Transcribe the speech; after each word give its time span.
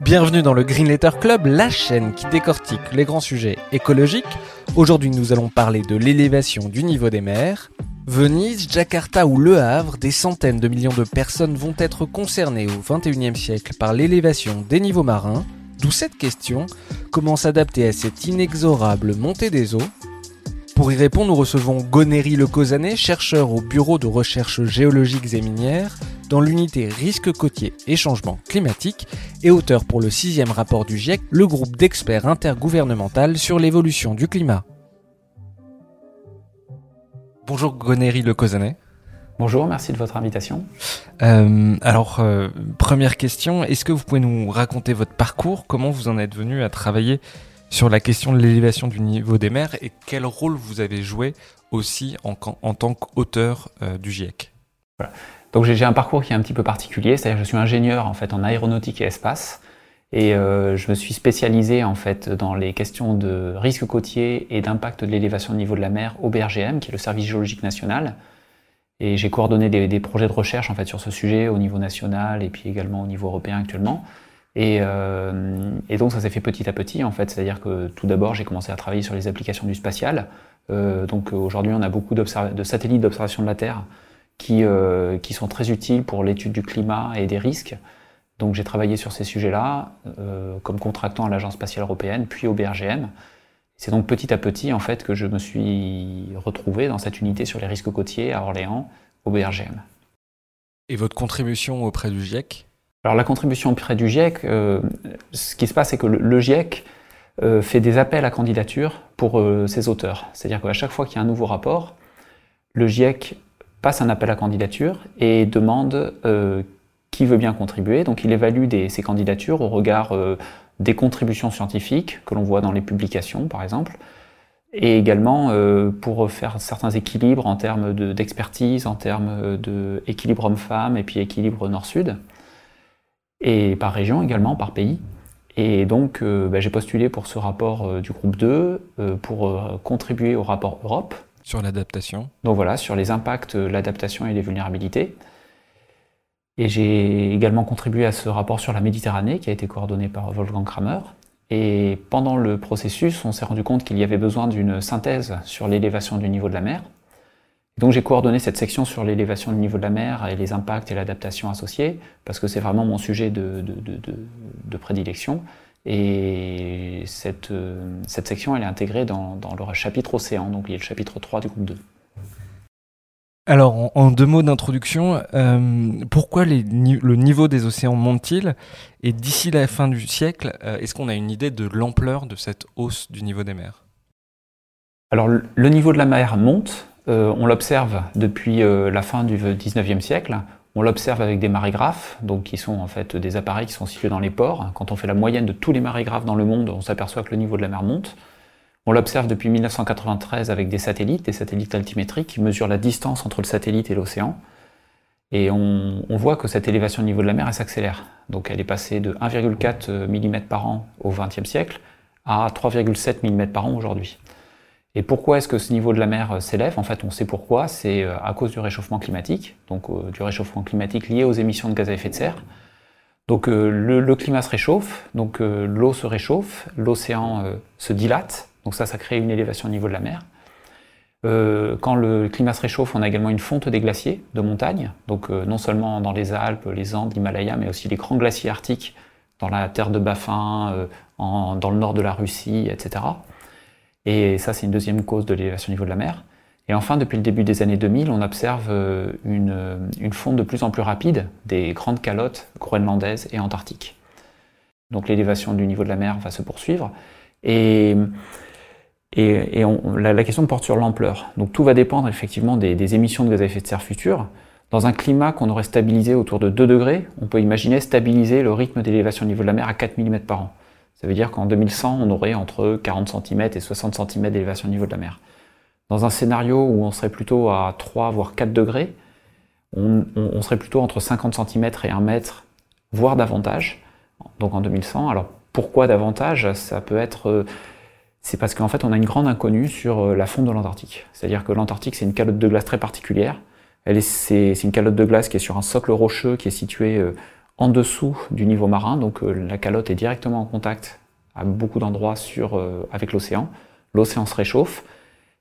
Bienvenue 0.00 0.40
dans 0.40 0.54
le 0.54 0.62
Green 0.62 0.88
Letter 0.88 1.10
Club, 1.20 1.44
la 1.44 1.68
chaîne 1.68 2.14
qui 2.14 2.24
décortique 2.26 2.80
les 2.94 3.04
grands 3.04 3.20
sujets 3.20 3.58
écologiques. 3.70 4.24
Aujourd'hui, 4.74 5.10
nous 5.10 5.34
allons 5.34 5.50
parler 5.50 5.82
de 5.82 5.94
l'élévation 5.94 6.70
du 6.70 6.84
niveau 6.84 7.10
des 7.10 7.20
mers. 7.20 7.70
Venise, 8.06 8.66
Jakarta 8.70 9.26
ou 9.26 9.36
Le 9.36 9.58
Havre, 9.58 9.98
des 9.98 10.10
centaines 10.10 10.58
de 10.58 10.68
millions 10.68 10.94
de 10.96 11.04
personnes 11.04 11.54
vont 11.54 11.74
être 11.76 12.06
concernées 12.06 12.66
au 12.66 12.80
XXIe 12.80 13.36
siècle 13.36 13.74
par 13.78 13.92
l'élévation 13.92 14.64
des 14.66 14.80
niveaux 14.80 15.02
marins. 15.02 15.44
D'où 15.82 15.90
cette 15.90 16.16
question, 16.16 16.64
comment 17.10 17.36
s'adapter 17.36 17.86
à 17.86 17.92
cette 17.92 18.24
inexorable 18.24 19.14
montée 19.16 19.50
des 19.50 19.74
eaux 19.74 19.88
Pour 20.80 20.92
y 20.92 20.96
répondre, 20.96 21.26
nous 21.26 21.34
recevons 21.34 21.82
Gonéry 21.82 22.36
Le 22.36 22.46
Cosanet, 22.46 22.96
chercheur 22.96 23.52
au 23.52 23.60
Bureau 23.60 23.98
de 23.98 24.06
recherche 24.06 24.62
géologiques 24.62 25.34
et 25.34 25.42
minières, 25.42 25.98
dans 26.30 26.40
l'unité 26.40 26.88
risque 26.88 27.30
côtier 27.32 27.74
et 27.86 27.96
changement 27.96 28.38
climatique 28.48 29.06
et 29.42 29.50
auteur 29.50 29.84
pour 29.84 30.00
le 30.00 30.08
sixième 30.08 30.50
rapport 30.50 30.86
du 30.86 30.96
GIEC, 30.96 31.20
le 31.30 31.46
groupe 31.46 31.76
d'experts 31.76 32.26
intergouvernemental 32.26 33.36
sur 33.36 33.58
l'évolution 33.58 34.14
du 34.14 34.26
climat. 34.26 34.64
Bonjour 37.46 37.74
Gonéry 37.74 38.22
Le 38.22 38.32
Cosanet. 38.32 38.78
Bonjour, 39.38 39.66
merci 39.66 39.92
de 39.92 39.98
votre 39.98 40.16
invitation. 40.16 40.64
Euh, 41.20 41.76
alors, 41.82 42.20
euh, 42.20 42.48
première 42.78 43.18
question, 43.18 43.64
est-ce 43.64 43.84
que 43.84 43.92
vous 43.92 44.02
pouvez 44.02 44.20
nous 44.20 44.48
raconter 44.48 44.94
votre 44.94 45.12
parcours? 45.12 45.66
Comment 45.66 45.90
vous 45.90 46.08
en 46.08 46.16
êtes 46.16 46.34
venu 46.34 46.62
à 46.62 46.70
travailler 46.70 47.20
sur 47.70 47.88
la 47.88 48.00
question 48.00 48.32
de 48.32 48.38
l'élévation 48.38 48.88
du 48.88 49.00
niveau 49.00 49.38
des 49.38 49.48
mers 49.48 49.74
et 49.82 49.90
quel 50.06 50.26
rôle 50.26 50.54
vous 50.54 50.80
avez 50.80 51.02
joué 51.02 51.34
aussi 51.70 52.16
en, 52.24 52.34
tant 52.34 52.94
qu'auteur 52.94 53.70
euh, 53.80 53.96
du 53.96 54.10
GIEC. 54.10 54.52
Donc 55.52 55.64
j'ai 55.64 55.84
un 55.84 55.92
parcours 55.92 56.22
qui 56.22 56.32
est 56.32 56.36
un 56.36 56.42
petit 56.42 56.52
peu 56.52 56.62
particulier, 56.62 57.16
c'est-à-dire 57.16 57.38
que 57.38 57.44
je 57.44 57.48
suis 57.48 57.56
ingénieur 57.56 58.06
en 58.06 58.14
fait 58.14 58.34
en 58.34 58.42
aéronautique 58.42 59.00
et 59.00 59.04
espace 59.04 59.62
et 60.12 60.34
euh, 60.34 60.76
je 60.76 60.90
me 60.90 60.94
suis 60.94 61.14
spécialisé 61.14 61.84
en 61.84 61.94
fait 61.94 62.28
dans 62.28 62.54
les 62.54 62.74
questions 62.74 63.14
de 63.14 63.54
risque 63.56 63.86
côtier 63.86 64.48
et 64.54 64.60
d'impact 64.60 65.04
de 65.04 65.10
l'élévation 65.10 65.52
du 65.52 65.58
niveau 65.58 65.76
de 65.76 65.80
la 65.80 65.88
mer 65.88 66.16
au 66.20 66.30
BRGM, 66.30 66.80
qui 66.80 66.90
est 66.90 66.92
le 66.92 66.98
service 66.98 67.26
géologique 67.26 67.62
national. 67.62 68.16
Et 68.98 69.16
j'ai 69.16 69.30
coordonné 69.30 69.70
des, 69.70 69.88
des, 69.88 70.00
projets 70.00 70.26
de 70.26 70.32
recherche 70.32 70.68
en 70.68 70.74
fait 70.74 70.84
sur 70.84 71.00
ce 71.00 71.10
sujet 71.10 71.48
au 71.48 71.58
niveau 71.58 71.78
national 71.78 72.42
et 72.42 72.50
puis 72.50 72.68
également 72.68 73.02
au 73.02 73.06
niveau 73.06 73.28
européen 73.28 73.58
actuellement. 73.58 74.04
Et, 74.56 74.78
euh, 74.80 75.78
et 75.88 75.96
donc 75.96 76.12
ça 76.12 76.20
s'est 76.20 76.30
fait 76.30 76.40
petit 76.40 76.68
à 76.68 76.72
petit 76.72 77.04
en 77.04 77.12
fait, 77.12 77.30
c'est-à-dire 77.30 77.60
que 77.60 77.88
tout 77.88 78.06
d'abord 78.06 78.34
j'ai 78.34 78.44
commencé 78.44 78.72
à 78.72 78.76
travailler 78.76 79.02
sur 79.02 79.14
les 79.14 79.28
applications 79.28 79.66
du 79.66 79.74
spatial. 79.74 80.26
Euh, 80.70 81.06
donc 81.06 81.32
aujourd'hui 81.32 81.72
on 81.72 81.82
a 81.82 81.88
beaucoup 81.88 82.14
de 82.14 82.24
satellites 82.24 83.00
d'observation 83.00 83.42
de 83.42 83.46
la 83.46 83.54
Terre 83.54 83.84
qui, 84.38 84.64
euh, 84.64 85.18
qui 85.18 85.34
sont 85.34 85.46
très 85.46 85.70
utiles 85.70 86.02
pour 86.02 86.24
l'étude 86.24 86.52
du 86.52 86.62
climat 86.62 87.12
et 87.16 87.26
des 87.26 87.38
risques. 87.38 87.76
Donc 88.38 88.54
j'ai 88.54 88.64
travaillé 88.64 88.96
sur 88.96 89.12
ces 89.12 89.24
sujets-là 89.24 89.92
comme 90.62 90.78
contractant 90.78 91.26
à 91.26 91.28
l'Agence 91.28 91.54
spatiale 91.54 91.82
européenne, 91.84 92.26
puis 92.26 92.46
au 92.46 92.54
BRGM. 92.54 93.08
C'est 93.76 93.90
donc 93.90 94.06
petit 94.06 94.32
à 94.32 94.38
petit 94.38 94.72
en 94.72 94.78
fait 94.78 95.04
que 95.04 95.14
je 95.14 95.26
me 95.26 95.38
suis 95.38 96.26
retrouvé 96.36 96.88
dans 96.88 96.98
cette 96.98 97.20
unité 97.20 97.44
sur 97.44 97.60
les 97.60 97.66
risques 97.66 97.90
côtiers 97.90 98.32
à 98.32 98.42
Orléans, 98.42 98.90
au 99.26 99.30
BRGM. 99.30 99.82
Et 100.88 100.96
votre 100.96 101.14
contribution 101.14 101.84
auprès 101.84 102.10
du 102.10 102.24
GIEC 102.24 102.66
Alors 103.02 103.16
la 103.16 103.24
contribution 103.24 103.70
auprès 103.70 103.96
du 103.96 104.08
GIEC, 104.08 104.44
euh, 104.44 104.80
ce 105.32 105.56
qui 105.56 105.66
se 105.66 105.72
passe, 105.72 105.90
c'est 105.90 105.98
que 105.98 106.06
le, 106.06 106.40
GIEC 106.40 106.84
euh, 107.42 107.62
fait 107.62 107.80
des 107.80 107.96
appels 107.96 108.26
à 108.26 108.30
candidature 108.30 109.00
pour 109.16 109.40
euh, 109.40 109.66
ses 109.66 109.88
auteurs. 109.88 110.28
C'est-à-dire 110.34 110.60
qu'à 110.60 110.74
chaque 110.74 110.90
fois 110.90 111.06
qu'il 111.06 111.16
y 111.16 111.18
a 111.18 111.22
un 111.22 111.26
nouveau 111.26 111.46
rapport, 111.46 111.94
le 112.74 112.86
GIEC 112.86 113.38
passe 113.80 114.02
un 114.02 114.10
appel 114.10 114.30
à 114.30 114.36
candidature 114.36 114.98
et 115.18 115.46
demande 115.46 116.12
qui 117.10 117.24
veut 117.24 117.38
bien 117.38 117.54
contribuer. 117.54 118.04
Donc 118.04 118.24
il 118.24 118.32
évalue 118.32 118.66
des, 118.66 118.90
ces 118.90 119.02
candidatures 119.02 119.62
au 119.62 119.68
regard 119.68 120.14
des 120.78 120.94
contributions 120.94 121.50
scientifiques 121.50 122.20
que 122.26 122.34
l'on 122.34 122.42
voit 122.42 122.60
dans 122.60 122.72
les 122.72 122.82
publications, 122.82 123.48
par 123.48 123.62
exemple, 123.62 123.96
et 124.74 124.98
également 124.98 125.50
pour 126.02 126.30
faire 126.30 126.60
certains 126.60 126.90
équilibres 126.90 127.46
en 127.46 127.56
termes 127.56 127.94
d'expertise, 128.12 128.86
en 128.86 128.94
termes 128.94 129.56
d'équilibre 129.56 130.44
homme-femme 130.44 130.98
et 130.98 131.02
puis 131.02 131.18
équilibre 131.18 131.66
nord-sud, 131.70 132.18
et 133.40 133.76
par 133.76 133.92
région 133.92 134.22
également, 134.22 134.56
par 134.56 134.72
pays. 134.72 134.98
Et 135.56 135.84
donc 135.84 136.22
bah, 136.22 136.60
j'ai 136.60 136.70
postulé 136.70 137.08
pour 137.08 137.26
ce 137.26 137.38
rapport 137.38 138.00
du 138.00 138.12
groupe 138.12 138.36
2 138.36 138.80
pour 139.20 139.80
contribuer 139.82 140.36
au 140.36 140.42
rapport 140.42 140.78
Europe, 140.84 141.14
sur 141.42 141.62
l'adaptation 141.62 142.28
Donc 142.44 142.56
voilà, 142.56 142.76
sur 142.76 142.94
les 142.94 143.10
impacts, 143.10 143.54
l'adaptation 143.54 144.26
et 144.26 144.34
les 144.34 144.42
vulnérabilités. 144.42 145.16
Et 146.58 146.68
j'ai 146.68 147.32
également 147.32 147.64
contribué 147.64 148.04
à 148.04 148.12
ce 148.12 148.28
rapport 148.28 148.60
sur 148.60 148.72
la 148.72 148.80
Méditerranée 148.80 149.38
qui 149.38 149.50
a 149.50 149.52
été 149.52 149.66
coordonné 149.66 150.08
par 150.08 150.30
Wolfgang 150.32 150.64
Kramer. 150.64 150.98
Et 151.48 151.98
pendant 152.10 152.36
le 152.36 152.58
processus, 152.58 153.24
on 153.24 153.32
s'est 153.32 153.44
rendu 153.44 153.64
compte 153.64 153.82
qu'il 153.82 153.98
y 153.98 154.04
avait 154.04 154.18
besoin 154.18 154.46
d'une 154.46 154.80
synthèse 154.80 155.38
sur 155.44 155.66
l'élévation 155.66 156.18
du 156.18 156.28
niveau 156.28 156.48
de 156.48 156.54
la 156.54 156.60
mer. 156.60 156.82
Donc 157.80 157.92
j'ai 157.92 158.02
coordonné 158.02 158.38
cette 158.38 158.58
section 158.58 158.84
sur 158.84 159.04
l'élévation 159.04 159.52
du 159.52 159.58
niveau 159.58 159.78
de 159.78 159.82
la 159.82 159.90
mer 159.90 160.26
et 160.26 160.36
les 160.36 160.52
impacts 160.52 160.92
et 160.92 160.94
l'adaptation 160.94 161.48
associés, 161.48 161.98
parce 162.26 162.38
que 162.38 162.46
c'est 162.46 162.60
vraiment 162.60 162.84
mon 162.84 162.98
sujet 162.98 163.30
de, 163.30 163.62
de, 163.62 163.72
de, 163.72 164.14
de 164.64 164.76
prédilection. 164.76 165.42
Et 165.86 167.02
cette, 167.06 167.50
euh, 167.50 168.02
cette 168.06 168.28
section, 168.28 168.54
elle 168.54 168.64
est 168.64 168.66
intégrée 168.66 169.06
dans, 169.06 169.36
dans, 169.36 169.56
le 169.56 169.72
chapitre 169.72 170.12
Océan, 170.12 170.50
donc 170.50 170.66
il 170.68 170.72
y 170.72 170.74
a 170.74 170.76
le 170.76 170.82
chapitre 170.82 171.18
3 171.18 171.40
du 171.40 171.48
groupe 171.48 171.64
2. 171.64 171.76
Alors, 173.46 173.90
en, 173.96 174.10
deux 174.10 174.26
mots 174.26 174.42
d'introduction, 174.42 175.22
euh, 175.32 176.04
pourquoi 176.10 176.44
les, 176.44 176.62
le 176.62 177.16
niveau 177.16 177.48
des 177.48 177.64
océans 177.64 177.94
monte-t-il? 177.94 178.56
Et 179.02 179.14
d'ici 179.14 179.50
la 179.50 179.66
fin 179.66 179.88
du 179.88 180.06
siècle, 180.06 180.58
euh, 180.62 180.76
est-ce 180.78 180.94
qu'on 180.94 181.08
a 181.08 181.14
une 181.14 181.30
idée 181.30 181.50
de 181.50 181.66
l'ampleur 181.66 182.26
de 182.26 182.36
cette 182.36 182.66
hausse 182.76 183.10
du 183.10 183.22
niveau 183.22 183.42
des 183.42 183.54
mers? 183.54 183.86
Alors, 185.10 185.28
le 185.28 185.68
niveau 185.70 185.94
de 185.94 185.98
la 185.98 186.04
mer 186.04 186.36
monte. 186.36 186.89
Euh, 187.08 187.34
on 187.36 187.46
l'observe 187.46 188.02
depuis 188.14 188.62
euh, 188.62 188.90
la 188.90 189.02
fin 189.02 189.24
du 189.24 189.36
19e 189.36 190.00
siècle. 190.00 190.38
On 190.74 190.82
l'observe 190.82 191.20
avec 191.20 191.38
des 191.38 191.48
marégraphes, 191.48 192.18
donc 192.22 192.44
qui 192.44 192.56
sont 192.56 192.78
en 192.78 192.86
fait 192.86 193.16
des 193.16 193.36
appareils 193.36 193.66
qui 193.66 193.72
sont 193.72 193.86
situés 193.86 194.08
dans 194.08 194.20
les 194.20 194.30
ports. 194.30 194.70
Quand 194.74 194.92
on 194.92 194.96
fait 194.96 195.06
la 195.06 195.14
moyenne 195.14 195.46
de 195.46 195.52
tous 195.52 195.72
les 195.72 195.80
marégraphes 195.80 196.24
dans 196.24 196.36
le 196.36 196.44
monde, 196.44 196.68
on 196.68 196.80
s'aperçoit 196.80 197.22
que 197.22 197.30
le 197.30 197.38
niveau 197.38 197.56
de 197.56 197.62
la 197.62 197.68
mer 197.68 197.82
monte. 197.82 198.16
On 198.86 198.92
l'observe 198.92 199.26
depuis 199.26 199.48
1993 199.48 200.50
avec 200.50 200.68
des 200.68 200.78
satellites, 200.78 201.24
des 201.24 201.32
satellites 201.32 201.74
altimétriques 201.74 202.28
qui 202.28 202.40
mesurent 202.40 202.68
la 202.68 202.78
distance 202.78 203.26
entre 203.26 203.40
le 203.40 203.46
satellite 203.46 203.90
et 203.90 203.94
l'océan. 203.94 204.38
Et 205.32 205.50
on, 205.50 206.02
voit 206.08 206.36
que 206.36 206.48
cette 206.48 206.66
élévation 206.66 207.02
du 207.02 207.06
niveau 207.06 207.22
de 207.22 207.26
la 207.26 207.32
mer, 207.32 207.52
s'accélère. 207.54 208.04
Donc 208.30 208.50
elle 208.50 208.58
est 208.60 208.64
passée 208.64 209.00
de 209.00 209.12
1,4 209.14 210.06
mm 210.06 210.40
par 210.42 210.66
an 210.66 210.88
au 211.00 211.10
XXe 211.10 211.48
siècle 211.48 211.80
à 212.24 212.48
3,7 212.48 213.28
mm 213.28 213.48
par 213.48 213.66
an 213.66 213.74
aujourd'hui. 213.74 214.18
Et 214.96 215.02
pourquoi 215.02 215.38
est-ce 215.38 215.46
que 215.46 215.58
ce 215.58 215.72
niveau 215.72 215.92
de 215.92 216.00
la 216.00 216.06
mer 216.06 216.42
s'élève? 216.42 216.78
En 216.78 216.82
fait, 216.82 217.04
on 217.04 217.10
sait 217.10 217.24
pourquoi. 217.24 217.68
C'est 217.68 218.04
à 218.04 218.32
cause 218.34 218.50
du 218.50 218.58
réchauffement 218.58 218.98
climatique, 218.98 219.56
donc 219.68 219.88
euh, 219.88 220.10
du 220.10 220.22
réchauffement 220.22 220.62
climatique 220.62 221.08
lié 221.08 221.22
aux 221.22 221.32
émissions 221.32 221.68
de 221.68 221.74
gaz 221.74 221.88
à 221.88 221.92
effet 221.92 222.08
de 222.08 222.14
serre. 222.14 222.42
Donc 223.28 223.48
euh, 223.48 223.70
le, 223.70 224.16
climat 224.16 224.42
se 224.42 224.50
réchauffe, 224.50 225.08
donc 225.14 225.40
euh, 225.40 225.66
l'eau 225.66 225.92
se 225.92 226.06
réchauffe, 226.06 226.68
l'océan 226.76 227.44
se 227.78 227.92
dilate, 227.92 228.48
donc 228.64 228.74
ça, 228.74 228.86
ça 228.86 228.98
crée 228.98 229.18
une 229.18 229.30
élévation 229.30 229.68
au 229.68 229.70
niveau 229.70 229.86
de 229.86 229.92
la 229.92 230.00
mer. 230.00 230.22
quand 231.80 231.94
le 231.94 232.28
climat 232.28 232.54
se 232.54 232.62
réchauffe, 232.62 232.96
on 232.96 233.02
a 233.02 233.06
également 233.06 233.30
une 233.30 233.38
fonte 233.38 233.68
des 233.68 233.80
glaciers 233.80 234.24
de 234.34 234.40
montagne, 234.40 234.90
donc 235.06 235.28
non 235.30 235.58
seulement 235.58 236.00
dans 236.00 236.12
les 236.12 236.32
Alpes, 236.32 236.66
les 236.74 236.94
Andes, 236.96 237.14
l'Himalaya, 237.14 237.56
mais 237.56 237.68
aussi 237.68 237.88
les 237.88 237.96
grands 237.96 238.16
glaciers 238.16 238.50
arctiques 238.50 238.96
dans 239.38 239.48
la 239.48 239.68
terre 239.68 239.90
de 239.90 240.00
Baffin, 240.00 240.88
dans 241.18 241.70
le 241.70 241.78
nord 241.78 241.94
de 241.94 242.02
la 242.02 242.12
Russie, 242.12 242.68
etc. 242.68 243.04
Et 244.06 244.38
ça, 244.38 244.52
c'est 244.52 244.66
une 244.66 244.72
deuxième 244.72 245.04
cause 245.04 245.26
de 245.26 245.34
l'élévation 245.34 245.70
du 245.70 245.74
niveau 245.74 245.84
de 245.84 245.90
la 245.90 245.96
mer. 245.96 246.24
Et 246.68 246.74
enfin, 246.74 246.96
depuis 246.96 247.16
le 247.16 247.22
début 247.22 247.44
des 247.44 247.62
années 247.62 247.76
2000, 247.76 248.10
on 248.10 248.22
observe 248.22 248.68
euh, 248.70 249.12
une, 249.24 249.50
euh, 249.50 249.76
une 250.00 250.12
fonte 250.12 250.36
de 250.36 250.42
plus 250.42 250.62
en 250.62 250.70
plus 250.70 250.82
rapide 250.82 251.26
des 251.46 251.72
grandes 251.72 252.00
calottes 252.00 252.48
groenlandaises 252.58 253.28
et 253.32 253.40
antarctiques. 253.40 253.96
Donc 254.90 255.08
l'élévation 255.08 255.54
du 255.54 255.66
niveau 255.66 255.84
de 255.84 255.88
la 255.88 255.96
mer 255.96 256.18
va 256.18 256.30
se 256.30 256.42
poursuivre. 256.42 256.92
Et, 257.42 257.96
la, 259.16 260.24
question 260.24 260.46
porte 260.46 260.64
sur 260.64 260.76
l'ampleur. 260.76 261.30
Donc 261.36 261.52
tout 261.52 261.64
va 261.64 261.74
dépendre 261.74 262.08
effectivement 262.08 262.56
des, 262.56 262.94
émissions 262.94 263.24
de 263.24 263.30
gaz 263.30 263.42
à 263.42 263.44
effet 263.44 263.60
de 263.60 263.66
serre 263.66 263.82
futures. 263.82 264.28
Dans 264.70 264.86
un 264.86 264.92
climat 264.92 265.32
qu'on 265.32 265.50
aurait 265.50 265.64
stabilisé 265.64 266.14
autour 266.14 266.38
de 266.38 266.48
2 266.48 266.66
degrés, 266.66 267.08
on 267.20 267.26
peut 267.26 267.40
imaginer 267.40 267.80
stabiliser 267.80 268.42
le 268.42 268.52
rythme 268.52 268.82
d'élévation 268.82 269.26
au 269.26 269.28
niveau 269.28 269.42
de 269.42 269.46
la 269.48 269.52
mer 269.52 269.66
à 269.66 269.74
4 269.74 269.98
mm 269.98 270.20
par 270.20 270.42
an. 270.42 270.52
Ça 271.00 271.06
veut 271.06 271.14
dire 271.14 271.30
qu'en 271.30 271.46
2100, 271.46 271.98
on 272.02 272.10
aurait 272.10 272.34
entre 272.34 272.78
40 272.82 273.24
cm 273.24 273.40
et 273.54 273.60
60 273.60 274.10
cm 274.10 274.30
d'élévation 274.30 274.68
au 274.68 274.70
niveau 274.70 274.84
de 274.84 274.90
la 274.90 274.98
mer. 274.98 275.18
Dans 275.88 276.04
un 276.04 276.10
scénario 276.10 276.62
où 276.62 276.84
on 276.84 276.90
serait 276.90 277.08
plutôt 277.08 277.48
à 277.48 277.74
3 277.78 278.10
voire 278.10 278.34
4 278.34 278.52
degrés, 278.52 278.94
on, 279.74 280.04
serait 280.42 280.58
plutôt 280.58 280.82
entre 280.82 281.00
50 281.00 281.34
cm 281.48 281.70
et 281.84 281.90
1 281.90 282.00
mètre, 282.00 282.44
voire 282.92 283.16
davantage, 283.16 283.82
donc 284.40 284.52
en 284.52 284.60
2100. 284.60 285.08
Alors 285.08 285.30
pourquoi 285.54 285.86
davantage? 285.86 286.52
Ça 286.52 286.82
peut 286.82 286.98
être... 286.98 287.46
C'est 288.20 288.36
parce 288.36 288.54
qu'en 288.54 288.68
fait 288.68 288.84
on 288.84 288.92
a 288.92 288.96
une 288.98 289.06
grande 289.06 289.26
inconnue 289.26 289.68
sur 289.68 290.00
euh, 290.00 290.14
la 290.14 290.26
fonte 290.26 290.44
de 290.44 290.50
l'Antarctique. 290.50 291.06
C'est-à-dire 291.14 291.44
que 291.44 291.52
l'Antarctique 291.52 291.94
c'est 291.94 292.04
une 292.04 292.12
calotte 292.12 292.38
de 292.38 292.48
glace 292.48 292.66
très 292.66 292.76
particulière. 292.76 293.40
C'est 294.00 294.52
une 294.62 294.72
calotte 294.72 294.96
de 294.96 295.04
glace 295.06 295.30
qui 295.30 295.38
est 295.38 295.40
sur 295.40 295.56
un 295.56 295.62
socle 295.62 295.92
rocheux 295.92 296.36
qui 296.36 296.48
est 296.48 296.50
situé 296.50 296.98
euh, 296.98 297.16
en 297.60 297.68
dessous 297.68 298.18
du 298.32 298.44
niveau 298.46 298.66
marin, 298.66 298.96
donc 298.96 299.22
euh, 299.22 299.32
la 299.32 299.56
calotte 299.56 299.90
est 299.90 299.94
directement 299.94 300.40
en 300.40 300.46
contact 300.46 300.98
à 301.36 301.44
beaucoup 301.44 301.78
d'endroits 301.78 302.14
avec 302.90 303.12
l'océan. 303.12 303.48
L'océan 303.94 304.26
se 304.26 304.34
réchauffe, 304.34 304.82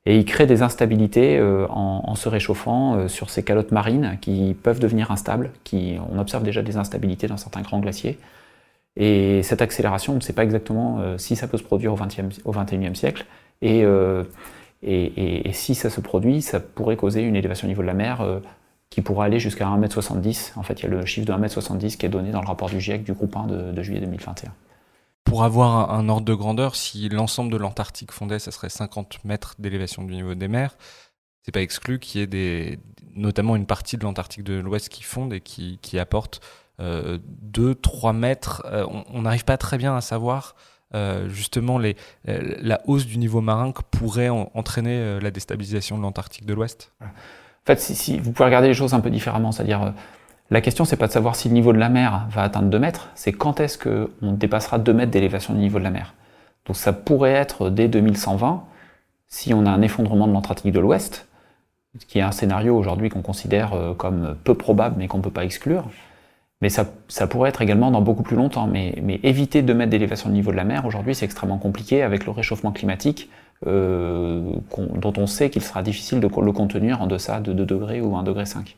et 0.05 0.17
il 0.17 0.25
crée 0.25 0.47
des 0.47 0.61
instabilités 0.61 1.37
euh, 1.37 1.67
en, 1.69 2.15
se 2.15 2.29
réchauffant 2.29 2.95
euh, 2.95 3.07
sur 3.07 3.29
ces 3.29 3.43
calottes 3.43 3.71
marines 3.71 4.17
qui 4.21 4.55
peuvent 4.61 4.79
devenir 4.79 5.11
instables. 5.11 5.51
Qui, 5.63 5.97
on 6.11 6.17
observe 6.17 6.43
déjà 6.43 6.61
des 6.61 6.77
instabilités 6.77 7.27
dans 7.27 7.37
certains 7.37 7.61
grands 7.61 7.79
glaciers. 7.79 8.17
Et 8.95 9.43
cette 9.43 9.61
accélération, 9.61 10.13
on 10.13 10.15
ne 10.15 10.21
sait 10.21 10.33
pas 10.33 10.43
exactement 10.43 10.99
euh, 10.99 11.17
si 11.17 11.35
ça 11.35 11.47
peut 11.47 11.57
se 11.57 11.63
produire 11.63 11.93
au, 11.93 11.97
20e, 11.97 12.39
au 12.45 12.53
21e 12.53 12.95
siècle. 12.95 13.25
Et, 13.61 13.81
et, 14.81 15.49
et, 15.49 15.51
si 15.51 15.75
ça 15.75 15.89
se 15.89 15.99
produit, 15.99 16.41
ça 16.41 16.61
pourrait 16.61 16.95
causer 16.95 17.21
une 17.21 17.35
élévation 17.35 17.67
au 17.67 17.69
niveau 17.69 17.81
de 17.81 17.87
la 17.87 17.93
mer 17.93 18.25
qui 18.99 19.05
pourrait 19.05 19.27
aller 19.27 19.39
jusqu'à 19.39 19.65
1m70. 19.65 20.53
En 20.57 20.63
fait, 20.63 20.81
il 20.81 20.83
y 20.83 20.85
a 20.87 20.89
le 20.89 21.05
chiffre 21.05 21.25
de 21.25 21.33
1m70 21.33 21.97
qui 21.97 22.05
est 22.05 22.09
donné 22.09 22.31
dans 22.31 22.41
le 22.41 22.47
rapport 22.47 22.69
du 22.69 22.81
GIEC 22.81 23.03
du 23.03 23.13
groupe 23.13 23.35
1 23.35 23.47
de, 23.47 23.71
de 23.71 23.83
juillet 23.83 24.01
2021 24.01 24.51
pour 25.25 25.43
avoir 25.43 25.91
un, 25.91 26.09
ordre 26.09 26.25
de 26.25 26.33
grandeur, 26.33 26.75
si 26.75 27.07
l'ensemble 27.07 27.51
de 27.51 27.57
l'Antarctique 27.57 28.11
fondait, 28.11 28.39
ça 28.39 28.49
serait 28.49 28.69
50 28.69 29.25
mètres 29.25 29.53
d'élévation 29.59 30.03
du 30.03 30.15
niveau 30.15 30.33
des 30.33 30.47
mers. 30.47 30.75
C'est 31.43 31.51
pas 31.51 31.61
exclu 31.61 31.99
qu'il 31.99 32.19
y 32.19 32.23
ait 32.23 32.27
des, 32.27 32.79
notamment 33.13 33.55
une 33.55 33.67
partie 33.67 33.95
de 33.95 34.03
l'Antarctique 34.03 34.43
de 34.43 34.55
l'Ouest 34.55 34.89
qui 34.89 35.03
fonde 35.03 35.31
et 35.31 35.39
qui, 35.39 35.77
qui 35.83 35.99
apporte 35.99 36.41
2-3 36.79 36.81
euh, 36.81 38.13
mètres. 38.13 38.63
Euh, 38.65 38.87
on 39.13 39.21
n'arrive 39.21 39.45
pas 39.45 39.57
très 39.57 39.77
bien 39.77 39.95
à 39.95 40.01
savoir 40.01 40.55
euh, 40.95 41.29
justement 41.29 41.77
les, 41.77 41.95
la 42.25 42.81
hausse 42.87 43.05
du 43.05 43.19
niveau 43.19 43.41
marin 43.41 43.71
que 43.71 43.83
pourrait 43.83 44.29
entraîner 44.29 45.19
la 45.19 45.29
déstabilisation 45.29 45.95
de 45.95 46.01
l'Antarctique 46.01 46.47
de 46.47 46.55
l'Ouest. 46.55 46.91
Fait, 47.69 47.79
si, 47.79 48.17
vous 48.17 48.31
pouvez 48.31 48.45
regarder 48.45 48.67
les 48.67 48.73
choses 48.73 48.95
un 48.95 48.99
peu 48.99 49.11
différemment, 49.11 49.51
c'est-à-dire 49.51 49.93
la 50.49 50.59
question, 50.59 50.85
c'est 50.85 50.97
pas 50.97 51.05
de 51.05 51.11
savoir 51.11 51.35
si 51.35 51.49
le 51.49 51.53
niveau 51.53 51.71
de 51.71 51.77
la 51.77 51.89
mer 51.89 52.25
va 52.31 52.41
atteindre 52.41 52.67
2 52.67 52.79
mètres, 52.79 53.09
c'est 53.13 53.31
quand 53.31 53.59
est-ce 53.59 53.77
qu'on 53.77 54.31
dépassera 54.31 54.79
2 54.79 54.91
mètres 54.91 55.11
d'élévation 55.11 55.53
du 55.53 55.59
niveau 55.59 55.77
de 55.77 55.83
la 55.83 55.91
mer. 55.91 56.15
Donc 56.65 56.77
ça 56.77 56.93
pourrait 56.93 57.33
être 57.33 57.69
dès 57.69 57.87
2120, 57.87 58.63
si 59.27 59.53
on 59.53 59.67
a 59.67 59.69
un 59.69 59.83
effondrement 59.83 60.27
de 60.27 60.33
l'Antarctique 60.33 60.71
de 60.71 60.79
l'Ouest, 60.79 61.27
qui 62.07 62.17
est 62.17 62.23
un 62.23 62.31
scénario 62.31 62.75
aujourd'hui 62.75 63.09
qu'on 63.09 63.21
considère 63.21 63.73
euh, 63.73 63.93
comme 63.93 64.35
peu 64.43 64.55
probable 64.55 64.95
mais 64.97 65.07
qu'on 65.07 65.19
ne 65.19 65.23
peut 65.23 65.29
pas 65.29 65.43
exclure. 65.43 65.85
Mais 66.61 66.69
ça, 66.69 66.85
pourrait 67.27 67.49
être 67.49 67.61
également 67.61 67.91
dans 67.91 68.01
beaucoup 68.01 68.23
plus 68.23 68.35
longtemps. 68.35 68.65
Mais, 68.65 68.95
éviter 69.21 69.61
2 69.61 69.75
mètres 69.75 69.91
d'élévation 69.91 70.29
du 70.29 70.35
niveau 70.35 70.49
de 70.49 70.57
la 70.57 70.63
mer, 70.63 70.87
aujourd'hui, 70.87 71.13
c'est 71.13 71.25
extrêmement 71.25 71.59
compliqué 71.59 72.01
avec 72.01 72.25
le 72.25 72.31
réchauffement 72.31 72.71
climatique, 72.71 73.29
euh, 73.67 74.53
dont 74.95 75.13
on 75.17 75.27
sait 75.27 75.49
qu'il 75.49 75.61
sera 75.61 75.83
difficile 75.83 76.21
de 76.21 76.27
le 76.27 76.51
contenir 76.53 77.01
en 77.01 77.07
deçà 77.07 77.41
de 77.41 77.51
2 77.51 77.65
degrés 77.65 78.01
ou 78.01 78.15
1 78.15 78.23
degré 78.23 78.45
5. 78.45 78.77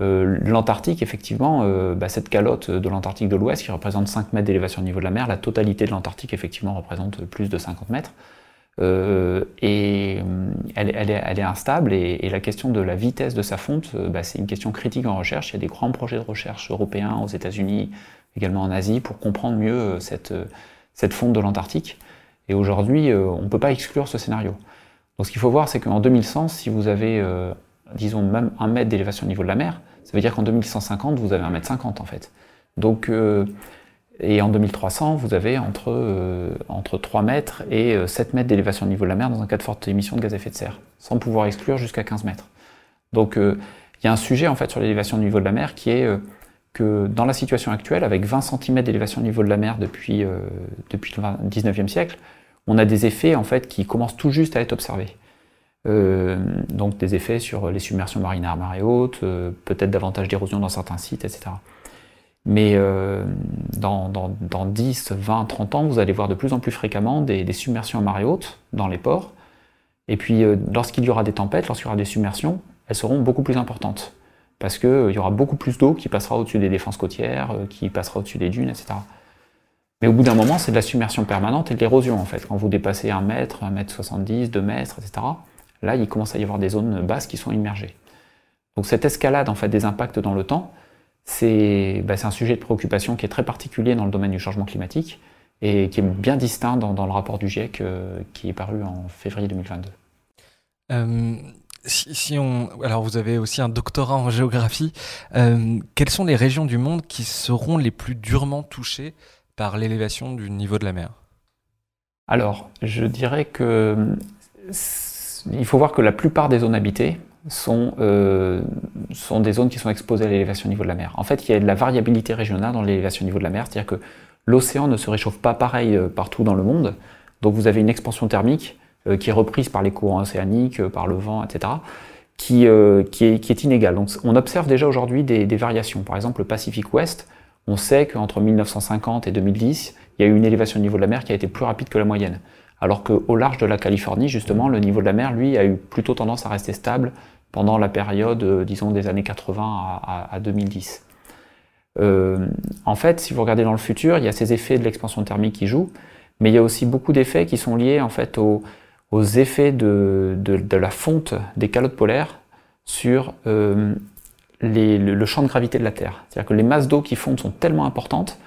Euh, 0.00 0.38
L'Antarctique, 0.42 1.02
effectivement, 1.02 1.62
euh, 1.64 1.94
bah, 1.94 2.08
cette 2.08 2.30
calotte 2.30 2.70
de 2.70 2.88
l'Antarctique 2.88 3.28
de 3.28 3.36
l'Ouest 3.36 3.64
qui 3.64 3.70
représente 3.70 4.08
5 4.08 4.32
mètres 4.32 4.46
d'élévation 4.46 4.80
au 4.80 4.84
niveau 4.84 5.00
de 5.00 5.04
la 5.04 5.10
mer, 5.10 5.26
la 5.26 5.36
totalité 5.36 5.84
de 5.84 5.90
l'Antarctique, 5.90 6.32
effectivement, 6.32 6.74
représente 6.74 7.22
plus 7.26 7.50
de 7.50 7.58
50 7.58 7.90
mètres. 7.90 8.12
Et 8.80 10.18
elle, 10.74 11.10
est, 11.10 11.42
instable 11.42 11.92
et, 11.92 12.28
la 12.30 12.40
question 12.40 12.70
de 12.70 12.80
la 12.80 12.96
vitesse 12.96 13.34
de 13.34 13.42
sa 13.42 13.58
fonte, 13.58 13.94
bah, 13.94 14.22
c'est 14.22 14.38
une 14.38 14.46
question 14.46 14.72
critique 14.72 15.04
en 15.06 15.18
recherche. 15.18 15.50
Il 15.50 15.52
y 15.52 15.56
a 15.56 15.60
des 15.60 15.66
grands 15.66 15.92
projets 15.92 16.16
de 16.16 16.22
recherche 16.22 16.70
européens 16.70 17.20
aux 17.22 17.26
États-Unis, 17.26 17.90
également 18.34 18.62
en 18.62 18.70
Asie, 18.70 19.00
pour 19.00 19.18
comprendre 19.18 19.58
mieux 19.58 20.00
cette 20.00 20.32
fonte 21.12 21.34
de 21.34 21.40
l'Antarctique. 21.40 21.98
Et 22.48 22.54
aujourd'hui, 22.54 23.12
on 23.14 23.42
ne 23.42 23.48
peut 23.48 23.58
pas 23.58 23.72
exclure 23.72 24.08
ce 24.08 24.18
scénario. 24.18 24.54
Donc 25.18 25.26
ce 25.26 25.30
qu'il 25.32 25.40
faut 25.40 25.50
voir, 25.50 25.68
c'est 25.68 25.80
qu'en 25.80 26.00
2100, 26.00 26.48
si 26.48 26.68
vous 26.70 26.88
avez 26.88 27.22
disons 27.94 28.22
même 28.22 28.50
un 28.58 28.66
mètre 28.66 28.88
d'élévation 28.88 29.26
au 29.26 29.28
niveau 29.28 29.42
de 29.42 29.48
la 29.48 29.54
mer, 29.54 29.80
ça 30.04 30.12
veut 30.14 30.20
dire 30.20 30.34
qu'en 30.34 30.42
2150, 30.42 31.18
vous 31.18 31.32
avez 31.32 31.44
un 31.44 31.50
mètre 31.50 31.66
50 31.66 32.00
en 32.00 32.04
fait. 32.04 32.32
Donc, 32.76 33.08
euh, 33.08 33.46
et 34.20 34.40
en 34.42 34.48
2300, 34.48 35.16
vous 35.16 35.34
avez 35.34 35.58
entre, 35.58 35.90
euh, 35.90 36.54
entre 36.68 36.98
3 36.98 37.22
mètres 37.22 37.62
et 37.70 37.96
7 38.06 38.28
euh, 38.28 38.30
mètres 38.34 38.48
d'élévation 38.48 38.86
au 38.86 38.88
niveau 38.88 39.04
de 39.04 39.08
la 39.08 39.16
mer 39.16 39.30
dans 39.30 39.42
un 39.42 39.46
cas 39.46 39.56
de 39.56 39.62
forte 39.62 39.88
émission 39.88 40.16
de 40.16 40.22
gaz 40.22 40.32
à 40.32 40.36
effet 40.36 40.50
de 40.50 40.54
serre, 40.54 40.80
sans 40.98 41.18
pouvoir 41.18 41.46
exclure 41.46 41.78
jusqu'à 41.78 42.04
15 42.04 42.24
mètres. 42.24 42.48
Donc 43.12 43.36
il 43.36 44.04
y 44.04 44.06
a 44.06 44.12
un 44.12 44.16
sujet 44.16 44.48
en 44.48 44.54
fait 44.54 44.70
sur 44.70 44.80
l'élévation 44.80 45.18
du 45.18 45.24
niveau 45.24 45.38
de 45.38 45.44
la 45.44 45.52
mer 45.52 45.74
qui 45.74 45.90
est 45.90 46.08
que 46.72 47.06
dans 47.06 47.24
la 47.24 47.32
situation 47.32 47.72
actuelle, 47.72 48.04
avec 48.04 48.24
20 48.24 48.40
cm 48.40 48.82
d'élévation 48.82 49.20
au 49.20 49.24
niveau 49.24 49.42
de 49.42 49.48
la 49.48 49.56
mer 49.56 49.78
depuis, 49.78 50.24
depuis 50.90 51.14
le 51.16 51.22
19e 51.48 51.88
siècle, 51.88 52.18
on 52.66 52.78
a 52.78 52.84
des 52.84 53.06
effets 53.06 53.34
en 53.34 53.44
fait 53.44 53.68
qui 53.68 53.86
commencent 53.86 54.16
tout 54.16 54.30
juste 54.30 54.56
à 54.56 54.60
être 54.60 54.72
observés. 54.72 55.16
Euh, 55.88 56.36
donc 56.68 56.96
des 56.96 57.16
effets 57.16 57.40
sur 57.40 57.70
les 57.72 57.80
submersions 57.80 58.20
marines 58.20 58.44
à 58.44 58.54
marée 58.54 58.82
haute, 58.82 59.18
euh, 59.24 59.50
peut-être 59.64 59.90
davantage 59.90 60.28
d'érosion 60.28 60.60
dans 60.60 60.68
certains 60.68 60.96
sites, 60.96 61.24
etc. 61.24 61.50
Mais 62.44 62.74
euh, 62.74 63.24
dans, 63.76 64.08
dans, 64.08 64.66
10, 64.66 65.12
20, 65.12 65.44
30 65.46 65.74
ans, 65.74 65.84
vous 65.84 65.98
allez 65.98 66.12
voir 66.12 66.28
de 66.28 66.34
plus 66.34 66.52
en 66.52 66.60
plus 66.60 66.72
fréquemment 66.72 67.20
des, 67.20 67.52
submersions 67.52 67.98
à 67.98 68.02
marée 68.02 68.24
haute 68.24 68.58
dans 68.72 68.88
les 68.88 68.98
ports. 68.98 69.32
Et 70.08 70.16
puis 70.16 70.42
lorsqu'il 70.72 71.04
y 71.04 71.10
aura 71.10 71.24
des 71.24 71.32
tempêtes, 71.32 71.68
lorsqu'il 71.68 71.86
y 71.86 71.88
aura 71.88 71.96
des 71.96 72.04
submersions, 72.04 72.60
elles 72.88 72.96
seront 72.96 73.20
beaucoup 73.20 73.42
plus 73.42 73.56
importantes. 73.56 74.12
Parce 74.62 74.78
qu'il 74.78 75.10
y 75.10 75.18
aura 75.18 75.32
beaucoup 75.32 75.56
plus 75.56 75.76
d'eau 75.76 75.92
qui 75.92 76.08
passera 76.08 76.38
au-dessus 76.38 76.60
des 76.60 76.68
défenses 76.68 76.96
côtières, 76.96 77.56
qui 77.68 77.90
passera 77.90 78.20
au-dessus 78.20 78.38
des 78.38 78.48
dunes, 78.48 78.68
etc. 78.68 78.94
Mais 80.00 80.06
au 80.06 80.12
bout 80.12 80.22
d'un 80.22 80.36
moment, 80.36 80.56
c'est 80.56 80.70
de 80.70 80.76
la 80.76 80.82
submersion 80.82 81.24
permanente 81.24 81.72
et 81.72 81.74
de 81.74 81.80
l'érosion, 81.80 82.20
en 82.20 82.24
fait. 82.24 82.46
Quand 82.46 82.54
vous 82.54 82.68
dépassez 82.68 83.10
1 83.10 83.22
mètre, 83.22 83.64
1 83.64 83.70
mètre 83.70 83.92
70, 83.92 84.52
2 84.52 84.62
mètres, 84.62 85.00
etc., 85.00 85.26
là, 85.82 85.96
il 85.96 86.06
commence 86.06 86.36
à 86.36 86.38
y 86.38 86.44
avoir 86.44 86.60
des 86.60 86.68
zones 86.68 87.02
basses 87.04 87.26
qui 87.26 87.36
sont 87.36 87.50
immergées. 87.50 87.96
Donc 88.76 88.86
cette 88.86 89.04
escalade 89.04 89.48
en 89.48 89.54
fait 89.54 89.68
des 89.68 89.84
impacts 89.84 90.20
dans 90.20 90.34
le 90.34 90.44
temps, 90.44 90.72
c'est 91.24 92.02
bah, 92.04 92.14
un 92.22 92.30
sujet 92.30 92.54
de 92.54 92.60
préoccupation 92.60 93.16
qui 93.16 93.26
est 93.26 93.28
très 93.28 93.44
particulier 93.44 93.96
dans 93.96 94.04
le 94.04 94.12
domaine 94.12 94.30
du 94.30 94.38
changement 94.38 94.64
climatique 94.64 95.20
et 95.60 95.90
qui 95.90 96.00
est 96.00 96.02
bien 96.02 96.36
distinct 96.36 96.76
dans, 96.76 97.06
le 97.06 97.12
rapport 97.12 97.38
du 97.38 97.48
GIEC 97.48 97.80
euh, 97.80 98.20
qui 98.32 98.48
est 98.48 98.52
paru 98.52 98.82
en 98.82 99.08
février 99.08 99.48
2022. 99.48 99.90
Si, 101.84 102.38
on, 102.38 102.68
alors 102.82 103.02
vous 103.02 103.16
avez 103.16 103.38
aussi 103.38 103.60
un 103.60 103.68
doctorat 103.68 104.14
en 104.14 104.30
géographie. 104.30 104.92
Euh, 105.34 105.78
quelles 105.94 106.10
sont 106.10 106.24
les 106.24 106.36
régions 106.36 106.64
du 106.64 106.78
monde 106.78 107.02
qui 107.06 107.24
seront 107.24 107.76
les 107.76 107.90
plus 107.90 108.14
durement 108.14 108.62
touchées 108.62 109.14
par 109.56 109.78
l'élévation 109.78 110.34
du 110.34 110.48
niveau 110.50 110.78
de 110.78 110.84
la 110.84 110.92
mer? 110.92 111.10
Alors, 112.28 112.70
je 112.82 113.04
dirais 113.04 113.44
que 113.44 114.16
il 115.50 115.64
faut 115.64 115.78
voir 115.78 115.92
que 115.92 116.02
la 116.02 116.12
plupart 116.12 116.48
des 116.48 116.60
zones 116.60 116.74
habitées 116.74 117.18
sont, 117.48 117.94
euh, 117.98 118.62
sont 119.12 119.40
des 119.40 119.52
zones 119.52 119.68
qui 119.68 119.80
sont 119.80 119.90
exposées 119.90 120.24
à 120.24 120.28
l'élévation 120.28 120.68
au 120.68 120.70
niveau 120.70 120.84
de 120.84 120.88
la 120.88 120.94
mer. 120.94 121.12
En 121.16 121.24
fait, 121.24 121.48
il 121.48 121.52
y 121.52 121.54
a 121.54 121.60
de 121.60 121.66
la 121.66 121.74
variabilité 121.74 122.34
régionale 122.34 122.72
dans 122.72 122.82
l'élévation 122.82 123.24
au 123.24 123.26
niveau 123.26 123.38
de 123.38 123.44
la 123.44 123.50
mer, 123.50 123.64
c'est-à-dire 123.66 123.86
que 123.86 124.00
l'océan 124.46 124.86
ne 124.86 124.96
se 124.96 125.10
réchauffe 125.10 125.38
pas 125.38 125.54
pareil 125.54 125.96
euh, 125.96 126.08
partout 126.08 126.44
dans 126.44 126.54
le 126.54 126.62
monde. 126.62 126.94
Donc 127.40 127.54
vous 127.54 127.66
avez 127.66 127.80
une 127.80 127.88
expansion 127.88 128.28
thermique 128.28 128.78
qui 129.18 129.30
est 129.30 129.32
reprise 129.32 129.68
par 129.68 129.82
les 129.82 129.90
courants 129.90 130.20
océaniques, 130.20 130.82
par 130.88 131.06
le 131.06 131.16
vent, 131.16 131.42
etc., 131.44 131.72
qui, 132.36 132.66
qui, 133.10 133.24
est, 133.24 133.40
qui, 133.40 133.52
inégale. 133.52 133.94
Donc 133.94 134.10
on 134.24 134.36
observe 134.36 134.66
déjà 134.66 134.86
aujourd'hui 134.86 135.22
des, 135.24 135.56
variations. 135.56 136.02
Par 136.02 136.16
exemple, 136.16 136.40
le 136.40 136.46
Pacifique 136.46 136.92
Ouest, 136.94 137.28
on 137.66 137.76
sait 137.76 138.06
qu'entre 138.06 138.40
1950 138.40 139.26
et 139.26 139.32
2010, 139.32 139.96
il 140.18 140.22
y 140.22 140.24
a 140.24 140.28
eu 140.28 140.36
une 140.36 140.44
élévation 140.44 140.78
au 140.80 140.82
niveau 140.82 140.96
de 140.96 141.00
la 141.02 141.06
mer 141.06 141.24
qui 141.24 141.32
a 141.32 141.34
été 141.34 141.46
plus 141.46 141.64
rapide 141.64 141.88
que 141.88 141.98
la 141.98 142.04
moyenne 142.04 142.40
alors 142.82 143.04
qu'au 143.04 143.36
large 143.36 143.58
de 143.58 143.66
la 143.66 143.78
Californie, 143.78 144.28
justement, 144.28 144.68
le 144.68 144.80
niveau 144.80 144.98
de 145.00 145.06
la 145.06 145.12
mer, 145.12 145.32
lui, 145.32 145.56
a 145.56 145.64
eu 145.64 145.76
plutôt 145.76 146.14
tendance 146.14 146.46
à 146.46 146.48
rester 146.48 146.72
stable 146.72 147.12
pendant 147.52 147.78
la 147.78 147.88
période, 147.88 148.42
euh, 148.42 148.64
disons, 148.64 148.90
des 148.90 149.06
années 149.06 149.22
80 149.22 150.00
à, 150.02 150.40
2010. 150.40 151.06
Euh, 152.00 152.44
en 152.84 152.96
fait, 152.96 153.20
si 153.20 153.34
vous 153.34 153.42
regardez 153.42 153.62
dans 153.62 153.70
le 153.70 153.78
futur, 153.78 154.18
il 154.18 154.24
y 154.24 154.28
a 154.28 154.32
ces 154.32 154.52
effets 154.52 154.78
de 154.78 154.82
l'expansion 154.82 155.22
thermique 155.22 155.54
qui 155.54 155.68
jouent, 155.68 155.92
mais 156.40 156.50
il 156.50 156.54
y 156.54 156.58
a 156.58 156.62
aussi 156.62 156.84
beaucoup 156.84 157.12
d'effets 157.12 157.46
qui 157.46 157.56
sont 157.56 157.76
liés 157.76 158.00
en 158.00 158.08
fait 158.08 158.36
aux, 159.12 159.22
effets 159.22 159.72
de, 159.72 160.36
la 160.72 160.90
fonte 160.90 161.34
des 161.56 161.68
calottes 161.68 161.96
polaires 161.96 162.38
sur 162.84 163.34
euh, 163.46 163.94
le, 164.60 165.24
champ 165.26 165.42
de 165.42 165.48
gravité 165.48 165.78
de 165.78 165.84
la 165.84 165.92
Terre. 165.92 166.24
C'est-à-dire 166.28 166.48
que 166.48 166.54
les 166.54 166.62
masses 166.62 166.88
d'eau 166.88 167.02
qui 167.02 167.14
fondent 167.14 167.38
sont 167.38 167.50
tellement 167.50 167.84
importantes 167.84 168.38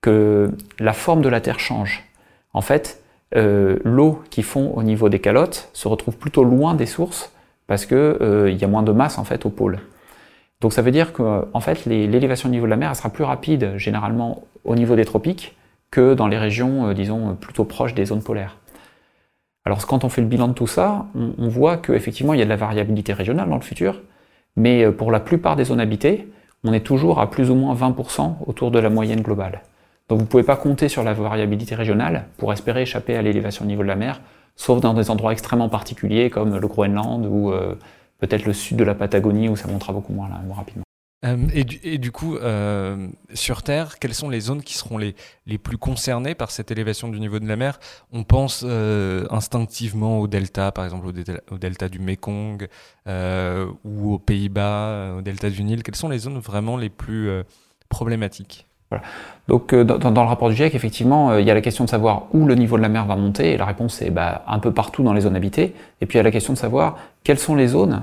que 0.00 0.50
la 0.78 0.92
forme 0.92 1.22
de 1.22 1.28
la 1.28 1.40
Terre 1.40 1.58
change. 1.58 2.04
En 2.52 2.60
fait, 2.60 3.02
euh, 3.34 3.78
l'eau 3.84 4.22
qui 4.30 4.42
fond 4.42 4.72
au 4.74 4.82
niveau 4.82 5.08
des 5.08 5.18
calottes 5.18 5.70
se 5.72 5.88
retrouve 5.88 6.16
plutôt 6.16 6.44
loin 6.44 6.74
des 6.74 6.86
sources 6.86 7.32
parce 7.66 7.86
qu'il 7.86 7.96
euh, 7.96 8.50
y 8.50 8.64
a 8.64 8.68
moins 8.68 8.82
de 8.82 8.92
masse 8.92 9.18
en 9.18 9.24
fait 9.24 9.46
au 9.46 9.50
pôle. 9.50 9.78
Donc 10.60 10.72
ça 10.72 10.82
veut 10.82 10.90
dire 10.90 11.12
que 11.12 11.46
en 11.52 11.60
fait 11.60 11.86
l'élévation 11.86 12.48
du 12.48 12.56
niveau 12.56 12.66
de 12.66 12.70
la 12.70 12.76
mer 12.76 12.94
sera 12.94 13.08
plus 13.08 13.24
rapide 13.24 13.72
généralement 13.78 14.44
au 14.64 14.74
niveau 14.74 14.94
des 14.94 15.04
tropiques 15.04 15.56
que 15.90 16.14
dans 16.14 16.28
les 16.28 16.38
régions, 16.38 16.92
disons, 16.92 17.34
plutôt 17.34 17.64
proches 17.64 17.94
des 17.94 18.06
zones 18.06 18.22
polaires. 18.22 18.56
Alors 19.64 19.86
quand 19.86 20.04
on 20.04 20.08
fait 20.08 20.20
le 20.20 20.26
bilan 20.26 20.48
de 20.48 20.54
tout 20.54 20.66
ça, 20.66 21.06
on, 21.14 21.48
voit 21.48 21.76
qu'effectivement 21.76 22.34
il 22.34 22.40
y 22.40 22.42
a 22.42 22.44
de 22.44 22.50
la 22.50 22.56
variabilité 22.56 23.12
régionale 23.12 23.48
dans 23.48 23.56
le 23.56 23.62
futur, 23.62 24.00
mais 24.56 24.84
euh, 24.84 24.92
pour 24.92 25.12
la 25.12 25.20
plupart 25.20 25.56
des 25.56 25.64
zones 25.64 25.80
habitées, 25.80 26.28
on 26.64 26.72
est 26.72 26.80
toujours 26.80 27.20
à 27.20 27.30
plus 27.30 27.50
ou 27.50 27.54
moins 27.54 27.74
20% 27.74 28.36
autour 28.46 28.70
de 28.70 28.78
la 28.78 28.90
moyenne 28.90 29.20
globale. 29.20 29.62
Donc 30.08 30.18
vous 30.18 30.24
ne 30.24 30.28
pouvez 30.28 30.42
pas 30.42 30.56
compter 30.56 30.88
sur 30.88 31.04
la 31.04 31.14
variabilité 31.14 31.74
régionale 31.74 32.26
pour 32.38 32.52
espérer 32.52 32.82
échapper 32.82 33.16
à 33.16 33.22
l'élévation 33.22 33.64
du 33.64 33.68
niveau 33.70 33.82
de 33.82 33.88
la 33.88 33.96
mer, 33.96 34.20
sauf 34.56 34.80
dans 34.80 34.94
des 34.94 35.10
endroits 35.10 35.32
extrêmement 35.32 35.68
particuliers 35.68 36.28
comme 36.28 36.56
le 36.56 36.68
Groenland 36.68 37.24
ou 37.26 37.52
euh, 37.52 37.74
peut-être 38.18 38.44
le 38.44 38.52
sud 38.52 38.76
de 38.76 38.84
la 38.84 38.94
Patagonie 38.94 39.48
où 39.48 39.56
ça 39.56 39.68
montera 39.68 39.92
beaucoup 39.92 40.12
moins, 40.12 40.28
rapidement. 40.54 40.84
Euh, 41.24 41.36
et, 41.54 41.98
du, 41.98 42.10
coup, 42.10 42.36
euh, 42.36 43.06
sur 43.32 43.62
Terre, 43.62 43.98
quelles 44.00 44.14
sont 44.14 44.28
les 44.28 44.40
zones 44.40 44.62
qui 44.62 44.74
seront 44.76 44.98
les, 44.98 45.14
les, 45.46 45.56
plus 45.56 45.78
concernées 45.78 46.34
par 46.34 46.50
cette 46.50 46.70
élévation 46.70 47.08
du 47.08 47.20
niveau 47.20 47.38
de 47.38 47.46
la 47.46 47.56
mer? 47.56 47.78
On 48.12 48.24
pense 48.24 48.64
euh, 48.66 49.24
instinctivement 49.30 50.18
au 50.18 50.26
delta, 50.26 50.72
par 50.72 50.84
exemple 50.84 51.06
au, 51.06 51.58
delta 51.58 51.88
du 51.88 52.00
Mekong 52.00 52.66
ou 53.06 54.14
aux 54.14 54.18
Pays-Bas, 54.18 55.14
au 55.18 55.22
delta 55.22 55.48
du 55.48 55.62
Nil. 55.62 55.82
Quelles 55.82 55.96
sont 55.96 56.08
les 56.08 56.18
zones 56.18 56.38
vraiment 56.38 56.76
les 56.76 56.90
plus 56.90 57.30
problématiques? 57.88 58.66
Voilà. 58.90 59.04
Donc 59.48 59.74
dans, 59.74 59.98
dans, 59.98 60.22
le 60.22 60.28
rapport 60.28 60.50
du 60.50 60.56
GIEC, 60.56 60.74
effectivement, 60.74 61.38
il 61.38 61.46
y 61.46 61.50
a 61.50 61.54
la 61.54 61.62
question 61.62 61.84
de 61.84 61.88
savoir 61.88 62.24
où 62.32 62.46
le 62.46 62.56
niveau 62.56 62.76
de 62.76 62.82
la 62.82 62.88
mer 62.88 63.06
va 63.06 63.16
monter, 63.16 63.52
et 63.52 63.56
la 63.56 63.64
réponse 63.64 64.02
est 64.02 64.10
bah, 64.10 64.44
un 64.48 64.58
peu 64.58 64.72
partout 64.72 65.02
dans 65.02 65.12
les 65.12 65.22
zones 65.22 65.36
habitées. 65.36 65.74
Et 66.00 66.06
puis 66.06 66.16
il 66.16 66.18
y 66.18 66.20
a 66.20 66.24
la 66.24 66.32
question 66.32 66.52
de 66.52 66.58
savoir 66.58 66.98
quelles 67.22 67.38
sont 67.38 67.54
les 67.54 67.68
zones 67.68 68.02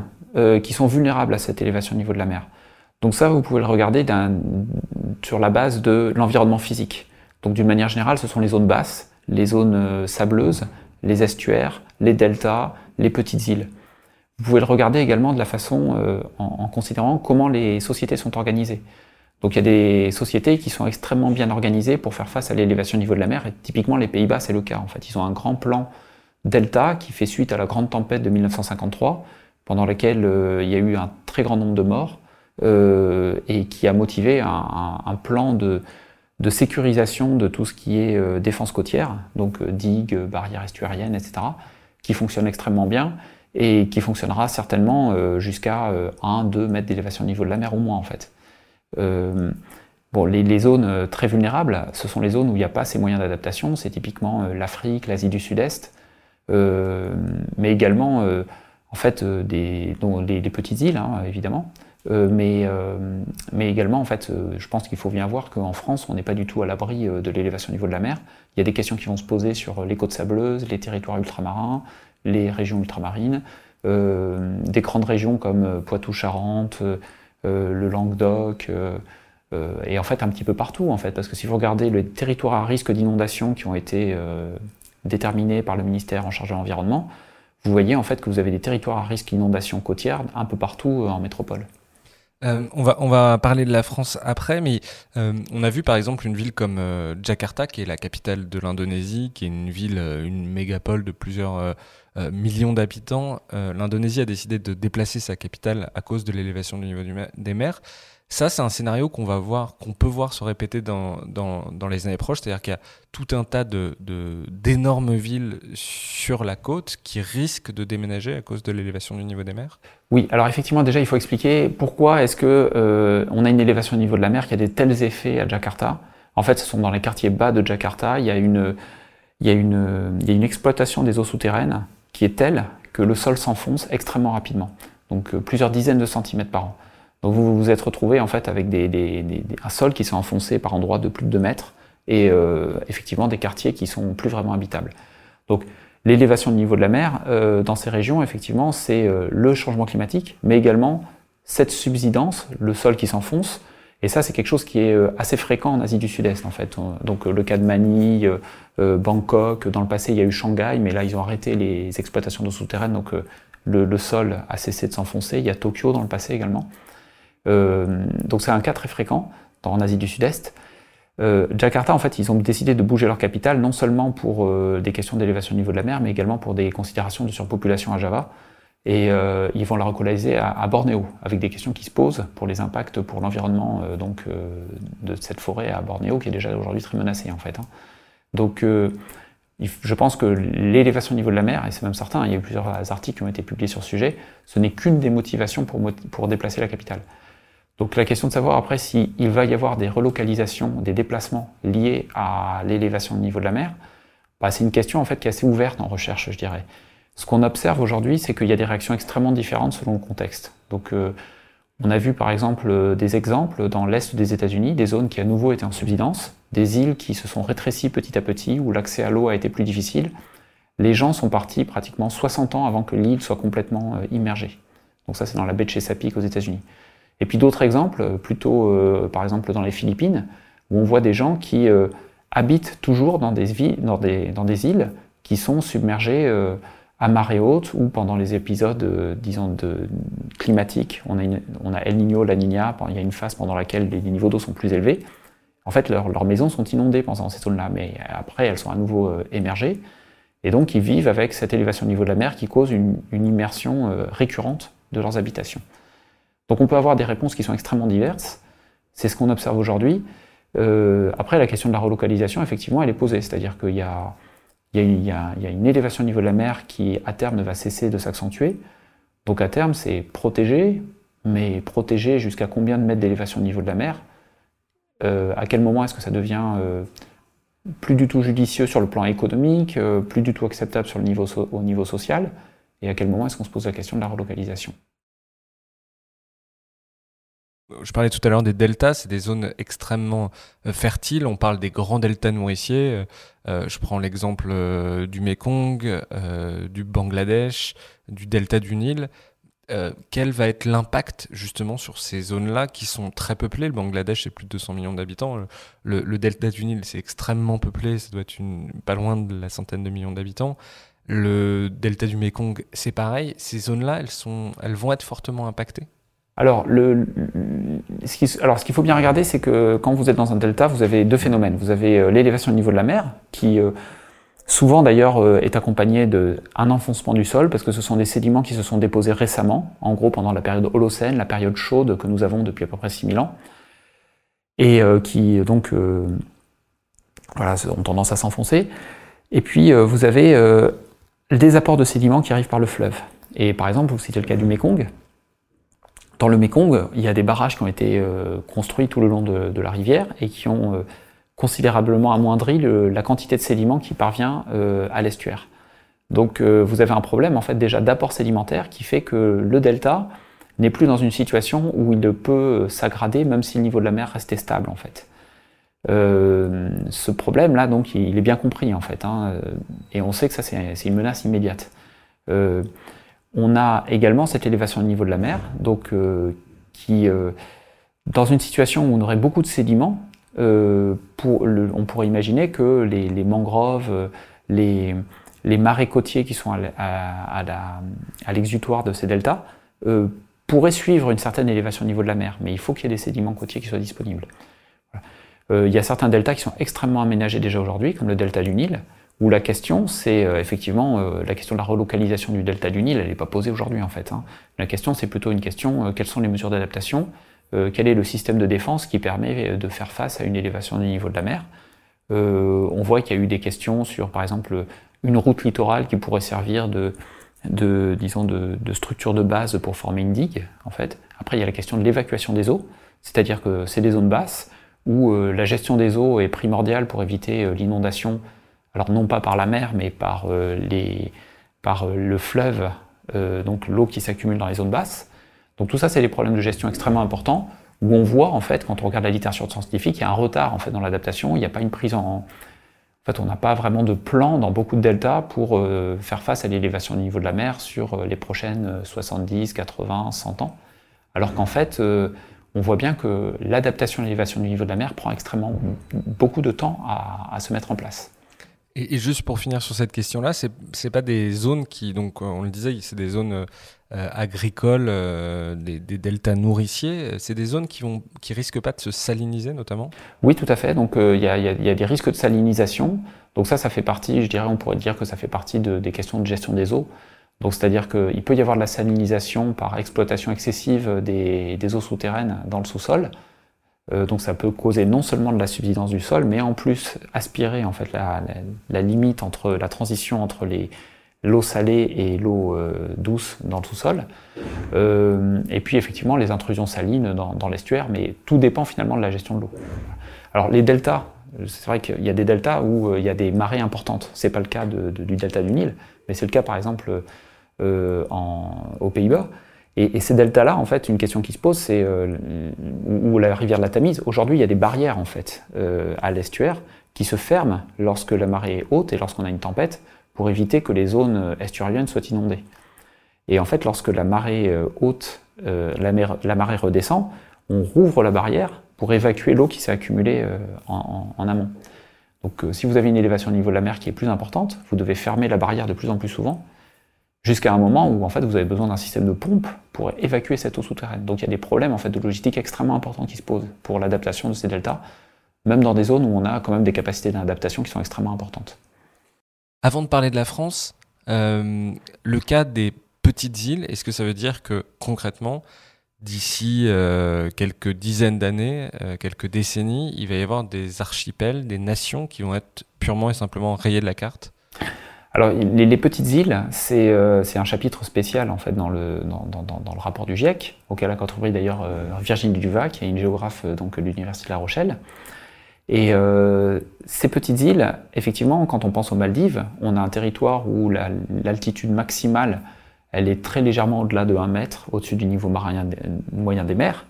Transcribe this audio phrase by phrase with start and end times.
[0.63, 2.47] qui sont vulnérables à cette élévation du niveau de la mer.
[3.01, 4.05] Donc ça, vous pouvez le regarder
[5.23, 7.07] sur la base de l'environnement physique.
[7.43, 10.65] Donc d'une manière générale, ce sont les zones basses, les zones euh, sableuses,
[11.03, 13.69] les estuaires, les deltas, les petites îles.
[14.37, 18.37] Vous pouvez le regarder également de la façon euh, en, considérant comment les sociétés sont
[18.37, 18.81] organisées.
[19.41, 22.53] Donc il y a des sociétés qui sont extrêmement bien organisées pour faire face à
[22.53, 24.77] l'élévation du niveau de la mer, et typiquement les Pays-Bas, c'est le cas.
[24.77, 25.89] En fait, ils ont un grand plan
[26.45, 29.25] delta qui fait suite à la grande tempête de 1953,
[29.65, 32.19] pendant laquelle euh, il y a eu un très grand nombre de morts.
[32.61, 35.81] Euh, et qui a motivé un, plan de,
[36.49, 41.33] sécurisation de tout ce qui est euh, défense côtière, donc euh, digues, barrières estuariennes, etc.,
[42.03, 43.13] qui fonctionne extrêmement bien
[43.55, 47.97] et qui fonctionnera certainement jusqu'à 1-2 mètres d'élévation au niveau de la mer au moins
[47.97, 48.31] en fait.
[48.95, 52.99] bon, les, zones très vulnérables, ce sont les zones où il n'y a pas ces
[52.99, 55.91] moyens d'adaptation, c'est typiquement l'Afrique, l'Asie du Sud-Est,
[56.47, 58.23] mais également
[58.91, 59.97] en fait des,
[60.27, 61.73] des, petites îles hein, évidemment.
[62.07, 62.97] Euh, mais, euh,
[63.51, 66.23] mais également, en fait, euh, je pense qu'il faut bien voir qu'en France, on n'est
[66.23, 68.17] pas du tout à l'abri de l'élévation au niveau de la mer.
[68.55, 71.17] Il y a des questions qui vont se poser sur les côtes sableuses, les territoires
[71.17, 71.83] ultramarins,
[72.25, 73.41] les régions ultramarines,
[73.83, 76.81] des grandes régions comme Poitou-Charentes,
[77.43, 78.69] le Languedoc,
[79.85, 82.05] et en fait un petit peu partout, en fait, parce que si vous regardez les
[82.05, 84.17] territoires à risque d'inondation qui ont été
[85.05, 87.07] déterminés par le ministère en charge de l'environnement,
[87.63, 90.57] vous voyez en fait que vous avez des territoires à risque d'inondation côtière un peu
[90.57, 91.65] partout en métropole.
[92.45, 94.79] Euh, on, va, on va parler de la France après, mais
[95.17, 98.47] euh, on a vu par exemple une ville comme euh, Jakarta, qui est la capitale
[98.47, 101.75] de l'Indonésie, qui est une ville, une mégapole de plusieurs
[102.31, 103.41] millions d'habitants.
[103.51, 107.01] L'Indonésie a décidé de déplacer sa capitale à cause de l'élévation du niveau
[107.37, 107.81] des mers.
[108.31, 111.87] Ça, c'est un scénario qu'on va voir, qu'on peut voir se répéter dans, dans, dans
[111.87, 112.41] les années proches.
[112.41, 112.79] C'est-à-dire qu'il y a
[113.11, 113.97] tout un tas de,
[114.49, 119.43] d'énormes villes sur la côte qui risquent de déménager à cause de l'élévation du niveau
[119.43, 119.79] des mers.
[120.11, 123.95] Oui, alors effectivement, déjà, il faut expliquer pourquoi est-ce que euh, on a une élévation
[123.95, 125.99] du niveau de la mer qui a des tels effets à Jakarta.
[126.35, 128.19] En fait, ce sont dans les quartiers bas de Jakarta.
[128.19, 128.73] Il y a une,
[130.43, 134.71] exploitation des eaux souterraines qui est telle que le sol s'enfonce extrêmement rapidement.
[135.11, 136.77] Donc euh, plusieurs dizaines de centimètres par an.
[137.21, 140.73] Donc vous vous êtes retrouvé en fait avec des, un sol qui s'est enfoncé par
[140.73, 141.73] endroits de plus de 2 mètres
[142.07, 144.91] et euh, effectivement des quartiers qui sont plus vraiment habitables.
[145.49, 145.65] Donc
[146.05, 149.85] l'élévation du niveau de la mer euh, dans ces régions, effectivement, c'est euh, le changement
[149.85, 151.03] climatique, mais également
[151.43, 153.61] cette subsidence, le sol qui s'enfonce.
[154.01, 156.77] Et ça, c'est quelque chose qui est assez fréquent en Asie du Sud-Est, en fait.
[157.03, 158.31] Donc le cas de Manille,
[158.77, 161.89] Bangkok, dans le passé, il y a eu Shanghai, mais là, ils ont arrêté les
[161.99, 163.11] exploitations d'eau souterraine, donc
[163.65, 165.39] le, le, sol a cessé de s'enfoncer.
[165.39, 166.69] Il y a Tokyo dans le passé également.
[167.47, 169.31] Euh, donc c'est un cas très fréquent
[169.63, 170.53] en Asie du Sud-Est.
[171.19, 174.79] Euh, Jakarta, en fait, ils ont décidé de bouger leur capitale, non seulement pour euh,
[174.81, 177.93] des questions d'élévation au niveau de la mer, mais également pour des considérations de surpopulation
[177.93, 178.31] à Java.
[178.85, 179.09] Et
[179.55, 183.01] ils vont la relocaliser à, Bornéo, avec des questions qui se posent pour les impacts
[183.01, 184.23] pour l'environnement donc
[185.03, 187.59] de cette forêt à Bornéo, qui est déjà aujourd'hui très menacée, en fait.
[187.59, 187.65] Hein.
[188.33, 188.63] Donc,
[189.59, 192.35] je pense que l'élévation au niveau de la mer, et c'est même certain, il y
[192.35, 195.09] a eu plusieurs articles qui ont été publiés sur ce sujet, ce n'est qu'une des
[195.09, 197.01] motivations pour déplacer la capitale.
[197.79, 202.07] Donc la question de savoir après s'il va y avoir des relocalisations, des déplacements liés
[202.13, 203.73] à l'élévation du niveau de la mer,
[204.41, 206.65] bah, c'est une question en fait qui est assez ouverte en recherche, je dirais.
[207.15, 210.53] Ce qu'on observe aujourd'hui, c'est qu'il y a des réactions extrêmement différentes selon le contexte.
[210.69, 211.11] Donc euh,
[211.81, 215.21] on a vu par exemple euh, des exemples dans l'est des États-Unis, des zones qui
[215.21, 218.71] à nouveau étaient en subsidence, des îles qui se sont rétrécies petit à petit, où
[218.73, 220.11] l'accès à l'eau a été plus difficile.
[220.79, 224.57] Les gens sont partis pratiquement 60 ans avant que l'île soit complètement euh, immergée.
[225.07, 226.59] Donc ça c'est dans la baie de Chesapeake aux États-Unis.
[227.19, 230.27] Et puis d'autres exemples, plutôt euh, par exemple dans les Philippines,
[230.71, 231.87] où on voit des gens qui euh,
[232.31, 234.91] habitent toujours dans des, des, dans des, îles
[235.23, 236.55] qui sont submergées euh,
[236.99, 239.89] à marée haute ou pendant les épisodes, disons, de,
[240.37, 241.01] climatiques.
[241.07, 241.23] On a,
[241.63, 244.29] on a El Niño, La Niña, il y a une phase pendant laquelle les niveaux
[244.29, 244.99] d'eau sont plus élevés.
[245.65, 249.13] En fait, leurs maisons sont inondées pendant ces zones-là, mais après, elles sont à nouveau
[249.31, 249.79] émergées.
[250.43, 253.01] Et donc, ils vivent avec cette élévation au niveau de la mer qui cause une,
[253.11, 255.61] immersion euh, récurrente de leurs habitations.
[256.49, 258.41] Donc, on peut avoir des réponses qui sont extrêmement diverses.
[258.93, 260.03] C'est ce qu'on observe aujourd'hui.
[260.57, 263.21] Euh, après, la question de la relocalisation, effectivement, elle est posée.
[263.21, 264.15] C'est-à-dire qu'il y, a,
[264.73, 268.59] une élévation au niveau de la mer qui, à terme, ne va cesser de s'accentuer.
[269.25, 270.81] Donc, à terme, c'est protéger,
[271.23, 274.01] mais protéger jusqu'à combien de mètres d'élévation au niveau de la mer?
[275.03, 276.55] Euh, À quel moment est-ce que ça devient
[277.81, 281.05] plus du tout judicieux sur le plan économique, euh, plus du tout acceptable sur le
[281.51, 282.31] au niveau social,
[282.81, 284.73] et à quel moment est-ce qu'on se pose la question de la relocalisation?
[287.83, 290.31] Je parlais tout à l'heure des deltas, c'est des zones extrêmement
[290.65, 291.27] euh, fertiles.
[291.27, 293.05] On parle des grands deltas nourriciers.
[293.47, 296.05] Euh, je prends l'exemple du Mekong,
[296.69, 297.73] du Bangladesh,
[298.07, 299.09] du delta du Nil.
[299.71, 303.67] Euh, quel va être l'impact justement sur ces zones-là qui sont très peuplées?
[303.67, 305.45] Le Bangladesh, c'est plus de 200 millions d'habitants.
[305.83, 308.35] Le, delta du Nil, c'est extrêmement peuplé, ça doit être
[308.85, 310.57] pas loin de la centaine de millions d'habitants.
[311.05, 313.35] Le delta du Mekong, c'est pareil.
[313.37, 314.09] Ces zones-là, elles,
[314.61, 315.87] elles vont être fortement impactées?
[316.39, 316.65] Alors,
[318.05, 321.03] ce qu'il faut bien regarder, c'est que quand vous êtes dans un delta, vous avez
[321.03, 321.57] deux phénomènes.
[321.57, 323.71] Vous avez euh, l'élévation au niveau de la mer, qui euh,
[324.49, 328.41] souvent d'ailleurs euh, est accompagné d'un enfoncement du sol, parce que ce sont des sédiments
[328.41, 332.07] qui se sont déposés récemment, en gros pendant la période Holocène, la période chaude que
[332.07, 333.35] nous avons depuis à peu près 6000 ans,
[334.57, 336.07] et euh, qui donc euh,
[337.35, 338.67] voilà, ont tendance à s'enfoncer.
[339.31, 340.35] Et puis vous avez
[341.29, 342.95] des apports de sédiments qui arrivent par le fleuve.
[343.35, 344.87] Et par exemple, vous citez le cas du Mekong.
[346.19, 348.03] Dans le Mekong, il y a des barrages qui ont été
[348.53, 350.83] construits tout le long de, la rivière et qui ont
[351.39, 355.47] considérablement amoindri la quantité de sédiments qui parvient euh, à l'estuaire.
[356.09, 359.61] Donc euh, vous avez un problème en fait déjà d'apport sédimentaire qui fait que le
[359.61, 360.09] delta
[360.57, 363.91] n'est plus dans une situation où il peut s'aggrader même si le niveau de la
[363.91, 365.07] mer restait stable en fait.
[365.89, 369.35] Euh, ce problème là donc il est bien compris en fait hein,
[369.93, 371.71] et on sait que ça c'est une menace immédiate.
[373.35, 375.93] On a également cette élévation du niveau de la mer donc
[376.73, 377.07] qui
[378.07, 383.23] dans une situation où on aurait beaucoup de sédiments euh, on pourrait imaginer que les,
[383.23, 384.07] mangroves, euh,
[384.47, 387.43] les, marais côtiers qui sont à,
[388.31, 389.45] l'exutoire de ces deltas
[389.85, 390.07] euh,
[390.47, 392.87] pourraient suivre une certaine élévation au niveau de la mer, mais il faut qu'il y
[392.87, 394.25] ait des sédiments côtiers qui soient disponibles.
[395.51, 398.53] il y a certains deltas qui sont extrêmement aménagés déjà aujourd'hui, comme le delta du
[398.53, 398.79] Nil,
[399.19, 403.09] où la question, c'est effectivement la question de la relocalisation du delta du Nil, elle
[403.09, 404.13] n'est pas posée aujourd'hui en fait.
[404.13, 404.23] Hein.
[404.57, 407.09] La question, c'est plutôt une question, quelles sont les mesures d'adaptation
[407.53, 410.77] euh, quel est le système de défense qui permet de faire face à une élévation
[410.77, 411.45] du niveau de la mer.
[412.11, 414.65] Euh, on voit qu'il y a eu des questions sur, par exemple,
[415.03, 416.93] une route littorale qui pourrait servir de,
[417.99, 420.99] disons, de, structure de base pour former une digue, en fait.
[421.19, 422.67] Après, il y a la question de l'évacuation des eaux,
[423.01, 424.51] c'est-à-dire que c'est des zones basses
[424.85, 428.21] où euh, la gestion des eaux est primordiale pour éviter l'inondation,
[428.73, 431.11] alors non pas par la mer, mais par, les,
[431.61, 432.69] par le fleuve,
[433.13, 435.09] donc l'eau qui s'accumule dans les zones basses.
[435.57, 437.49] Donc tout ça, c'est des problèmes de gestion extrêmement importants,
[437.81, 440.13] où on voit, en fait, quand on regarde la littérature scientifique, il y a un
[440.13, 442.25] retard, en fait, dans l'adaptation, il n'y a pas une prise en...
[443.05, 446.21] En fait, on n'a pas vraiment de plan dans beaucoup de deltas pour euh, faire
[446.21, 450.41] face à l'élévation du niveau de la mer sur euh, les prochaines 70, 80, 100
[450.41, 450.57] ans.
[451.15, 452.09] Alors qu'en fait, euh,
[452.55, 455.53] on voit bien que l'adaptation à l'élévation du niveau de la mer prend extrêmement
[455.93, 458.11] beaucoup de temps à, se mettre en place.
[458.79, 460.51] Et, juste pour finir sur cette question-là, c'est
[460.83, 463.45] n'est pas des zones qui, donc on le disait, c'est des zones
[463.91, 468.79] euh, agricoles, euh, des, deltas nourriciers, c'est des zones qui vont, qui risquent pas de
[468.79, 469.89] se saliniser notamment?
[470.23, 470.73] Oui, tout à fait.
[470.75, 472.99] Donc euh, il y, a, des risques de salinisation.
[473.35, 475.91] Donc ça, ça fait partie, je dirais, on pourrait dire que ça fait partie des
[475.91, 476.87] questions de gestion des eaux.
[477.41, 482.37] Donc c'est-à-dire qu'il peut y avoir de la salinisation par exploitation excessive des, eaux souterraines
[482.45, 483.11] dans le sous-sol.
[483.91, 487.65] Donc ça peut causer non seulement de la subsidence du sol, mais en plus aspirer
[487.65, 490.69] en fait la limite entre la transition entre les,
[491.23, 494.05] l'eau salée et l'eau euh, douce dans le sous-sol.
[494.73, 499.11] Euh, et puis effectivement les intrusions salines dans, l'estuaire, mais tout dépend finalement de la
[499.11, 499.51] gestion de l'eau.
[500.33, 501.05] Alors les deltas,
[501.45, 504.09] c'est vrai qu'il y a des deltas où euh, il y a des marées importantes.
[504.13, 505.75] C'est pas le cas du delta du Nil,
[506.07, 507.03] mais c'est le cas par exemple
[507.59, 509.27] aux Pays-Bas.
[509.81, 511.85] Et, ces deltas-là, en fait, une question qui se pose, c'est
[512.85, 514.03] où, la rivière de la Tamise.
[514.05, 515.41] Aujourd'hui, il y a des barrières en fait
[516.01, 516.61] à l'estuaire
[516.93, 519.81] qui se ferment lorsque la marée est haute et lorsqu'on a une tempête
[520.13, 522.43] pour éviter que les zones estuariennes soient inondées.
[523.29, 527.05] Et en fait, lorsque la marée euh, haute, euh, la, marée redescend,
[527.49, 531.49] on rouvre la barrière pour évacuer l'eau qui s'est accumulée euh, en, amont.
[532.23, 534.57] Donc si vous avez une élévation au niveau de la mer qui est plus importante,
[534.69, 536.43] vous devez fermer la barrière de plus en plus souvent.
[537.23, 540.37] Jusqu'à un moment où en fait vous avez besoin d'un système de pompe pour évacuer
[540.37, 541.05] cette eau souterraine.
[541.05, 543.47] Donc il y a des problèmes en fait de logistique extrêmement importants qui se posent
[543.63, 544.81] pour l'adaptation de ces deltas,
[545.45, 548.13] même dans des zones où on a quand même des capacités d'adaptation qui sont extrêmement
[548.13, 548.57] importantes.
[549.61, 550.73] Avant de parler de la France,
[551.09, 555.43] euh, le cas des petites îles, est-ce que ça veut dire que concrètement,
[556.01, 561.57] d'ici euh, quelques dizaines d'années, euh, quelques décennies, il va y avoir des archipels, des
[561.57, 564.31] nations qui vont être purement et simplement rayées de la carte?
[565.11, 569.01] Alors, les, petites îles, euh, c'est un chapitre spécial en fait dans le,
[569.77, 571.67] rapport du GIEC, auquel a contribué d'ailleurs
[571.99, 574.77] Virginie Duva, qui est une géographe donc, de l'Université de La Rochelle.
[575.67, 575.93] Et
[576.85, 581.71] ces petites îles, effectivement, quand on pense aux Maldives, on a un territoire où l'altitude
[581.71, 582.41] maximale
[582.91, 586.85] elle est très légèrement au-delà de 1 mètre au-dessus du niveau moyen des mers.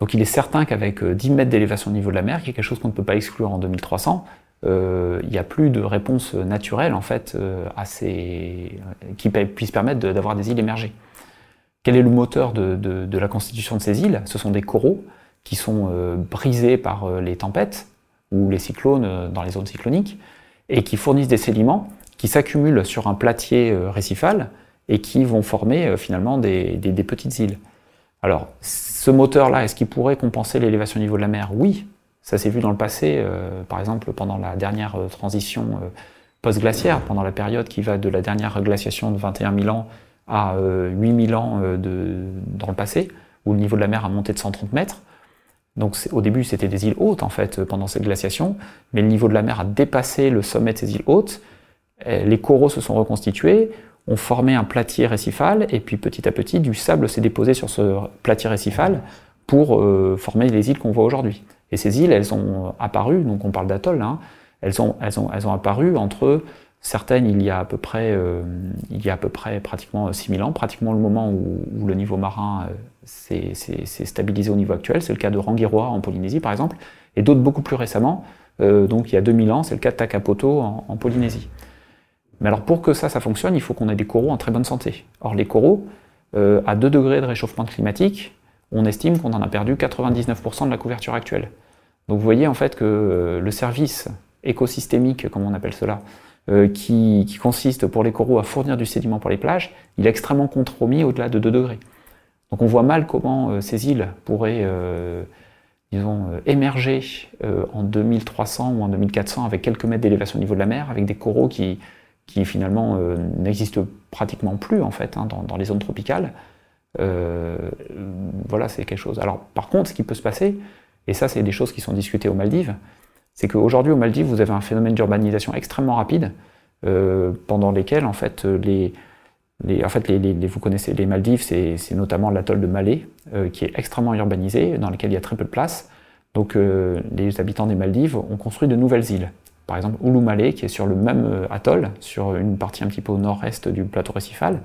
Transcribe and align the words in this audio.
Donc 0.00 0.14
il 0.14 0.20
est 0.20 0.26
certain 0.26 0.64
qu'avec 0.64 1.02
10 1.02 1.30
euh, 1.30 1.34
mètres 1.34 1.50
d'élévation 1.50 1.90
au 1.90 1.94
niveau 1.94 2.10
de 2.10 2.16
la 2.16 2.22
mer, 2.22 2.42
qui 2.42 2.50
est 2.50 2.52
quelque 2.52 2.64
chose 2.64 2.78
qu'on 2.78 2.88
ne 2.88 2.92
peut 2.92 3.04
pas 3.04 3.16
exclure 3.16 3.52
en 3.52 3.58
2300, 3.58 4.24
euh, 4.26 4.28
il 4.64 5.28
n'y 5.28 5.38
a 5.38 5.44
plus 5.44 5.70
de 5.70 5.80
réponse 5.80 6.34
naturelle 6.34 6.94
en 6.94 7.00
fait 7.00 7.34
euh, 7.34 7.68
ces... 7.84 8.80
qui 9.16 9.28
puisse 9.30 9.70
permettre 9.70 10.00
d'avoir 10.00 10.36
des 10.36 10.50
îles 10.50 10.58
émergées. 10.58 10.92
Quel 11.82 11.96
est 11.96 12.02
le 12.02 12.10
moteur 12.10 12.52
de, 12.52 13.18
la 13.18 13.28
constitution 13.28 13.76
de 13.76 13.82
ces 13.82 14.02
îles? 14.02 14.22
Ce 14.24 14.38
sont 14.38 14.50
des 14.50 14.62
coraux 14.62 15.04
qui 15.42 15.54
sont 15.54 16.16
brisés 16.30 16.78
par 16.78 17.20
les 17.20 17.36
tempêtes 17.36 17.88
ou 18.32 18.48
les 18.48 18.58
cyclones 18.58 19.30
dans 19.30 19.42
les 19.42 19.50
zones 19.50 19.66
cycloniques 19.66 20.18
et 20.70 20.82
qui 20.82 20.96
fournissent 20.96 21.28
des 21.28 21.36
sédiments 21.36 21.88
qui 22.16 22.26
s'accumulent 22.26 22.86
sur 22.86 23.06
un 23.06 23.14
platier 23.14 23.76
récifal 23.76 24.48
et 24.88 25.00
qui 25.00 25.24
vont 25.24 25.42
former 25.42 25.86
euh, 25.86 25.96
finalement 25.96 26.38
des, 26.38 26.78
petites 27.06 27.38
îles. 27.38 27.58
Alors, 28.22 28.48
ce 28.60 29.10
moteur-là, 29.10 29.64
est-ce 29.64 29.74
qu'il 29.74 29.86
pourrait 29.86 30.16
compenser 30.16 30.58
l'élévation 30.58 30.98
au 30.98 31.02
niveau 31.02 31.16
de 31.16 31.22
la 31.22 31.28
mer? 31.28 31.50
Oui, 31.52 31.86
ça 32.24 32.38
s'est 32.38 32.50
vu 32.50 32.60
dans 32.60 32.70
le 32.70 32.76
passé, 32.76 33.18
euh, 33.18 33.62
par 33.62 33.78
exemple 33.78 34.12
pendant 34.12 34.38
la 34.38 34.56
dernière 34.56 34.96
euh, 34.96 35.08
transition 35.08 35.78
post-glaciaire, 36.42 37.00
pendant 37.02 37.22
la 37.22 37.32
période 37.32 37.68
qui 37.68 37.82
va 37.82 37.98
de 37.98 38.08
la 38.08 38.20
dernière 38.20 38.60
glaciation 38.62 39.12
de 39.12 39.18
21 39.18 39.56
000 39.56 39.68
ans 39.68 39.86
à 40.26 40.56
8 40.58 41.26
000 41.26 41.40
ans 41.40 41.60
dans 41.78 42.66
le 42.66 42.74
passé, 42.74 43.08
où 43.46 43.52
le 43.52 43.58
niveau 43.58 43.76
de 43.76 43.80
la 43.80 43.88
mer 43.88 44.04
a 44.04 44.08
monté 44.08 44.32
de 44.32 44.38
130 44.38 44.72
mètres. 44.72 45.02
Donc 45.76 45.96
au 46.12 46.20
début, 46.20 46.44
c'était 46.44 46.68
des 46.68 46.86
îles 46.86 46.94
hautes 46.98 47.22
en 47.22 47.30
fait 47.30 47.64
pendant 47.64 47.86
cette 47.86 48.02
glaciation, 48.02 48.56
mais 48.92 49.00
le 49.00 49.08
niveau 49.08 49.28
de 49.28 49.34
la 49.34 49.42
mer 49.42 49.60
a 49.60 49.64
dépassé 49.64 50.28
le 50.28 50.42
sommet 50.42 50.74
de 50.74 50.78
ces 50.78 50.94
îles 50.94 51.02
hautes. 51.06 51.40
Les 52.06 52.38
coraux 52.38 52.68
se 52.68 52.82
sont 52.82 52.94
reconstitués, 52.94 53.70
on 54.06 54.16
formait 54.16 54.54
un 54.54 54.64
platier 54.64 55.06
récifal, 55.06 55.66
et 55.70 55.80
puis 55.80 55.96
petit 55.96 56.28
à 56.28 56.32
petit, 56.32 56.60
du 56.60 56.74
sable 56.74 57.08
s'est 57.08 57.22
déposé 57.22 57.54
sur 57.54 57.70
ce 57.70 57.98
platier 58.22 58.50
récifal 58.50 59.00
pour 59.46 59.80
euh, 59.80 60.16
former 60.18 60.48
les 60.48 60.70
îles 60.70 60.78
qu'on 60.78 60.90
voit 60.90 61.04
aujourd'hui. 61.04 61.42
Et 61.74 61.76
ces 61.76 62.00
îles, 62.00 62.12
elles 62.12 62.32
ont 62.32 62.74
apparu, 62.78 63.22
donc 63.22 63.44
on 63.44 63.50
parle 63.50 63.66
d'atoll, 63.66 64.00
hein, 64.00 64.18
elles, 64.60 64.80
ont, 64.80 64.96
apparu 65.52 65.96
entre 65.96 66.42
certaines 66.80 67.26
il 67.26 67.42
y 67.42 67.50
a 67.50 67.58
à 67.58 67.64
peu 67.64 67.76
près, 67.76 68.12
euh, 68.12 68.42
il 68.90 69.04
y 69.04 69.10
a 69.10 69.14
à 69.14 69.16
peu 69.16 69.28
près 69.28 69.58
pratiquement 69.58 70.12
6000 70.12 70.42
ans, 70.42 70.52
pratiquement 70.52 70.92
le 70.92 71.00
moment 71.00 71.30
où, 71.30 71.86
le 71.86 71.94
niveau 71.94 72.16
marin 72.16 72.68
euh, 72.70 72.74
s'est 73.04 74.04
stabilisé 74.06 74.50
au 74.50 74.56
niveau 74.56 74.72
actuel. 74.72 75.02
C'est 75.02 75.12
le 75.12 75.18
cas 75.18 75.30
de 75.30 75.38
Rangiroa 75.38 75.86
en 75.86 76.00
Polynésie 76.00 76.40
par 76.40 76.52
exemple, 76.52 76.76
et 77.16 77.22
d'autres 77.22 77.40
beaucoup 77.40 77.62
plus 77.62 77.76
récemment, 77.76 78.24
donc 78.60 79.10
il 79.10 79.16
y 79.16 79.18
a 79.18 79.20
2000 79.20 79.50
ans, 79.50 79.62
c'est 79.64 79.74
le 79.74 79.80
cas 79.80 79.90
de 79.90 79.96
Takapoto 79.96 80.60
en 80.60 80.96
Polynésie. 80.96 81.48
Mais 82.40 82.48
alors 82.48 82.62
pour 82.62 82.82
que 82.82 82.92
ça, 82.92 83.08
ça 83.08 83.20
fonctionne, 83.20 83.54
il 83.54 83.60
faut 83.60 83.74
qu'on 83.74 83.88
ait 83.88 83.96
des 83.96 84.06
coraux 84.06 84.30
en 84.30 84.36
très 84.36 84.52
bonne 84.52 84.64
santé. 84.64 85.04
Or 85.20 85.34
les 85.34 85.46
coraux, 85.46 85.86
euh, 86.36 86.62
à 86.66 86.74
2 86.74 86.90
degrés 86.90 87.20
de 87.20 87.26
réchauffement 87.26 87.64
climatique, 87.64 88.34
on 88.72 88.84
estime 88.84 89.18
qu'on 89.18 89.32
en 89.32 89.42
a 89.42 89.48
perdu 89.48 89.76
99% 89.76 90.66
de 90.66 90.70
la 90.70 90.78
couverture 90.78 91.14
actuelle. 91.14 91.50
Donc 92.08 92.18
vous 92.18 92.24
voyez 92.24 92.46
en 92.46 92.54
fait 92.54 92.76
que 92.76 92.84
euh, 92.84 93.40
le 93.40 93.50
service 93.50 94.08
écosystémique, 94.42 95.28
comme 95.30 95.44
on 95.44 95.54
appelle 95.54 95.72
cela, 95.72 96.00
euh, 96.50 96.68
qui, 96.68 97.38
consiste 97.40 97.86
pour 97.86 98.04
les 98.04 98.12
coraux 98.12 98.38
à 98.38 98.42
fournir 98.42 98.76
du 98.76 98.86
sédiment 98.86 99.18
pour 99.18 99.30
les 99.30 99.38
plages, 99.38 99.74
il 99.96 100.06
est 100.06 100.10
extrêmement 100.10 100.48
compromis 100.48 101.04
au-delà 101.04 101.28
de 101.28 101.38
2 101.38 101.50
degrés. 101.50 101.78
Donc 102.50 102.62
on 102.62 102.66
voit 102.66 102.82
mal 102.82 103.06
comment 103.06 103.60
ces 103.60 103.88
îles 103.88 104.08
pourraient, 104.24 104.64
disons, 105.90 106.26
émerger 106.46 107.00
en 107.72 107.82
2300 107.82 108.74
ou 108.76 108.82
en 108.82 108.88
2400 108.88 109.44
avec 109.44 109.62
quelques 109.62 109.84
mètres 109.86 110.02
d'élévation 110.02 110.38
au 110.38 110.40
niveau 110.40 110.54
de 110.54 110.60
la 110.60 110.66
mer, 110.66 110.88
avec 110.88 111.04
des 111.04 111.16
coraux 111.16 111.48
qui, 111.48 111.80
qui 112.26 112.44
finalement 112.44 112.96
euh, 112.96 113.16
n'existe 113.16 113.80
pratiquement 114.10 114.56
plus 114.56 114.82
en 114.82 114.90
fait 114.90 115.16
hein, 115.16 115.26
dans, 115.26 115.56
les 115.56 115.66
zones 115.66 115.78
tropicales. 115.78 116.32
Euh, 117.00 117.56
voilà, 118.48 118.68
c'est 118.68 118.84
quelque 118.84 118.98
chose. 118.98 119.18
Alors 119.18 119.40
par 119.54 119.68
contre, 119.68 119.90
ce 119.90 119.94
qui 119.94 120.02
peut 120.02 120.14
se 120.14 120.22
passer, 120.22 120.56
et 121.06 121.14
ça 121.14 121.28
c'est 121.28 121.42
des 121.42 121.52
choses 121.52 121.72
qui 121.72 121.80
sont 121.80 121.92
discutées 121.92 122.28
aux 122.28 122.34
Maldives, 122.34 122.74
c'est 123.34 123.48
qu'aujourd'hui 123.48 123.92
aux 123.92 123.96
Maldives, 123.96 124.26
vous 124.26 124.40
avez 124.40 124.52
un 124.52 124.60
phénomène 124.60 124.94
d'urbanisation 124.94 125.54
extrêmement 125.54 125.96
rapide, 125.96 126.32
euh, 126.86 127.32
pendant 127.46 127.72
lesquels 127.72 128.04
en 128.04 128.12
fait 128.12 128.46
vous 128.46 130.60
connaissez 130.60 130.94
les 130.94 131.06
Maldives, 131.06 131.42
c'est 131.42 131.94
notamment 131.94 132.30
l'atoll 132.30 132.60
de 132.60 132.66
Malé, 132.66 133.08
qui 133.52 133.64
est 133.64 133.72
extrêmement 133.76 134.14
urbanisé, 134.14 134.78
dans 134.78 134.90
lequel 134.90 135.10
il 135.10 135.14
y 135.14 135.16
a 135.16 135.20
très 135.20 135.36
peu 135.36 135.44
de 135.44 135.48
place. 135.48 135.90
Donc 136.34 136.56
les 136.56 137.40
habitants 137.40 137.66
des 137.66 137.74
Maldives 137.74 138.16
ont 138.16 138.36
construit 138.36 138.68
de 138.68 138.76
nouvelles 138.76 139.10
îles 139.10 139.30
par 139.66 139.76
exemple 139.76 139.96
Ulumale, 140.04 140.52
qui 140.52 140.64
est 140.64 140.68
sur 140.68 140.86
le 140.86 140.94
même 140.94 141.24
euh, 141.24 141.46
atoll, 141.50 141.90
sur 142.00 142.36
une 142.36 142.58
partie 142.58 142.84
un 142.84 142.88
petit 142.88 143.00
peu 143.00 143.12
au 143.12 143.18
nord-est 143.18 143.68
du 143.68 143.84
plateau 143.84 144.12
récifal. 144.12 144.60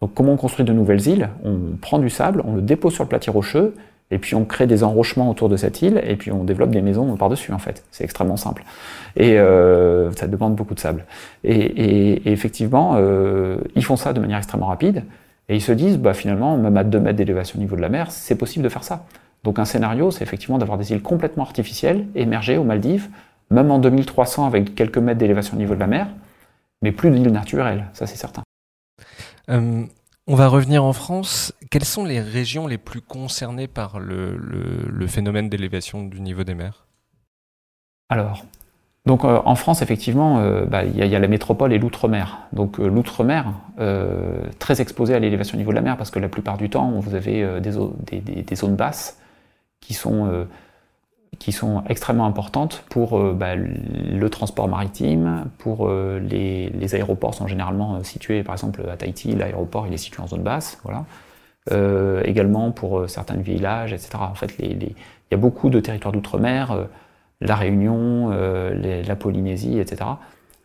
Donc 0.00 0.14
comment 0.14 0.32
on 0.32 0.36
construit 0.36 0.64
de 0.64 0.72
nouvelles 0.72 1.06
îles? 1.06 1.28
On 1.44 1.76
prend 1.80 1.98
du 1.98 2.10
sable, 2.10 2.42
on 2.44 2.56
le 2.56 2.62
dépose 2.62 2.94
sur 2.94 3.04
le 3.04 3.08
platier 3.08 3.32
rocheux, 3.32 3.74
et 4.10 4.18
puis 4.18 4.34
on 4.34 4.44
crée 4.44 4.66
des 4.66 4.82
enrochements 4.82 5.30
autour 5.30 5.48
de 5.48 5.56
cette 5.56 5.82
île, 5.82 6.00
et 6.04 6.16
puis 6.16 6.32
on 6.32 6.44
développe 6.44 6.70
des 6.70 6.82
maisons 6.82 7.16
par-dessus 7.16 7.52
en 7.52 7.58
fait. 7.58 7.84
C'est 7.90 8.04
extrêmement 8.04 8.36
simple. 8.36 8.64
Et 9.16 9.38
euh, 9.38 10.10
ça 10.12 10.26
demande 10.26 10.56
beaucoup 10.56 10.74
de 10.74 10.80
sable. 10.80 11.04
Et, 11.44 12.30
effectivement, 12.30 12.94
euh, 12.96 13.58
ils 13.76 13.84
font 13.84 13.96
ça 13.96 14.12
de 14.12 14.20
manière 14.20 14.38
extrêmement 14.38 14.66
rapide, 14.66 15.04
et 15.48 15.56
ils 15.56 15.62
se 15.62 15.72
disent, 15.72 15.98
bah, 15.98 16.14
finalement, 16.14 16.56
même 16.56 16.76
à 16.76 16.84
2 16.84 17.00
mètres 17.00 17.16
d'élévation 17.16 17.58
au 17.58 17.60
niveau 17.60 17.76
de 17.76 17.80
la 17.80 17.88
mer, 17.88 18.10
c'est 18.10 18.36
possible 18.36 18.64
de 18.64 18.68
faire 18.68 18.84
ça. 18.84 19.04
Donc 19.42 19.58
un 19.58 19.64
scénario, 19.64 20.10
c'est 20.10 20.22
effectivement 20.22 20.58
d'avoir 20.58 20.78
des 20.78 20.92
îles 20.92 21.02
complètement 21.02 21.44
artificielles, 21.44 22.06
émergées 22.14 22.58
aux 22.58 22.64
Maldives, 22.64 23.08
même 23.50 23.70
en 23.70 23.78
2300 23.78 24.46
avec 24.46 24.74
quelques 24.74 24.98
mètres 24.98 25.18
d'élévation 25.18 25.56
au 25.56 25.58
niveau 25.58 25.74
de 25.74 25.80
la 25.80 25.86
mer, 25.86 26.08
mais 26.82 26.92
plus 26.92 27.10
d'îles 27.10 27.32
naturelles, 27.32 27.86
ça 27.94 28.06
c'est 28.06 28.16
certain. 28.16 28.42
Euh, 29.50 29.82
on 30.30 30.36
va 30.36 30.46
revenir 30.46 30.84
en 30.84 30.92
France. 30.92 31.52
Quelles 31.72 31.84
sont 31.84 32.04
les 32.04 32.20
régions 32.20 32.68
les 32.68 32.78
plus 32.78 33.00
concernées 33.00 33.66
par 33.66 33.98
le, 33.98 35.06
phénomène 35.08 35.48
d'élévation 35.48 36.04
du 36.04 36.20
niveau 36.20 36.44
des 36.44 36.54
mers? 36.54 36.86
Alors, 38.08 38.44
donc 39.06 39.24
euh, 39.24 39.40
en 39.44 39.56
France, 39.56 39.82
effectivement, 39.82 40.38
euh, 40.38 40.66
bah, 40.66 40.84
il 40.84 40.96
y, 40.96 41.16
a 41.16 41.18
la 41.18 41.26
métropole 41.26 41.72
et 41.72 41.78
l'outre-mer. 41.78 42.38
Donc 42.52 42.78
l'outre-mer, 42.78 43.54
très 44.60 44.80
exposé 44.80 45.14
à 45.14 45.18
l'élévation 45.18 45.56
au 45.56 45.58
niveau 45.58 45.72
de 45.72 45.76
la 45.76 45.82
mer, 45.82 45.96
parce 45.96 46.12
que 46.12 46.20
la 46.20 46.28
plupart 46.28 46.58
du 46.58 46.70
temps, 46.70 46.92
vous 46.92 47.16
avez 47.16 47.60
des, 47.60 48.54
zones 48.54 48.76
basses 48.76 49.18
qui 49.80 49.94
sont 49.94 50.46
qui 51.40 51.52
sont 51.52 51.82
extrêmement 51.88 52.26
importantes 52.26 52.84
pour 52.90 53.18
euh, 53.18 53.32
bah, 53.32 53.56
le 53.56 54.28
transport 54.28 54.68
maritime, 54.68 55.46
pour 55.58 55.88
euh, 55.88 56.20
les, 56.20 56.94
aéroports 56.94 57.34
sont 57.34 57.46
généralement 57.46 57.96
euh, 57.96 58.02
situés, 58.04 58.44
par 58.44 58.54
exemple 58.54 58.82
à 58.88 58.96
Tahiti, 58.96 59.32
l'aéroport 59.32 59.86
il 59.86 59.94
est 59.94 59.96
situé 59.96 60.22
en 60.22 60.28
zone 60.28 60.42
basse, 60.42 60.78
voilà. 60.84 61.04
également 62.24 62.72
pour 62.72 63.08
certains 63.08 63.36
villages, 63.36 63.92
etc. 63.92 64.10
En 64.20 64.34
fait, 64.34 64.54
il 64.58 64.82
y 65.30 65.34
a 65.34 65.36
beaucoup 65.38 65.70
de 65.70 65.80
territoires 65.80 66.12
d'outre-mer, 66.12 66.86
la 67.40 67.56
Réunion, 67.56 68.30
la 68.30 69.16
Polynésie, 69.16 69.78
etc. 69.78 70.10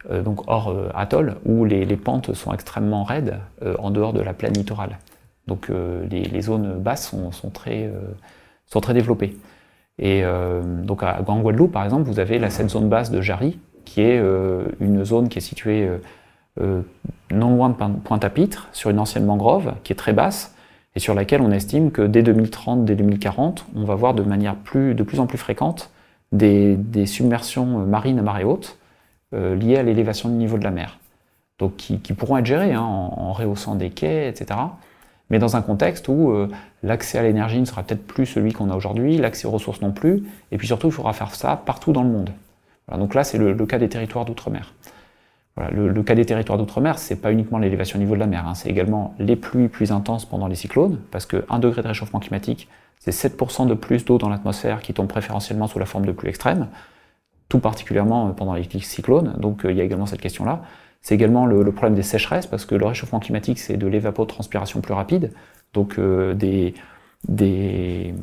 donc 0.10 0.42
hors 0.48 0.76
atoll, 0.96 1.36
où 1.46 1.64
les, 1.64 1.86
pentes 1.98 2.34
sont 2.34 2.54
extrêmement 2.54 3.04
raides 3.04 3.40
en 3.78 3.92
dehors 3.92 4.14
de 4.14 4.22
la 4.22 4.34
plaine 4.34 4.54
littorale. 4.54 4.98
Donc 5.48 5.70
les, 6.10 6.42
zones 6.42 6.80
basses 6.80 7.14
sont, 7.32 7.50
très, 7.52 7.92
sont 8.66 8.82
très 8.82 8.94
développées. 8.94 9.36
Et 10.00 10.24
euh, 10.24 10.62
donc 10.62 11.04
à, 11.04 11.22
en 11.28 11.40
Guadeloupe, 11.40 11.72
par 11.72 11.84
exemple, 11.84 12.04
vous 12.04 12.20
avez 12.20 12.40
la, 12.40 12.50
cette 12.50 12.70
zone 12.70 12.90
basse 12.90 13.12
de 13.12 13.22
Jarry, 13.22 13.60
qui 13.86 14.02
est 14.02 14.20
euh, 14.20 14.66
une 14.80 15.06
zone 15.06 15.30
qui 15.30 15.38
est 15.38 15.42
située 15.42 15.90
euh, 16.60 16.82
non 17.32 17.56
loin 17.56 17.70
de 17.70 17.76
Pointe-à-Pitre, 17.76 18.68
sur 18.72 18.90
une 18.90 19.00
ancienne 19.00 19.26
mangrove, 19.26 19.74
qui 19.84 19.94
est 19.94 19.96
très 19.96 20.14
basse, 20.14 20.56
et 20.96 21.00
sur 21.00 21.14
laquelle 21.14 21.42
on 21.42 21.52
estime 21.52 21.92
que 21.92 22.02
dès 22.02 22.24
2030, 22.24 22.86
dès 22.86 22.96
2040, 22.96 23.66
on 23.76 23.84
va 23.84 23.96
voir 23.96 24.14
de 24.14 24.24
manière 24.24 24.56
plus, 24.56 24.96
de 24.96 25.04
plus 25.04 25.20
en 25.20 25.28
plus 25.28 25.38
fréquente 25.38 25.92
des, 26.32 26.76
des 26.76 27.06
submersions 27.06 27.66
marines 27.86 28.20
à 28.20 28.22
marée 28.22 28.44
haute 28.44 28.78
liées 29.34 29.76
à 29.76 29.84
l'élévation 29.84 30.30
du 30.30 30.36
niveau 30.36 30.58
de 30.58 30.64
la 30.64 30.72
mer. 30.72 30.98
donc 31.60 31.76
qui, 31.76 31.98
pourront 32.14 32.38
être 32.38 32.46
gérés 32.46 32.72
hein, 32.72 32.82
en, 32.82 33.34
rehaussant 33.34 33.76
des 33.76 33.90
quais, 33.90 34.30
etc. 34.30 34.58
Mais 35.30 35.40
dans 35.40 35.56
un 35.56 35.62
contexte 35.62 36.08
où 36.08 36.32
euh, 36.32 36.50
l'accès 36.84 37.18
à 37.18 37.24
l'énergie 37.24 37.60
ne 37.60 37.66
sera 37.66 37.84
peut-être 37.84 38.06
plus 38.06 38.26
celui 38.26 38.54
qu'on 38.54 38.70
a 38.70 38.76
aujourd'hui, 38.76 39.18
l'accès 39.18 39.48
aux 39.48 39.52
ressources 39.52 39.82
non 39.82 39.92
plus, 39.92 40.24
et 40.52 40.58
puis 40.58 40.68
surtout 40.68 40.88
il 40.88 40.94
faudra 40.94 41.14
faire 41.14 41.34
ça 41.34 41.62
partout 41.66 41.94
dans 41.94 42.04
le 42.04 42.10
monde. 42.10 42.30
donc 42.96 43.16
là 43.16 43.24
c'est 43.24 43.38
le, 43.38 43.54
cas 43.66 43.80
des 43.80 43.90
territoires 43.90 44.26
d'outre-mer. 44.26 44.74
le, 45.58 46.04
cas 46.04 46.14
des 46.14 46.26
territoires 46.26 46.60
d'outre-mer, 46.60 47.00
c'est 47.00 47.16
pas 47.16 47.32
uniquement 47.32 47.58
l'élévation 47.58 47.98
au 47.98 48.02
niveau 48.02 48.14
de 48.14 48.20
la 48.20 48.28
mer, 48.28 48.48
hein, 48.48 48.54
c'est 48.54 48.70
également 48.70 49.16
les 49.18 49.36
pluies 49.36 49.68
plus 49.68 49.92
intenses 49.92 50.26
pendant 50.26 50.48
les 50.48 50.56
cyclones, 50.56 51.00
parce 51.10 51.26
que 51.26 51.46
1 51.50 51.60
degré 51.60 51.82
de 51.82 51.88
réchauffement 51.88 52.20
climatique, 52.20 52.68
c'est 53.00 53.12
7% 53.12 53.68
de 53.68 53.74
plus 53.74 54.06
d'eau 54.06 54.18
dans 54.18 54.30
l'atmosphère 54.30 54.82
qui 54.82 54.94
tombe 54.94 55.08
préférentiellement 55.08 55.68
sous 55.68 55.80
la 55.80 55.86
forme 55.86 56.06
de 56.06 56.12
pluie 56.12 56.30
extrême, 56.30 56.68
tout 57.50 57.60
particulièrement 57.60 58.32
pendant 58.32 58.54
les 58.54 58.68
cyclones, 58.80 59.34
donc 59.38 59.66
euh, 59.66 59.72
il 59.72 59.78
y 59.78 59.82
a 59.82 59.84
également 59.84 60.06
cette 60.06 60.22
question-là. 60.22 60.62
C'est 61.06 61.14
également 61.14 61.46
le, 61.46 61.72
problème 61.72 61.94
des 61.94 62.02
sécheresses, 62.02 62.48
parce 62.48 62.66
que 62.66 62.74
le 62.74 62.84
réchauffement 62.84 63.20
climatique, 63.20 63.60
c'est 63.60 63.78
de 63.78 63.86
l'évapotranspiration 63.86 64.82
plus 64.82 64.96
rapide, 64.96 65.32
donc 65.72 66.00
euh, 66.00 66.34
des, 66.34 66.74
des, 67.28 68.16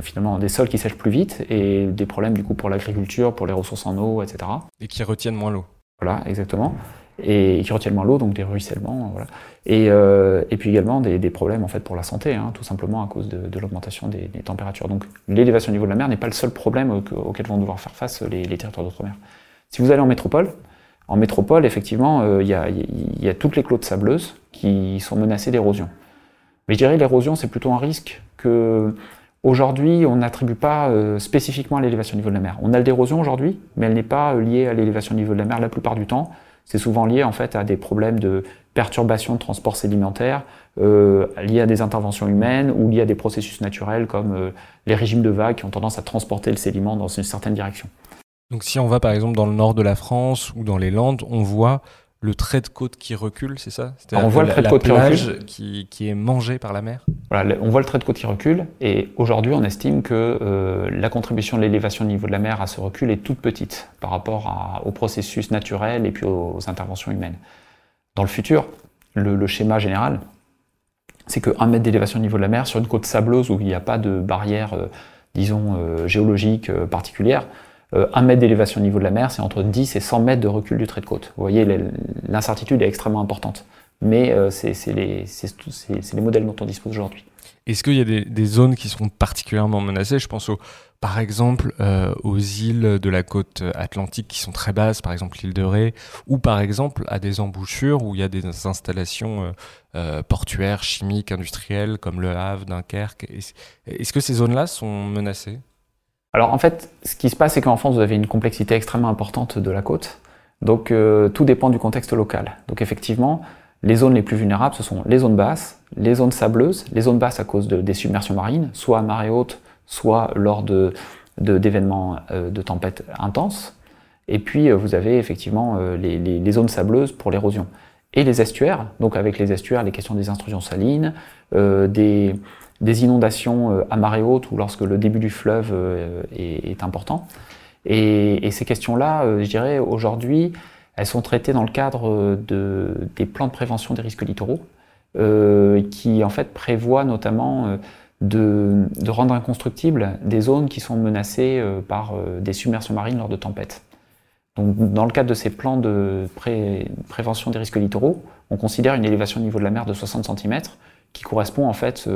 finalement, 0.00 0.38
des 0.38 0.48
sols 0.48 0.70
qui 0.70 0.78
sèchent 0.78 0.96
plus 0.96 1.10
vite, 1.10 1.44
et 1.50 1.84
des 1.84 2.06
problèmes 2.06 2.32
du 2.32 2.42
coup 2.42 2.54
pour 2.54 2.70
l'agriculture, 2.70 3.34
pour 3.34 3.46
les 3.46 3.52
ressources 3.52 3.84
en 3.84 3.98
eau, 3.98 4.22
etc. 4.22 4.38
Et 4.80 4.88
qui 4.88 5.02
retiennent 5.02 5.34
moins 5.34 5.50
l'eau. 5.50 5.66
Voilà, 6.00 6.22
exactement. 6.24 6.74
Et 7.22 7.60
qui 7.62 7.70
retiennent 7.74 7.94
moins 7.94 8.06
l'eau, 8.06 8.16
donc 8.16 8.32
des 8.32 8.42
ruissellements, 8.42 9.10
voilà. 9.12 9.26
Et, 9.66 9.90
euh, 9.90 10.44
et 10.50 10.56
puis 10.56 10.70
également 10.70 11.02
des, 11.02 11.18
des, 11.18 11.30
problèmes 11.30 11.62
en 11.62 11.68
fait 11.68 11.80
pour 11.80 11.94
la 11.94 12.02
santé, 12.02 12.34
hein, 12.34 12.52
tout 12.54 12.64
simplement 12.64 13.04
à 13.04 13.06
cause 13.06 13.28
de, 13.28 13.36
de 13.36 13.58
l'augmentation 13.58 14.08
des, 14.08 14.28
des, 14.28 14.40
températures. 14.40 14.88
Donc 14.88 15.04
l'élévation 15.28 15.72
au 15.72 15.74
niveau 15.74 15.84
de 15.84 15.90
la 15.90 15.96
mer 15.96 16.08
n'est 16.08 16.16
pas 16.16 16.26
le 16.26 16.32
seul 16.32 16.52
problème 16.52 16.90
auquel 16.90 17.46
vont 17.46 17.58
devoir 17.58 17.80
faire 17.80 17.92
face 17.92 18.22
les, 18.22 18.44
les 18.44 18.56
territoires 18.56 18.86
d'outre-mer. 18.86 19.12
Si 19.68 19.82
vous 19.82 19.90
allez 19.90 20.00
en 20.00 20.06
métropole, 20.06 20.48
en 21.08 21.16
métropole, 21.16 21.66
effectivement, 21.66 22.22
euh, 22.22 22.42
il 22.42 22.48
y, 22.48 23.28
a, 23.28 23.34
toutes 23.34 23.56
les 23.56 23.62
clottes 23.62 23.84
sableuses 23.84 24.36
qui 24.52 25.00
sont 25.00 25.16
menacées 25.16 25.50
d'érosion. 25.50 25.88
Mais 26.66 26.74
je 26.74 26.78
dirais 26.78 26.96
l'érosion, 26.96 27.36
c'est 27.36 27.48
plutôt 27.48 27.72
un 27.72 27.78
risque 27.78 28.22
que 28.38 28.94
aujourd'hui 29.42 30.06
on 30.06 30.16
n'attribue 30.16 30.54
pas 30.54 30.88
euh, 30.88 31.18
spécifiquement 31.18 31.76
à 31.76 31.82
l'élévation 31.82 32.16
du 32.16 32.22
niveau 32.22 32.30
de 32.30 32.34
la 32.34 32.40
mer. 32.40 32.58
On 32.62 32.72
a 32.72 32.80
l'érosion 32.80 33.20
aujourd'hui, 33.20 33.58
mais 33.76 33.86
elle 33.86 33.92
n'est 33.92 34.02
pas 34.02 34.34
liée 34.34 34.66
à 34.66 34.72
l'élévation 34.72 35.14
du 35.14 35.20
niveau 35.20 35.34
de 35.34 35.38
la 35.38 35.44
mer 35.44 35.60
la 35.60 35.68
plupart 35.68 35.94
du 35.94 36.06
temps. 36.06 36.30
C'est 36.64 36.78
souvent 36.78 37.04
lié 37.04 37.22
en 37.22 37.32
fait 37.32 37.54
à 37.54 37.64
des 37.64 37.76
problèmes 37.76 38.18
de 38.18 38.42
perturbation 38.72 39.34
de 39.34 39.38
transport 39.38 39.76
sédimentaire, 39.76 40.42
euh, 40.80 41.26
liés 41.42 41.60
à 41.60 41.66
des 41.66 41.82
interventions 41.82 42.26
humaines 42.26 42.72
ou 42.74 42.88
liés 42.88 43.02
à 43.02 43.06
des 43.06 43.14
processus 43.14 43.60
naturels 43.60 44.06
comme 44.06 44.52
les 44.86 44.94
régimes 44.94 45.20
de 45.20 45.28
vagues 45.28 45.56
qui 45.56 45.66
ont 45.66 45.70
tendance 45.70 45.98
à 45.98 46.02
transporter 46.02 46.50
le 46.50 46.56
sédiment 46.56 46.96
dans 46.96 47.08
une 47.08 47.24
certaine 47.24 47.52
direction. 47.52 47.88
Donc 48.50 48.64
si 48.64 48.78
on 48.78 48.86
va 48.86 49.00
par 49.00 49.12
exemple 49.12 49.36
dans 49.36 49.46
le 49.46 49.54
nord 49.54 49.74
de 49.74 49.82
la 49.82 49.94
France 49.94 50.52
ou 50.54 50.64
dans 50.64 50.78
les 50.78 50.90
Landes, 50.90 51.22
on 51.28 51.42
voit 51.42 51.82
le 52.24 52.34
trait 52.34 52.62
de 52.62 52.68
côte 52.68 52.96
qui 52.96 53.14
recule, 53.14 53.58
c'est 53.58 53.70
ça? 53.70 53.94
On 54.14 54.28
voit 54.28 54.44
le 54.44 54.48
trait 54.48 54.62
de 54.62 54.68
côte 54.68 54.88
qui 55.44 55.86
Qui, 55.90 56.08
est 56.08 56.14
mangé 56.14 56.58
par 56.58 56.72
la 56.72 56.80
mer? 56.80 57.04
Voilà, 57.30 57.56
on 57.60 57.68
voit 57.68 57.82
le 57.82 57.86
trait 57.86 57.98
de 57.98 58.04
côte 58.04 58.16
qui 58.16 58.24
recule, 58.24 58.66
et 58.80 59.10
aujourd'hui 59.16 59.52
on 59.52 59.62
estime 59.62 60.00
que 60.00 60.38
euh, 60.40 60.88
la 60.90 61.10
contribution 61.10 61.58
de 61.58 61.62
l'élévation 61.62 62.06
du 62.06 62.12
niveau 62.12 62.26
de 62.26 62.32
la 62.32 62.38
mer 62.38 62.62
à 62.62 62.66
ce 62.66 62.80
recul 62.80 63.10
est 63.10 63.18
toute 63.18 63.40
petite 63.40 63.90
par 64.00 64.08
rapport 64.08 64.82
au 64.86 64.90
processus 64.90 65.50
naturel 65.50 66.06
et 66.06 66.12
puis 66.12 66.24
aux, 66.24 66.60
interventions 66.66 67.12
humaines. 67.12 67.36
Dans 68.14 68.22
le 68.22 68.28
futur, 68.28 68.68
le, 69.12 69.46
schéma 69.46 69.78
général, 69.78 70.20
c'est 71.26 71.42
que 71.42 71.50
1 71.58 71.66
mètre 71.66 71.82
d'élévation 71.82 72.18
au 72.18 72.22
niveau 72.22 72.38
de 72.38 72.42
la 72.42 72.48
mer 72.48 72.66
sur 72.66 72.80
une 72.80 72.86
côte 72.86 73.04
sableuse 73.04 73.50
où 73.50 73.60
il 73.60 73.66
n'y 73.66 73.74
a 73.74 73.80
pas 73.80 73.98
de 73.98 74.18
barrière, 74.18 74.72
euh, 74.72 74.86
disons, 75.34 75.76
euh, 75.76 76.08
géologique 76.08 76.72
particulière, 76.86 77.46
euh, 77.94 78.06
un 78.12 78.22
mètre 78.22 78.40
d'élévation 78.40 78.80
au 78.80 78.84
niveau 78.84 78.98
de 78.98 79.04
la 79.04 79.10
mer, 79.10 79.30
c'est 79.30 79.42
entre 79.42 79.62
10 79.62 79.96
et 79.96 80.00
100 80.00 80.20
mètres 80.20 80.40
de 80.40 80.48
recul 80.48 80.78
du 80.78 80.86
trait 80.86 81.00
de 81.00 81.06
côte. 81.06 81.32
Vous 81.36 81.42
voyez, 81.42 81.66
l'incertitude 82.28 82.82
est 82.82 82.88
extrêmement 82.88 83.20
importante. 83.20 83.64
Mais 84.00 84.32
euh, 84.32 84.50
c'est 84.50 84.74
les, 84.92 85.24
les, 85.24 86.20
modèles 86.20 86.44
dont 86.44 86.56
on 86.60 86.66
dispose 86.66 86.92
aujourd'hui. 86.92 87.24
Est-ce 87.66 87.82
qu'il 87.82 87.94
y 87.94 88.00
a 88.00 88.04
des, 88.04 88.46
zones 88.46 88.74
qui 88.74 88.88
sont 88.88 89.08
particulièrement 89.08 89.80
menacées? 89.80 90.18
Je 90.18 90.26
pense 90.26 90.50
par 91.00 91.18
exemple 91.18 91.72
euh, 91.80 92.14
aux 92.22 92.38
îles 92.38 92.98
de 92.98 93.10
la 93.10 93.22
côte 93.22 93.62
atlantique 93.74 94.28
qui 94.28 94.40
sont 94.40 94.52
très 94.52 94.72
basses, 94.72 95.00
par 95.00 95.12
exemple 95.12 95.38
l'île 95.42 95.54
de 95.54 95.62
Ré, 95.62 95.94
ou 96.26 96.38
par 96.38 96.60
exemple 96.60 97.04
à 97.08 97.18
des 97.18 97.40
embouchures 97.40 98.02
où 98.02 98.14
il 98.14 98.20
y 98.20 98.24
a 98.24 98.28
des 98.28 98.44
installations 98.66 99.54
portuaires, 100.28 100.82
chimiques, 100.82 101.32
industrielles, 101.32 101.98
comme 101.98 102.20
le 102.20 102.30
Havre, 102.36 102.66
Dunkerque. 102.66 103.26
Est-ce 103.86 104.12
que 104.12 104.20
ces 104.20 104.34
zones-là 104.34 104.66
sont 104.66 105.04
menacées? 105.04 105.60
Alors 106.34 106.52
en 106.52 106.58
fait, 106.58 106.90
ce 107.04 107.14
qui 107.14 107.30
se 107.30 107.36
passe, 107.36 107.54
c'est 107.54 107.60
qu'en 107.60 107.76
France, 107.76 107.94
vous 107.94 108.00
avez 108.00 108.16
une 108.16 108.26
complexité 108.26 108.74
extrêmement 108.74 109.08
importante 109.08 109.56
de 109.56 109.70
la 109.70 109.82
côte. 109.82 110.18
Donc 110.62 110.90
euh, 110.90 111.28
tout 111.28 111.44
dépend 111.44 111.70
du 111.70 111.78
contexte 111.78 112.12
local. 112.12 112.56
Donc 112.66 112.82
effectivement, 112.82 113.42
les 113.84 113.94
zones 113.94 114.14
les 114.14 114.22
plus 114.22 114.36
vulnérables, 114.36 114.74
ce 114.74 114.82
sont 114.82 115.04
les 115.06 115.18
zones 115.18 115.36
basses, 115.36 115.80
les 115.96 116.16
zones 116.16 116.32
sableuses, 116.32 116.86
les 116.92 117.02
zones 117.02 117.18
basses 117.18 117.38
à 117.38 117.44
cause 117.44 117.68
de, 117.68 117.80
des 117.80 117.94
submersions 117.94 118.34
marines, 118.34 118.70
soit 118.72 118.98
à 118.98 119.02
marée 119.02 119.30
haute, 119.30 119.60
soit 119.86 120.32
lors 120.34 120.64
d'événements 121.38 122.16
de, 122.30 122.50
de, 122.50 122.62
tempêtes 122.62 123.04
intenses. 123.20 123.78
Et 124.26 124.40
puis 124.40 124.70
euh, 124.70 124.74
vous 124.74 124.96
avez 124.96 125.18
effectivement 125.18 125.76
euh, 125.78 125.96
les, 125.96 126.52
zones 126.52 126.68
sableuses 126.68 127.12
pour 127.12 127.30
l'érosion. 127.30 127.68
Et 128.12 128.24
les 128.24 128.40
estuaires, 128.42 128.86
donc 128.98 129.16
avec 129.16 129.38
les 129.38 129.52
estuaires, 129.52 129.84
les 129.84 129.92
questions 129.92 130.14
des 130.16 130.28
intrusions 130.30 130.60
salines, 130.60 131.14
des, 131.52 132.34
des 132.84 133.02
inondations 133.02 133.72
euh, 133.72 133.84
à 133.90 133.96
marée 133.96 134.22
haute 134.22 134.50
ou 134.52 134.56
lorsque 134.56 134.82
le 134.82 134.98
début 134.98 135.18
du 135.18 135.30
fleuve 135.30 135.70
euh, 135.72 136.22
est, 136.36 136.82
important. 136.82 137.26
Et, 137.86 138.50
ces 138.50 138.64
questions-là, 138.64 139.24
euh, 139.24 139.42
je 139.42 139.48
dirais, 139.48 139.78
aujourd'hui, 139.78 140.52
elles 140.96 141.06
sont 141.06 141.22
traitées 141.22 141.52
dans 141.52 141.64
le 141.64 141.70
cadre 141.70 142.36
de, 142.36 143.08
des 143.16 143.26
plans 143.26 143.46
de 143.46 143.52
prévention 143.52 143.94
des 143.94 144.02
risques 144.02 144.22
littoraux, 144.22 144.60
qui 145.90 146.24
en 146.24 146.28
fait 146.28 146.52
prévoient 146.52 147.04
notamment 147.04 147.78
de, 148.20 148.86
rendre 149.08 149.34
inconstructibles 149.34 150.18
des 150.22 150.40
zones 150.40 150.68
qui 150.68 150.80
sont 150.80 150.96
menacées 150.96 151.62
par 151.88 152.14
des 152.40 152.52
submersions 152.52 152.94
marines 152.94 153.18
lors 153.18 153.28
de 153.28 153.36
tempêtes. 153.36 153.82
Donc, 154.56 154.92
dans 154.92 155.04
le 155.04 155.10
cadre 155.10 155.28
de 155.28 155.34
ces 155.34 155.50
plans 155.50 155.76
de 155.76 156.28
prévention 157.08 157.50
des 157.50 157.58
risques 157.58 157.76
littoraux, 157.76 158.22
on 158.50 158.56
considère 158.56 158.94
une 158.94 159.04
élévation 159.04 159.40
au 159.40 159.44
niveau 159.44 159.58
de 159.58 159.64
la 159.64 159.70
mer 159.70 159.86
de 159.86 159.94
60 159.94 160.38
cm, 160.38 160.60
qui 161.12 161.22
correspond 161.22 161.68
en 161.68 161.72
fait 161.72 162.08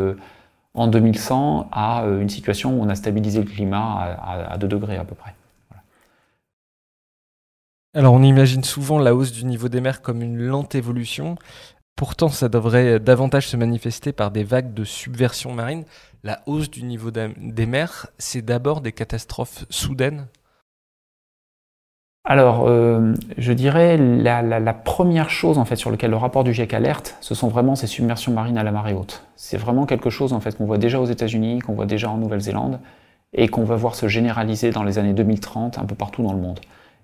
en 0.80 0.88
2100 0.88 1.68
à 1.72 2.04
euh, 2.04 2.20
une 2.20 2.28
situation 2.28 2.78
où 2.78 2.82
on 2.82 2.88
a 2.88 2.94
stabilisé 2.94 3.40
le 3.40 3.46
climat 3.46 4.18
à, 4.20 4.56
2 4.58 4.68
degrés 4.68 4.96
à 4.96 5.04
peu 5.04 5.14
près. 5.14 5.34
Alors 7.94 8.14
on 8.14 8.22
imagine 8.22 8.62
souvent 8.64 8.98
la 8.98 9.14
hausse 9.14 9.32
du 9.32 9.44
niveau 9.44 9.68
des 9.68 9.80
mers 9.80 10.02
comme 10.02 10.22
une 10.22 10.38
lente 10.38 10.74
évolution. 10.74 11.36
Pourtant, 11.96 12.28
ça 12.28 12.48
devrait 12.48 13.00
davantage 13.00 13.48
se 13.48 13.56
manifester 13.56 14.12
par 14.12 14.30
des 14.30 14.44
vagues 14.44 14.72
de 14.72 14.84
subversion 14.84 15.52
marine. 15.52 15.84
La 16.22 16.42
hausse 16.46 16.70
du 16.70 16.84
niveau 16.84 17.10
des 17.10 17.66
mers, 17.66 18.06
c'est 18.18 18.42
d'abord 18.42 18.82
des 18.82 18.92
catastrophes 18.92 19.64
soudaines 19.68 20.28
alors, 22.30 22.66
euh, 22.68 23.14
je 23.38 23.54
dirais 23.54 23.96
la, 23.96 24.74
première 24.74 25.30
chose 25.30 25.56
en 25.56 25.64
fait 25.64 25.76
sur 25.76 25.90
laquelle 25.90 26.10
le 26.10 26.18
rapport 26.18 26.44
du 26.44 26.52
GIEC 26.52 26.74
alerte, 26.74 27.16
ce 27.22 27.34
sont 27.34 27.48
vraiment 27.48 27.74
ces 27.74 27.86
submersions 27.86 28.32
marines 28.32 28.58
à 28.58 28.62
la 28.62 28.70
marée 28.70 28.92
haute. 28.92 29.24
C'est 29.34 29.56
vraiment 29.56 29.86
quelque 29.86 30.10
chose 30.10 30.34
en 30.34 30.40
fait 30.40 30.58
qu'on 30.58 30.66
voit 30.66 30.76
déjà 30.76 31.00
aux 31.00 31.06
États-Unis, 31.06 31.60
qu'on 31.60 31.72
voit 31.72 31.86
déjà 31.86 32.10
en 32.10 32.18
Nouvelle-Zélande, 32.18 32.80
et 33.32 33.48
qu'on 33.48 33.64
va 33.64 33.76
voir 33.76 33.94
se 33.94 34.08
généraliser 34.08 34.72
dans 34.72 34.82
les 34.82 34.98
années 34.98 35.14
2030 35.14 35.78
un 35.78 35.86
peu 35.86 35.94
partout 35.94 36.22
dans 36.22 36.34
le 36.34 36.38
monde. 36.38 36.60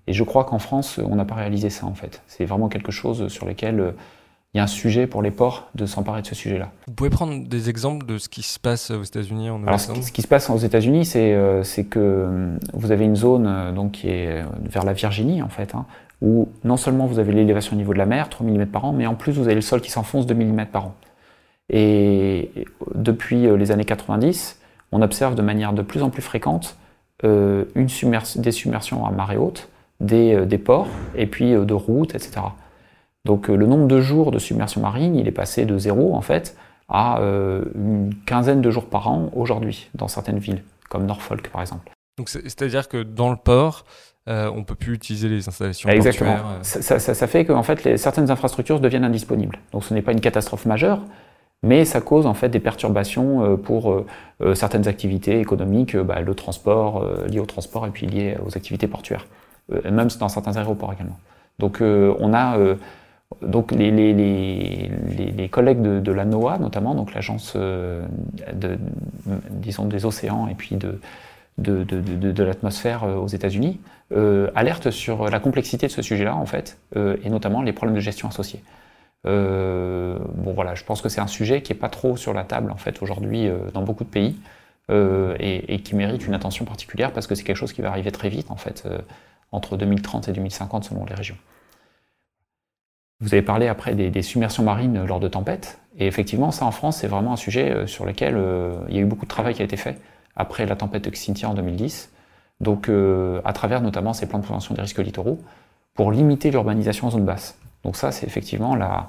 Et 0.09 0.13
je 0.13 0.23
crois 0.25 0.45
qu'en 0.45 0.59
France, 0.59 1.01
on 1.03 1.17
n'a 1.17 1.25
pas 1.25 1.37
réalisé 1.37 1.71
ça 1.71 1.87
en 1.87 1.95
fait. 1.95 2.21
C'est 2.27 2.45
vraiment 2.45 2.69
quelque 2.69 2.93
chose 2.93 3.29
sur 3.29 3.47
lequel 3.47 3.81
euh, 3.81 3.93
il 4.55 4.59
y 4.59 4.61
a 4.61 4.65
un 4.65 4.69
sujet 4.69 5.09
pour 5.09 5.21
les 5.21 5.33
ports 5.33 5.69
de 5.75 5.85
s'emparer 5.85 6.23
de 6.23 6.27
ce 6.29 6.37
sujet-là. 6.37 6.71
Vous 6.87 6.95
pouvez 6.95 7.11
prendre 7.11 7.45
des 7.45 7.69
exemples 7.69 8.07
de 8.07 8.19
ce 8.19 8.29
qui 8.29 8.43
se 8.43 8.61
passe 8.61 8.93
aux 8.93 9.03
États-Unis 9.03 9.51
en 9.51 9.61
Alors, 9.67 9.81
ce, 9.81 10.13
qui, 10.13 10.23
se 10.23 10.29
passe 10.29 10.49
aux 10.49 10.57
États-Unis, 10.57 11.05
c'est 11.05 11.35
euh, 11.35 11.65
que 11.91 11.99
euh, 11.99 12.57
vous 12.73 12.93
avez 12.93 13.05
une 13.05 13.17
zone 13.17 13.49
euh, 13.49 13.73
donc, 13.73 13.93
qui 13.93 14.09
est 14.09 14.45
vers 14.63 14.85
la 14.85 14.93
Virginie, 14.93 15.43
en 15.43 15.49
fait, 15.49 15.75
hein, 15.75 15.87
où 16.23 16.49
non 16.63 16.77
seulement 16.77 17.07
vous 17.07 17.19
avez 17.19 17.33
l'élévation 17.33 17.75
au 17.75 17.77
niveau 17.77 17.93
de 17.93 17.99
la 17.99 18.07
mer, 18.07 18.29
3 18.29 18.47
mm 18.47 18.67
par 18.67 18.85
an, 18.85 18.93
mais 18.93 19.09
en 19.09 19.17
plus 19.17 19.33
vous 19.33 19.47
avez 19.47 19.57
le 19.57 19.61
sol 19.61 19.81
qui 19.81 19.91
s'enfonce 19.91 20.25
2 20.25 20.35
mm 20.35 20.67
par 20.67 20.87
an. 20.87 20.95
Et 21.69 22.53
depuis 22.95 23.49
les 23.57 23.73
années 23.73 23.85
90, 23.85 24.61
on 24.93 25.03
observe 25.03 25.35
de 25.35 25.43
manière 25.43 25.73
de 25.73 25.83
plus 25.83 26.03
en 26.03 26.11
plus 26.11 26.23
fréquente 26.23 26.77
une 27.23 27.89
des 28.37 28.53
submersions 28.53 29.07
à 29.07 29.11
marée 29.11 29.39
haute, 29.39 29.71
des, 30.01 30.45
des 30.45 30.59
ports, 30.59 30.89
et 31.17 31.27
puis 31.27 31.53
de 31.53 31.73
routes, 31.73 32.15
etc. 32.15 32.43
Donc 33.25 33.49
euh, 33.49 33.57
le 33.57 33.67
nombre 33.67 33.87
de 33.87 34.01
jours 34.01 34.31
de 34.31 34.39
submersion 34.39 34.81
marine, 34.81 35.17
il 35.17 35.27
est 35.27 35.33
passé 35.33 35.65
de 35.65 35.79
zéro 35.79 36.15
en 36.15 36.21
fait 36.21 36.57
à 36.89 37.21
euh, 37.21 37.65
une 37.75 38.15
quinzaine 38.27 38.61
de 38.61 38.71
jours 38.71 38.87
par 38.87 39.09
an 39.09 39.31
aujourd'hui 39.35 39.89
dans 39.95 40.09
certaines 40.09 40.39
villes, 40.39 40.63
comme 40.91 41.07
Norfolk 41.07 41.49
par 41.51 41.63
exemple. 41.63 41.91
Donc 42.19 42.29
c'est-à-dire 42.29 42.89
que 42.89 43.03
dans 43.03 43.31
le 43.31 43.37
port, 43.37 43.85
euh, 44.29 44.51
on 44.55 44.65
peut 44.65 44.75
plus 44.75 44.95
utiliser 44.95 45.29
les 45.29 45.49
installations 45.49 45.89
Exactement. 45.89 46.37
Ça, 46.63 46.99
ça, 46.99 47.27
fait 47.27 47.45
que 47.45 47.53
en 47.53 47.63
fait, 47.63 47.85
les, 47.85 47.97
certaines 47.97 48.31
infrastructures 48.31 48.81
deviennent 48.81 49.05
indisponibles. 49.05 49.59
Donc 49.73 49.85
ce 49.85 49.95
n'est 49.95 50.03
pas 50.03 50.13
une 50.13 50.21
catastrophe 50.21 50.67
majeure, 50.67 51.01
mais 51.63 51.85
ça 51.85 52.01
cause 52.03 52.27
en 52.27 52.35
fait 52.35 52.51
des 52.51 52.61
perturbations 52.61 53.57
pour 53.57 54.05
certaines 54.55 54.87
activités 54.87 55.41
économiques, 55.41 55.97
bah, 55.97 56.21
le 56.21 56.35
transport, 56.35 57.05
lié 57.27 57.41
au 57.41 57.47
transport 57.47 57.87
et 57.87 57.91
puis 57.91 58.07
lié 58.07 58.37
aux 58.47 58.57
activités 58.57 58.87
portuaires, 58.87 59.27
même 59.85 60.09
dans 60.21 60.29
certains 60.29 60.57
aéroports 60.57 60.93
également. 60.93 61.19
Donc 61.59 61.81
on 61.81 62.35
a 62.35 62.77
Donc 63.43 63.73
les, 63.73 65.49
collègues 65.51 65.83
de, 65.83 66.13
la 66.13 66.25
NOAA, 66.25 66.59
notamment, 66.59 66.95
donc 66.95 67.15
l'agence 67.15 67.57
disons, 69.51 69.87
des 69.87 70.05
océans 70.07 70.47
et 70.49 70.55
puis 70.55 70.77
de, 70.77 72.43
l'atmosphère 72.43 73.05
aux 73.05 73.27
États-Unis, 73.27 73.81
alertent 74.55 74.91
sur 74.91 75.31
la 75.31 75.41
complexité 75.41 75.87
de 75.87 75.93
ce 75.93 76.03
sujet-là, 76.03 76.37
en 76.37 76.47
fait, 76.47 76.79
et 76.95 77.29
notamment 77.29 77.63
les 77.63 77.73
problèmes 77.73 77.97
de 77.97 78.01
gestion 78.01 78.29
associés. 78.29 78.63
bon 79.25 80.53
voilà, 80.55 80.75
je 80.75 80.85
pense 80.85 81.03
que 81.03 81.09
c'est 81.09 81.21
un 81.21 81.27
sujet 81.27 81.61
qui 81.61 81.73
n'est 81.73 81.79
pas 81.79 81.89
trop 81.89 82.17
sur 82.17 82.35
la 82.35 82.45
table, 82.45 82.71
en 82.71 82.77
fait, 82.77 83.03
aujourd'hui, 83.03 83.49
dans 83.73 83.83
beaucoup 83.83 84.05
de 84.05 84.11
pays. 84.11 84.37
Euh, 84.91 85.35
et, 85.39 85.81
qui 85.81 85.97
mérite 85.97 86.27
une 86.27 86.35
attention 86.35 86.67
particulière 86.67 87.11
parce 87.13 87.27
que 87.27 87.35
c'est 87.35 87.43
quelque 87.43 87.57
chose 87.57 87.73
qui 87.73 87.81
va 87.81 87.89
arriver 87.89 88.13
très 88.13 88.29
vite, 88.29 88.51
en 88.51 88.57
fait, 88.57 88.83
euh, 88.85 88.99
entre 89.51 89.79
2030 89.79 90.29
et 90.29 90.33
2050 90.33 90.85
selon 90.85 91.07
les 91.07 91.15
régions. 91.15 91.39
Vous 93.21 93.33
avez 93.33 93.43
parlé 93.43 93.69
après 93.69 93.95
des, 93.95 94.23
submersions 94.23 94.65
marines 94.65 95.05
lors 95.05 95.21
de 95.21 95.29
tempêtes, 95.29 95.81
et 95.97 96.07
effectivement, 96.07 96.51
ça 96.51 96.65
en 96.65 96.73
France, 96.73 96.99
c'est 96.99 97.07
vraiment 97.07 97.33
un 97.33 97.37
sujet 97.37 97.71
euh, 97.71 97.87
sur 97.87 98.05
lequel 98.05 98.37
il 98.89 98.95
y 98.95 98.99
a 98.99 99.01
eu 99.01 99.07
beaucoup 99.07 99.25
de 99.25 99.31
travail 99.31 99.55
qui 99.55 99.63
a 99.63 99.65
été 99.65 99.77
fait 99.77 99.99
après 100.37 100.67
la 100.67 100.75
tempête 100.77 101.05
de 101.05 101.11
Xynthia 101.11 101.49
en 101.49 101.55
2010, 101.55 102.11
donc 102.61 102.89
à 102.89 103.53
travers 103.53 103.81
notamment 103.81 104.13
ces 104.13 104.27
plans 104.27 104.39
de 104.39 104.45
prévention 104.45 104.75
des 104.75 104.83
risques 104.83 104.99
littoraux, 104.99 105.39
pour 105.95 106.11
limiter 106.11 106.51
l'urbanisation 106.51 107.07
en 107.07 107.11
zone 107.11 107.25
basse. 107.25 107.59
Donc 107.85 107.97
ça, 107.97 108.11
c'est 108.11 108.27
effectivement 108.27 108.75
la, 108.75 109.09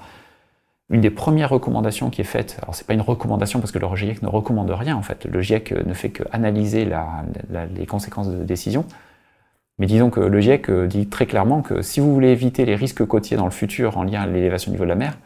une 0.90 1.02
des 1.02 1.10
premières 1.10 1.50
recommandations 1.50 2.10
qui 2.10 2.22
est 2.22 2.26
faite, 2.26 2.58
alors 2.62 2.76
c'est 2.76 2.86
pas 2.86 2.94
une 2.94 3.02
recommandation 3.02 3.60
parce 3.60 3.72
que 3.72 3.80
le 3.80 3.96
GIEC 3.96 4.22
ne 4.22 4.28
recommande 4.28 4.70
rien 4.70 4.96
en 4.96 5.02
fait, 5.02 5.26
le 5.26 5.42
GIEC 5.42 5.72
ne 5.72 5.94
fait 5.94 6.12
qu'analyser 6.12 6.88
les 7.76 7.86
conséquences 7.88 8.30
de 8.30 8.44
décision, 8.44 8.86
mais 9.80 9.88
disons 9.88 10.10
que 10.10 10.20
le 10.20 10.40
GIEC 10.40 10.72
dit 10.88 11.08
très 11.08 11.26
clairement 11.26 11.62
que 11.62 11.82
si 11.82 12.00
vous 12.00 12.14
voulez 12.14 12.30
éviter 12.30 12.66
les 12.66 12.76
risques 12.76 13.06
côtiers 13.06 13.38
dans 13.38 13.46
le 13.46 13.52
futur 13.52 13.98
en 13.98 14.04
lien 14.04 14.22
à 14.22 14.28
l'élévation 14.28 14.72
du 14.72 14.76
niveau 14.76 14.86
de 14.86 14.90
la 14.90 14.96
mer, 14.96 15.18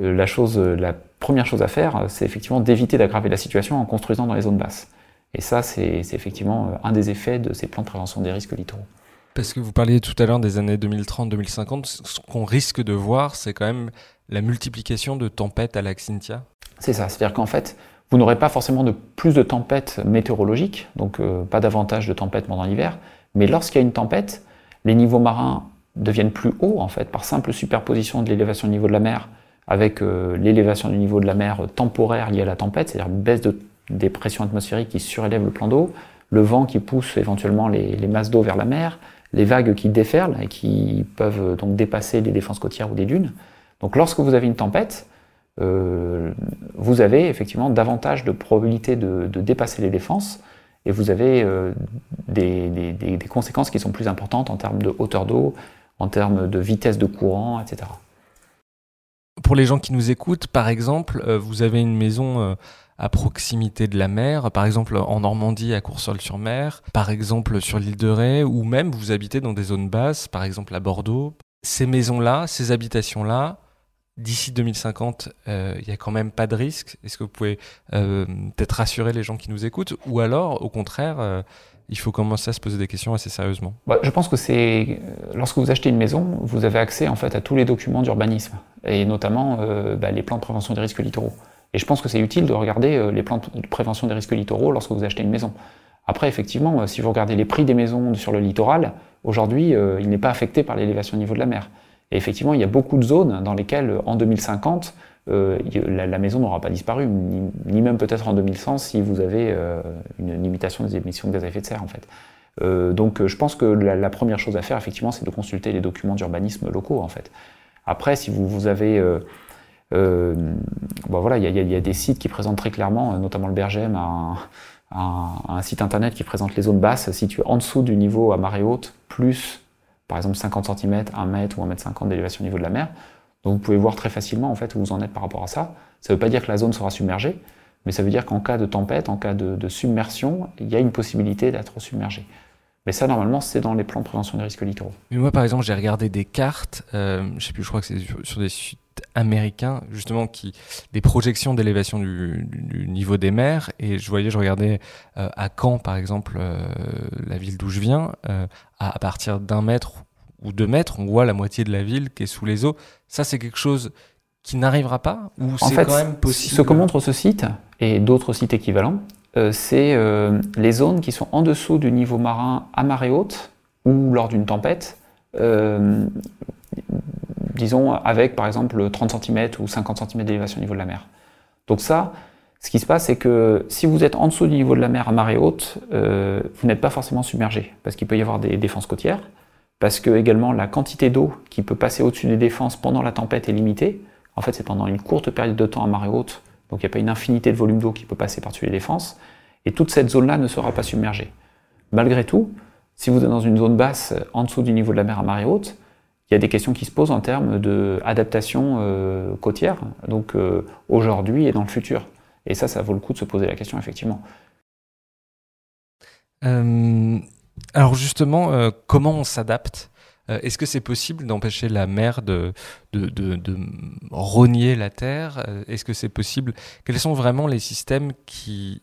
euh, 0.00 0.12
la, 0.14 0.26
chose, 0.26 0.58
la 0.58 0.92
première 0.92 1.46
chose 1.46 1.62
à 1.62 1.68
faire, 1.68 2.04
c'est 2.08 2.24
effectivement 2.24 2.60
d'éviter 2.60 2.98
d'aggraver 2.98 3.28
la 3.28 3.36
situation 3.36 3.80
en 3.80 3.84
construisant 3.84 4.26
dans 4.26 4.34
les 4.34 4.42
zones 4.42 4.58
basses. 4.58 4.88
Et 5.34 5.40
ça, 5.40 5.62
c'est 5.62 6.00
effectivement 6.12 6.78
un 6.84 6.92
des 6.92 7.10
effets 7.10 7.38
de 7.38 7.52
ces 7.52 7.66
plans 7.66 7.82
de 7.82 7.88
prévention 7.88 8.20
des 8.20 8.32
risques 8.32 8.56
littoraux. 8.56 8.86
Parce 9.34 9.52
que 9.52 9.60
vous 9.60 9.72
parliez 9.72 10.00
tout 10.00 10.14
à 10.18 10.26
l'heure 10.26 10.40
des 10.40 10.58
années 10.58 10.76
2030-2050, 10.76 12.00
ce 12.04 12.20
qu'on 12.20 12.44
risque 12.44 12.82
de 12.82 12.92
voir, 12.92 13.36
c'est 13.36 13.52
quand 13.52 13.66
même 13.66 13.90
la 14.28 14.40
multiplication 14.40 15.16
de 15.16 15.28
tempêtes 15.28 15.76
à 15.76 15.82
la 15.82 15.94
Xintia 15.94 16.44
C'est 16.78 16.94
ça, 16.94 17.08
c'est-à-dire 17.08 17.34
qu'en 17.34 17.46
fait, 17.46 17.76
vous 18.10 18.18
n'aurez 18.18 18.38
pas 18.38 18.48
forcément 18.48 18.84
de 18.84 18.90
plus 18.90 19.34
de 19.34 19.42
tempêtes 19.42 20.00
météorologiques, 20.04 20.88
donc 20.96 21.20
euh, 21.20 21.44
pas 21.44 21.60
davantage 21.60 22.08
de 22.08 22.14
tempêtes 22.14 22.46
pendant 22.46 22.64
l'hiver, 22.64 22.98
mais 23.34 23.46
lorsqu'il 23.46 23.80
y 23.80 23.84
a 23.84 23.86
une 23.86 23.92
tempête, 23.92 24.42
les 24.84 24.94
niveaux 24.94 25.18
marins 25.18 25.64
deviennent 25.96 26.30
plus 26.30 26.52
hauts 26.60 26.80
en 26.80 26.88
fait 26.88 27.10
par 27.10 27.24
simple 27.24 27.52
superposition 27.52 28.22
de 28.22 28.28
l'élévation 28.28 28.68
du 28.68 28.72
niveau 28.72 28.86
de 28.86 28.92
la 28.92 29.00
mer 29.00 29.28
avec 29.66 30.00
euh, 30.00 30.36
l'élévation 30.36 30.88
du 30.88 30.96
niveau 30.96 31.20
de 31.20 31.26
la 31.26 31.34
mer 31.34 31.66
temporaire 31.74 32.30
liée 32.30 32.42
à 32.42 32.46
la 32.46 32.56
tempête, 32.56 32.88
c'est-à-dire 32.88 33.10
baisse 33.10 33.40
de, 33.40 33.58
des 33.90 34.08
pressions 34.08 34.44
atmosphériques 34.44 34.88
qui 34.88 35.00
surélèvent 35.00 35.44
le 35.44 35.50
plan 35.50 35.68
d'eau, 35.68 35.92
le 36.30 36.40
vent 36.40 36.64
qui 36.64 36.78
pousse 36.78 37.16
éventuellement 37.16 37.68
les, 37.68 37.96
les 37.96 38.08
masses 38.08 38.30
d'eau 38.30 38.42
vers 38.42 38.56
la 38.56 38.64
mer, 38.64 38.98
les 39.32 39.44
vagues 39.44 39.74
qui 39.74 39.88
déferlent 39.88 40.36
et 40.40 40.46
qui 40.46 41.04
peuvent 41.16 41.40
euh, 41.40 41.56
donc 41.56 41.76
dépasser 41.76 42.20
les 42.20 42.30
défenses 42.30 42.58
côtières 42.58 42.90
ou 42.90 42.94
des 42.94 43.06
dunes. 43.06 43.32
Donc 43.80 43.96
lorsque 43.96 44.20
vous 44.20 44.34
avez 44.34 44.46
une 44.46 44.56
tempête, 44.56 45.06
euh, 45.60 46.32
vous 46.74 47.00
avez 47.00 47.28
effectivement 47.28 47.70
davantage 47.70 48.24
de 48.24 48.32
probabilité 48.32 48.96
de, 48.96 49.26
dépasser 49.26 49.82
les 49.82 49.90
défenses 49.90 50.40
et 50.88 50.90
vous 50.90 51.10
avez 51.10 51.42
euh, 51.42 51.72
des, 52.28 53.18
conséquences 53.28 53.70
qui 53.70 53.78
sont 53.78 53.92
plus 53.92 54.08
importantes 54.08 54.48
en 54.48 54.56
termes 54.56 54.82
de 54.82 54.94
hauteur 54.98 55.26
d'eau, 55.26 55.54
en 55.98 56.08
termes 56.08 56.48
de 56.48 56.58
vitesse 56.58 56.96
de 56.96 57.04
courant, 57.04 57.60
etc. 57.60 57.90
Pour 59.42 59.54
les 59.54 59.66
gens 59.66 59.78
qui 59.78 59.92
nous 59.92 60.10
écoutent, 60.10 60.46
par 60.46 60.68
exemple, 60.68 61.22
euh, 61.26 61.38
vous 61.38 61.62
avez 61.62 61.80
une 61.80 61.94
maison 61.94 62.56
à 62.96 63.08
proximité 63.10 63.86
de 63.86 63.98
la 63.98 64.08
mer, 64.08 64.50
par 64.50 64.64
exemple 64.64 64.96
en 64.96 65.20
Normandie 65.20 65.74
à 65.74 65.80
Coursol-sur-Mer, 65.82 66.82
par 66.94 67.10
exemple 67.10 67.60
sur 67.60 67.78
l'île 67.78 67.96
de 67.96 68.08
Ré, 68.08 68.42
ou 68.42 68.64
même 68.64 68.90
vous 68.90 69.12
habitez 69.12 69.42
dans 69.42 69.52
des 69.52 69.64
zones 69.64 69.90
basses, 69.90 70.26
par 70.26 70.42
exemple 70.42 70.74
à 70.74 70.80
Bordeaux. 70.80 71.36
Ces 71.62 71.86
maisons-là, 71.86 72.46
ces 72.46 72.72
habitations-là, 72.72 73.58
d'ici 74.18 74.52
2050, 74.52 75.30
euh, 75.46 75.74
il 75.78 75.86
n'y 75.86 75.94
a 75.94 75.96
quand 75.96 76.10
même 76.10 76.30
pas 76.30 76.46
de 76.46 76.54
risque 76.54 76.96
Est-ce 77.04 77.16
que 77.16 77.24
vous 77.24 77.30
pouvez 77.30 77.58
euh, 77.94 78.26
peut-être 78.56 78.72
rassurer 78.72 79.12
les 79.12 79.22
gens 79.22 79.36
qui 79.36 79.50
nous 79.50 79.64
écoutent 79.64 79.94
Ou 80.06 80.20
alors, 80.20 80.62
au 80.62 80.68
contraire, 80.68 81.20
euh, 81.20 81.42
il 81.88 81.98
faut 81.98 82.12
commencer 82.12 82.50
à 82.50 82.52
se 82.52 82.60
poser 82.60 82.76
des 82.76 82.88
questions 82.88 83.14
assez 83.14 83.30
sérieusement? 83.30 83.74
Bah, 83.86 83.98
Je 84.02 84.10
pense 84.10 84.28
que 84.28 84.36
c'est 84.36 85.00
lorsque 85.34 85.56
vous 85.56 85.70
achetez 85.70 85.88
une 85.88 85.96
maison, 85.96 86.38
vous 86.42 86.64
avez 86.64 86.80
accès 86.80 87.08
en 87.08 87.14
fait 87.14 87.34
à 87.34 87.40
tous 87.40 87.56
les 87.56 87.64
documents 87.64 88.02
d'urbanisme 88.02 88.58
et 88.84 89.04
notamment 89.06 89.58
bah, 89.96 90.10
les 90.10 90.22
plans 90.22 90.36
de 90.36 90.42
prévention 90.42 90.74
des 90.74 90.80
risques 90.82 90.98
littoraux. 90.98 91.32
Et 91.72 91.78
je 91.78 91.86
pense 91.86 92.02
que 92.02 92.08
c'est 92.08 92.20
utile 92.20 92.44
de 92.46 92.52
regarder 92.52 93.10
les 93.10 93.22
plans 93.22 93.40
de 93.54 93.66
prévention 93.66 94.06
des 94.06 94.14
risques 94.14 94.32
littoraux 94.32 94.70
lorsque 94.70 94.90
vous 94.90 95.02
achetez 95.02 95.22
une 95.22 95.30
maison. 95.30 95.52
Après, 96.06 96.28
effectivement, 96.28 96.86
si 96.86 97.00
vous 97.00 97.08
regardez 97.08 97.36
les 97.36 97.44
prix 97.44 97.64
des 97.64 97.74
maisons 97.74 98.14
sur 98.14 98.32
le 98.32 98.40
littoral, 98.40 98.92
aujourd'hui, 99.24 99.70
il 100.00 100.08
n'est 100.10 100.18
pas 100.18 100.30
affecté 100.30 100.62
par 100.62 100.76
l'élévation 100.76 101.16
du 101.16 101.22
niveau 101.22 101.34
de 101.34 101.38
la 101.38 101.46
mer. 101.46 101.70
Et 102.10 102.16
effectivement, 102.16 102.54
il 102.54 102.60
y 102.60 102.64
a 102.64 102.68
beaucoup 102.68 102.96
de 102.96 103.04
zones 103.04 103.42
dans 103.42 103.54
lesquelles, 103.54 104.00
en 104.06 104.16
2050, 104.16 104.94
euh, 105.28 105.58
la, 105.86 106.18
maison 106.18 106.40
n'aura 106.40 106.60
pas 106.60 106.70
disparu, 106.70 107.06
ni, 107.06 107.82
même 107.82 107.98
peut-être 107.98 108.28
en 108.28 108.32
2100 108.32 108.78
si 108.78 109.02
vous 109.02 109.20
avez 109.20 109.52
euh, 109.52 109.82
une 110.18 110.42
limitation 110.42 110.84
des 110.84 110.96
émissions 110.96 111.28
de 111.28 111.34
gaz 111.34 111.44
à 111.44 111.48
effet 111.48 111.60
de 111.60 111.66
serre, 111.66 111.82
en 111.82 111.86
fait. 111.86 112.08
Euh, 112.62 112.92
donc, 112.92 113.24
je 113.26 113.36
pense 113.36 113.54
que 113.54 113.66
la, 113.66 114.10
première 114.10 114.38
chose 114.38 114.56
à 114.56 114.62
faire, 114.62 114.78
effectivement, 114.78 115.12
c'est 115.12 115.24
de 115.24 115.30
consulter 115.30 115.72
les 115.72 115.80
documents 115.80 116.14
d'urbanisme 116.14 116.70
locaux, 116.70 117.00
en 117.00 117.08
fait. 117.08 117.30
Après, 117.86 118.16
si 118.16 118.30
vous, 118.30 118.48
vous 118.48 118.66
avez 118.66 119.02
bon, 119.90 121.20
voilà, 121.20 121.38
il 121.38 121.44
y, 121.44 121.74
a 121.74 121.80
des 121.80 121.92
sites 121.92 122.18
qui 122.18 122.28
présentent 122.28 122.58
très 122.58 122.70
clairement, 122.70 123.18
notamment 123.18 123.48
le 123.48 123.54
Bergem, 123.54 123.96
un, 123.96 124.36
un, 124.90 125.62
site 125.62 125.82
internet 125.82 126.14
qui 126.14 126.24
présente 126.24 126.54
les 126.56 126.62
zones 126.62 126.80
basses 126.80 127.10
situées 127.12 127.42
en 127.46 127.56
dessous 127.56 127.82
du 127.82 127.96
niveau 127.96 128.32
à 128.32 128.36
marée 128.36 128.62
haute, 128.62 128.94
plus 129.08 129.60
par 130.08 130.16
exemple 130.16 130.36
50 130.36 130.78
cm, 130.78 131.04
1 131.14 131.26
mètre 131.26 131.58
ou 131.58 131.62
1 131.62 131.66
mètre 131.66 131.82
50 131.82 132.08
d'élévation 132.08 132.42
au 132.42 132.46
niveau 132.46 132.58
de 132.58 132.62
la 132.62 132.70
mer. 132.70 132.88
Donc 133.44 133.52
vous 133.54 133.58
pouvez 133.58 133.76
voir 133.76 133.94
très 133.94 134.10
facilement 134.10 134.50
en 134.50 134.54
fait 134.54 134.74
où 134.74 134.80
vous 134.80 134.92
en 134.92 135.00
êtes 135.00 135.12
par 135.12 135.22
rapport 135.22 135.44
à 135.44 135.46
ça. 135.46 135.74
Ça 136.00 136.12
ne 136.12 136.16
veut 136.16 136.20
pas 136.20 136.28
dire 136.28 136.42
que 136.42 136.50
la 136.50 136.56
zone 136.56 136.72
sera 136.72 136.90
submergée, 136.90 137.40
mais 137.86 137.92
ça 137.92 138.02
veut 138.02 138.10
dire 138.10 138.24
qu'en 138.24 138.40
cas 138.40 138.58
de 138.58 138.66
tempête, 138.66 139.08
en 139.08 139.16
cas 139.16 139.34
de, 139.34 139.68
submersion, 139.68 140.48
il 140.58 140.68
y 140.68 140.76
a 140.76 140.78
une 140.78 140.92
possibilité 140.92 141.52
d'être 141.52 141.80
submergé. 141.80 142.26
Mais 142.86 142.92
ça, 142.92 143.06
normalement, 143.06 143.40
c'est 143.40 143.60
dans 143.60 143.74
les 143.74 143.84
plans 143.84 144.00
de 144.00 144.06
prévention 144.06 144.38
des 144.38 144.44
risques 144.44 144.62
littoraux. 144.62 144.94
Mais 145.10 145.18
moi, 145.18 145.30
par 145.30 145.42
exemple, 145.42 145.64
j'ai 145.64 145.74
regardé 145.74 146.08
des 146.08 146.24
cartes, 146.24 146.84
euh, 146.94 147.28
je 147.36 147.46
sais 147.46 147.52
plus, 147.52 147.62
je 147.62 147.68
crois 147.68 147.80
que 147.80 147.86
c'est 147.86 147.98
sur, 148.22 148.40
des 148.40 148.48
sites 148.48 148.78
américains, 149.14 149.82
justement, 149.90 150.26
qui 150.26 150.52
des 150.92 151.00
projections 151.00 151.54
d'élévation 151.54 151.98
du, 151.98 152.86
niveau 152.88 153.16
des 153.16 153.30
mers. 153.30 153.70
Et 153.78 153.98
je 153.98 154.08
voyais, 154.10 154.30
je 154.30 154.38
regardais 154.38 154.80
euh, 155.16 155.28
à 155.36 155.48
Caen, 155.48 155.78
par 155.78 155.96
exemple, 155.96 156.36
euh, 156.38 156.58
la 157.26 157.38
ville 157.38 157.56
d'où 157.56 157.68
je 157.68 157.80
viens, 157.80 158.12
euh, 158.28 158.46
à, 158.78 158.98
partir 158.98 159.40
d'un 159.40 159.62
mètre 159.62 160.04
ou 160.42 160.52
deux 160.52 160.66
mètres, 160.66 161.00
on 161.00 161.06
voit 161.06 161.24
la 161.24 161.32
moitié 161.32 161.64
de 161.64 161.72
la 161.72 161.82
ville 161.82 162.10
qui 162.10 162.24
est 162.24 162.26
sous 162.26 162.44
les 162.44 162.64
eaux. 162.64 162.76
Ça, 163.08 163.24
c'est 163.24 163.38
quelque 163.38 163.58
chose 163.58 163.90
qui 164.42 164.56
n'arrivera 164.56 165.00
pas 165.00 165.30
ou 165.38 165.58
c'est 165.58 165.74
quand 165.74 165.96
même 165.96 166.14
possible? 166.14 166.54
Ce 166.54 166.62
que 166.62 166.72
montre 166.72 167.00
ce 167.00 167.12
site 167.12 167.44
et 167.80 167.98
d'autres 167.98 168.32
sites 168.32 168.54
équivalents, 168.54 169.00
c'est 169.52 169.96
les 170.56 170.72
zones 170.72 171.00
qui 171.00 171.12
sont 171.12 171.28
en 171.32 171.42
dessous 171.42 171.78
du 171.78 171.92
niveau 171.92 172.18
marin 172.18 172.66
à 172.72 172.82
marée 172.82 173.10
haute 173.10 173.50
ou 173.84 174.14
lors 174.14 174.28
d'une 174.28 174.46
tempête, 174.46 174.96
disons 177.58 177.92
avec 177.92 178.34
par 178.34 178.46
exemple 178.46 178.90
30 178.90 179.22
cm 179.22 179.50
ou 179.58 179.68
50 179.68 180.10
cm 180.10 180.24
d'élévation 180.24 180.58
au 180.58 180.60
niveau 180.60 180.74
de 180.74 180.78
la 180.78 180.86
mer. 180.86 181.06
Donc 181.66 181.80
ça, 181.80 182.12
ce 182.60 182.70
qui 182.70 182.78
se 182.78 182.86
passe, 182.86 183.04
c'est 183.04 183.16
que 183.16 183.66
si 183.68 183.86
vous 183.86 184.02
êtes 184.02 184.16
en 184.16 184.28
dessous 184.28 184.46
du 184.46 184.54
niveau 184.54 184.74
de 184.74 184.80
la 184.80 184.88
mer 184.88 185.08
à 185.08 185.12
marée 185.12 185.36
haute, 185.36 185.78
vous 185.90 186.66
n'êtes 186.66 186.80
pas 186.80 186.90
forcément 186.90 187.22
submergé, 187.22 187.74
parce 187.82 187.94
qu'il 187.94 188.08
peut 188.08 188.16
y 188.16 188.22
avoir 188.22 188.38
des 188.38 188.56
défenses 188.56 188.86
côtières, 188.86 189.20
parce 189.78 190.00
que 190.00 190.16
également 190.16 190.52
la 190.52 190.66
quantité 190.66 191.10
d'eau 191.10 191.34
qui 191.50 191.62
peut 191.62 191.76
passer 191.76 192.02
au-dessus 192.02 192.26
des 192.26 192.36
défenses 192.36 192.76
pendant 192.76 193.02
la 193.02 193.12
tempête 193.12 193.48
est 193.48 193.52
limitée. 193.52 194.02
En 194.34 194.40
fait, 194.40 194.52
c'est 194.52 194.64
pendant 194.64 194.86
une 194.86 195.00
courte 195.00 195.30
période 195.30 195.56
de 195.56 195.66
temps 195.66 195.84
à 195.84 195.86
marée 195.86 196.08
haute 196.08 196.42
donc 196.70 196.82
il 196.82 196.86
n'y 196.86 196.90
a 196.90 196.92
pas 196.92 196.98
une 196.98 197.08
infinité 197.08 197.52
de 197.52 197.56
volume 197.56 197.78
d'eau 197.78 197.92
qui 197.92 198.04
peut 198.04 198.16
passer 198.16 198.40
par-dessus 198.40 198.66
les 198.66 198.72
défenses, 198.72 199.18
et 199.64 199.72
toute 199.72 199.90
cette 199.90 200.10
zone-là 200.10 200.38
ne 200.38 200.46
sera 200.46 200.72
pas 200.72 200.82
submergée. 200.82 201.32
Malgré 201.92 202.24
tout, 202.24 202.50
si 202.94 203.10
vous 203.10 203.22
êtes 203.24 203.30
dans 203.30 203.40
une 203.40 203.56
zone 203.56 203.76
basse 203.76 204.14
en 204.32 204.44
dessous 204.44 204.62
du 204.62 204.72
niveau 204.72 204.92
de 204.92 204.96
la 204.96 205.04
mer 205.04 205.18
à 205.18 205.22
marée 205.22 205.44
haute, 205.44 205.76
il 206.30 206.34
y 206.34 206.36
a 206.36 206.38
des 206.38 206.48
questions 206.48 206.72
qui 206.72 206.84
se 206.84 206.90
posent 206.90 207.10
en 207.10 207.20
termes 207.20 207.58
d'adaptation 207.58 208.78
euh, 208.80 209.34
côtière, 209.36 209.78
donc 210.06 210.34
euh, 210.34 210.66
aujourd'hui 210.88 211.46
et 211.46 211.52
dans 211.52 211.62
le 211.62 211.68
futur. 211.68 212.06
Et 212.46 212.54
ça, 212.54 212.68
ça 212.68 212.82
vaut 212.82 212.94
le 212.94 213.00
coup 213.00 213.12
de 213.12 213.18
se 213.18 213.24
poser 213.24 213.46
la 213.46 213.54
question, 213.54 213.78
effectivement. 213.78 214.22
Euh, 216.44 217.18
alors 217.74 217.94
justement, 217.94 218.70
comment 218.86 219.12
on 219.12 219.24
s'adapte? 219.24 219.90
Euh, 220.30 220.38
est-ce 220.42 220.58
que 220.58 220.66
c'est 220.66 220.80
possible 220.80 221.24
d'empêcher 221.24 221.68
la 221.68 221.86
mer 221.86 222.22
de, 222.22 222.52
de, 222.92 223.56
rogner 224.10 224.74
la 224.74 224.90
terre? 224.90 225.44
Euh, 225.48 225.64
Est-ce 225.68 225.84
que 225.84 225.92
c'est 225.92 226.08
possible? 226.08 226.52
Quels 226.84 226.98
sont 226.98 227.14
vraiment 227.14 227.46
les 227.46 227.58
systèmes 227.58 228.12
qui 228.26 228.82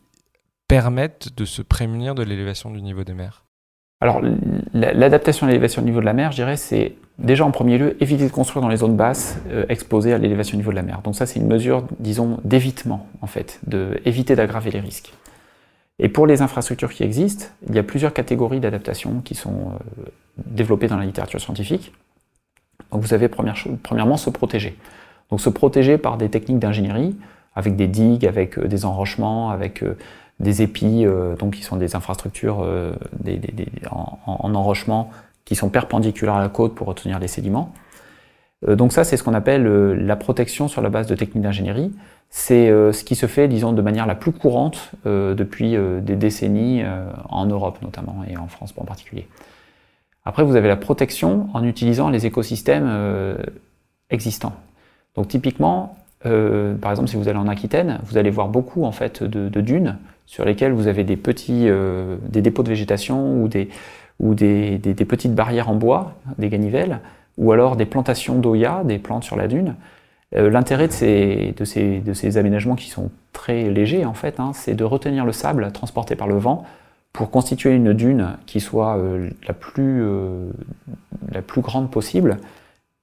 permettent 0.68 1.36
de 1.36 1.44
se 1.44 1.62
prémunir 1.62 2.14
de 2.14 2.22
l'élévation 2.22 2.70
du 2.70 2.82
niveau 2.82 3.04
des 3.04 3.14
mers? 3.14 3.44
Alors, 4.00 4.20
l'adaptation 4.74 5.46
à 5.46 5.50
l'élévation 5.50 5.80
au 5.80 5.84
niveau 5.84 6.00
de 6.00 6.04
la 6.04 6.12
mer, 6.12 6.32
je 6.32 6.36
dirais, 6.36 6.56
c'est 6.56 6.96
déjà 7.18 7.44
en 7.44 7.50
premier 7.50 7.78
lieu 7.78 8.02
éviter 8.02 8.26
de 8.26 8.32
construire 8.32 8.62
dans 8.62 8.68
les 8.68 8.76
zones 8.76 8.96
basses 8.96 9.38
euh, 9.50 9.64
exposées 9.68 10.12
à 10.12 10.18
l'élévation 10.18 10.56
au 10.56 10.58
niveau 10.58 10.70
de 10.70 10.76
la 10.76 10.82
mer. 10.82 11.00
Donc 11.02 11.14
ça, 11.14 11.26
c'est 11.26 11.40
une 11.40 11.46
mesure, 11.46 11.84
disons, 11.98 12.38
d'évitement, 12.44 13.06
en 13.22 13.26
fait, 13.26 13.60
d'éviter 13.66 14.36
d'aggraver 14.36 14.70
les 14.70 14.80
risques. 14.80 15.12
Et 15.98 16.08
pour 16.08 16.26
les 16.26 16.42
infrastructures 16.42 16.92
qui 16.92 17.02
existent, 17.04 17.46
il 17.68 17.74
y 17.74 17.78
a 17.78 17.82
plusieurs 17.82 18.12
catégories 18.12 18.60
d'adaptation 18.60 19.20
qui 19.24 19.34
sont 19.34 19.72
euh, 19.72 20.08
développées 20.44 20.88
dans 20.88 20.98
la 20.98 21.06
littérature 21.06 21.40
scientifique. 21.40 21.92
Donc 22.92 23.00
vous 23.00 23.14
avez 23.14 23.28
premièrement 23.28 24.16
se 24.16 24.28
protéger. 24.30 24.76
Donc 25.30 25.40
se 25.40 25.48
protéger 25.48 25.98
par 25.98 26.18
des 26.18 26.28
techniques 26.28 26.58
d'ingénierie, 26.58 27.16
avec 27.54 27.76
des 27.76 27.88
digues, 27.88 28.26
avec 28.26 28.58
euh, 28.58 28.68
des 28.68 28.84
enrochements, 28.84 29.50
avec 29.50 29.82
des 30.38 30.60
épis, 30.60 31.06
donc 31.38 31.54
qui 31.54 31.62
sont 31.62 31.76
des 31.76 31.96
infrastructures 31.96 32.58
en, 33.90 34.18
en, 34.26 34.54
enrochement 34.54 35.10
qui 35.46 35.54
sont 35.54 35.70
perpendiculaires 35.70 36.34
à 36.34 36.42
la 36.42 36.50
côte 36.50 36.74
pour 36.74 36.86
retenir 36.86 37.18
les 37.18 37.28
sédiments. 37.28 37.72
Euh, 38.68 38.76
donc 38.76 38.92
ça, 38.92 39.04
c'est 39.04 39.16
ce 39.16 39.22
qu'on 39.22 39.34
appelle 39.34 39.66
euh, 39.66 39.94
la 39.94 40.16
protection 40.16 40.68
sur 40.68 40.82
la 40.82 40.90
base 40.90 41.06
de 41.06 41.14
techniques 41.14 41.42
d'ingénierie. 41.42 41.92
C'est 42.28 42.68
euh, 42.68 42.92
ce 42.92 43.04
qui 43.04 43.14
se 43.14 43.26
fait, 43.26 43.48
disons, 43.48 43.72
de 43.72 43.80
manière 43.80 44.06
la 44.06 44.16
plus 44.16 44.32
courante 44.32 44.90
depuis 45.04 45.76
des 46.02 46.16
décennies 46.16 46.82
en 47.28 47.46
Europe 47.46 47.78
notamment 47.82 48.24
et 48.28 48.36
en 48.36 48.48
France 48.48 48.74
en 48.76 48.84
particulier. 48.84 49.28
Après, 50.24 50.42
vous 50.42 50.56
avez 50.56 50.66
la 50.66 50.76
protection 50.76 51.48
en 51.54 51.62
utilisant 51.62 52.10
les 52.10 52.26
écosystèmes 52.26 53.36
existants. 54.10 54.54
Donc 55.14 55.28
typiquement, 55.28 55.96
par 56.22 56.90
exemple, 56.90 57.08
si 57.08 57.16
vous 57.16 57.28
allez 57.28 57.38
en 57.38 57.46
Aquitaine, 57.46 58.00
vous 58.04 58.18
allez 58.18 58.30
voir 58.30 58.48
beaucoup 58.48 58.84
en 58.84 58.92
fait 58.92 59.22
de, 59.22 59.48
de 59.48 59.60
dunes 59.60 59.98
sur 60.26 60.44
lesquelles 60.44 60.72
vous 60.72 60.88
avez 60.88 61.04
des 61.04 61.16
petits 61.16 61.68
des 62.28 62.42
dépôts 62.42 62.64
de 62.64 62.68
végétation 62.68 63.40
ou 63.40 63.46
des 63.46 63.68
ou 64.20 64.34
des, 64.34 64.78
petites 65.08 65.34
barrières 65.34 65.68
en 65.68 65.74
bois, 65.74 66.14
des 66.38 66.48
ganivelles, 66.48 67.00
ou 67.36 67.52
alors 67.52 67.76
des 67.76 67.86
plantations 67.86 68.38
d'oya, 68.38 68.82
des 68.84 68.98
plantes 68.98 69.24
sur 69.24 69.36
la 69.36 69.46
dune. 69.48 69.74
Euh, 70.34 70.50
l'intérêt 70.50 70.88
de 70.88 70.92
ces, 71.64 72.38
aménagements 72.38 72.76
qui 72.76 72.90
sont 72.90 73.10
très 73.32 73.70
légers, 73.70 74.04
en 74.04 74.14
fait, 74.14 74.40
hein, 74.40 74.52
c'est 74.54 74.74
de 74.74 74.84
retenir 74.84 75.24
le 75.24 75.32
sable 75.32 75.70
transporté 75.72 76.16
par 76.16 76.26
le 76.26 76.36
vent 76.36 76.64
pour 77.12 77.30
constituer 77.30 77.74
une 77.74 77.92
dune 77.92 78.36
qui 78.46 78.60
soit 78.60 78.96
euh, 78.96 79.30
la, 79.46 79.54
plus, 79.54 80.02
euh, 80.02 80.50
la 81.30 81.42
plus 81.42 81.60
grande 81.60 81.90
possible, 81.90 82.38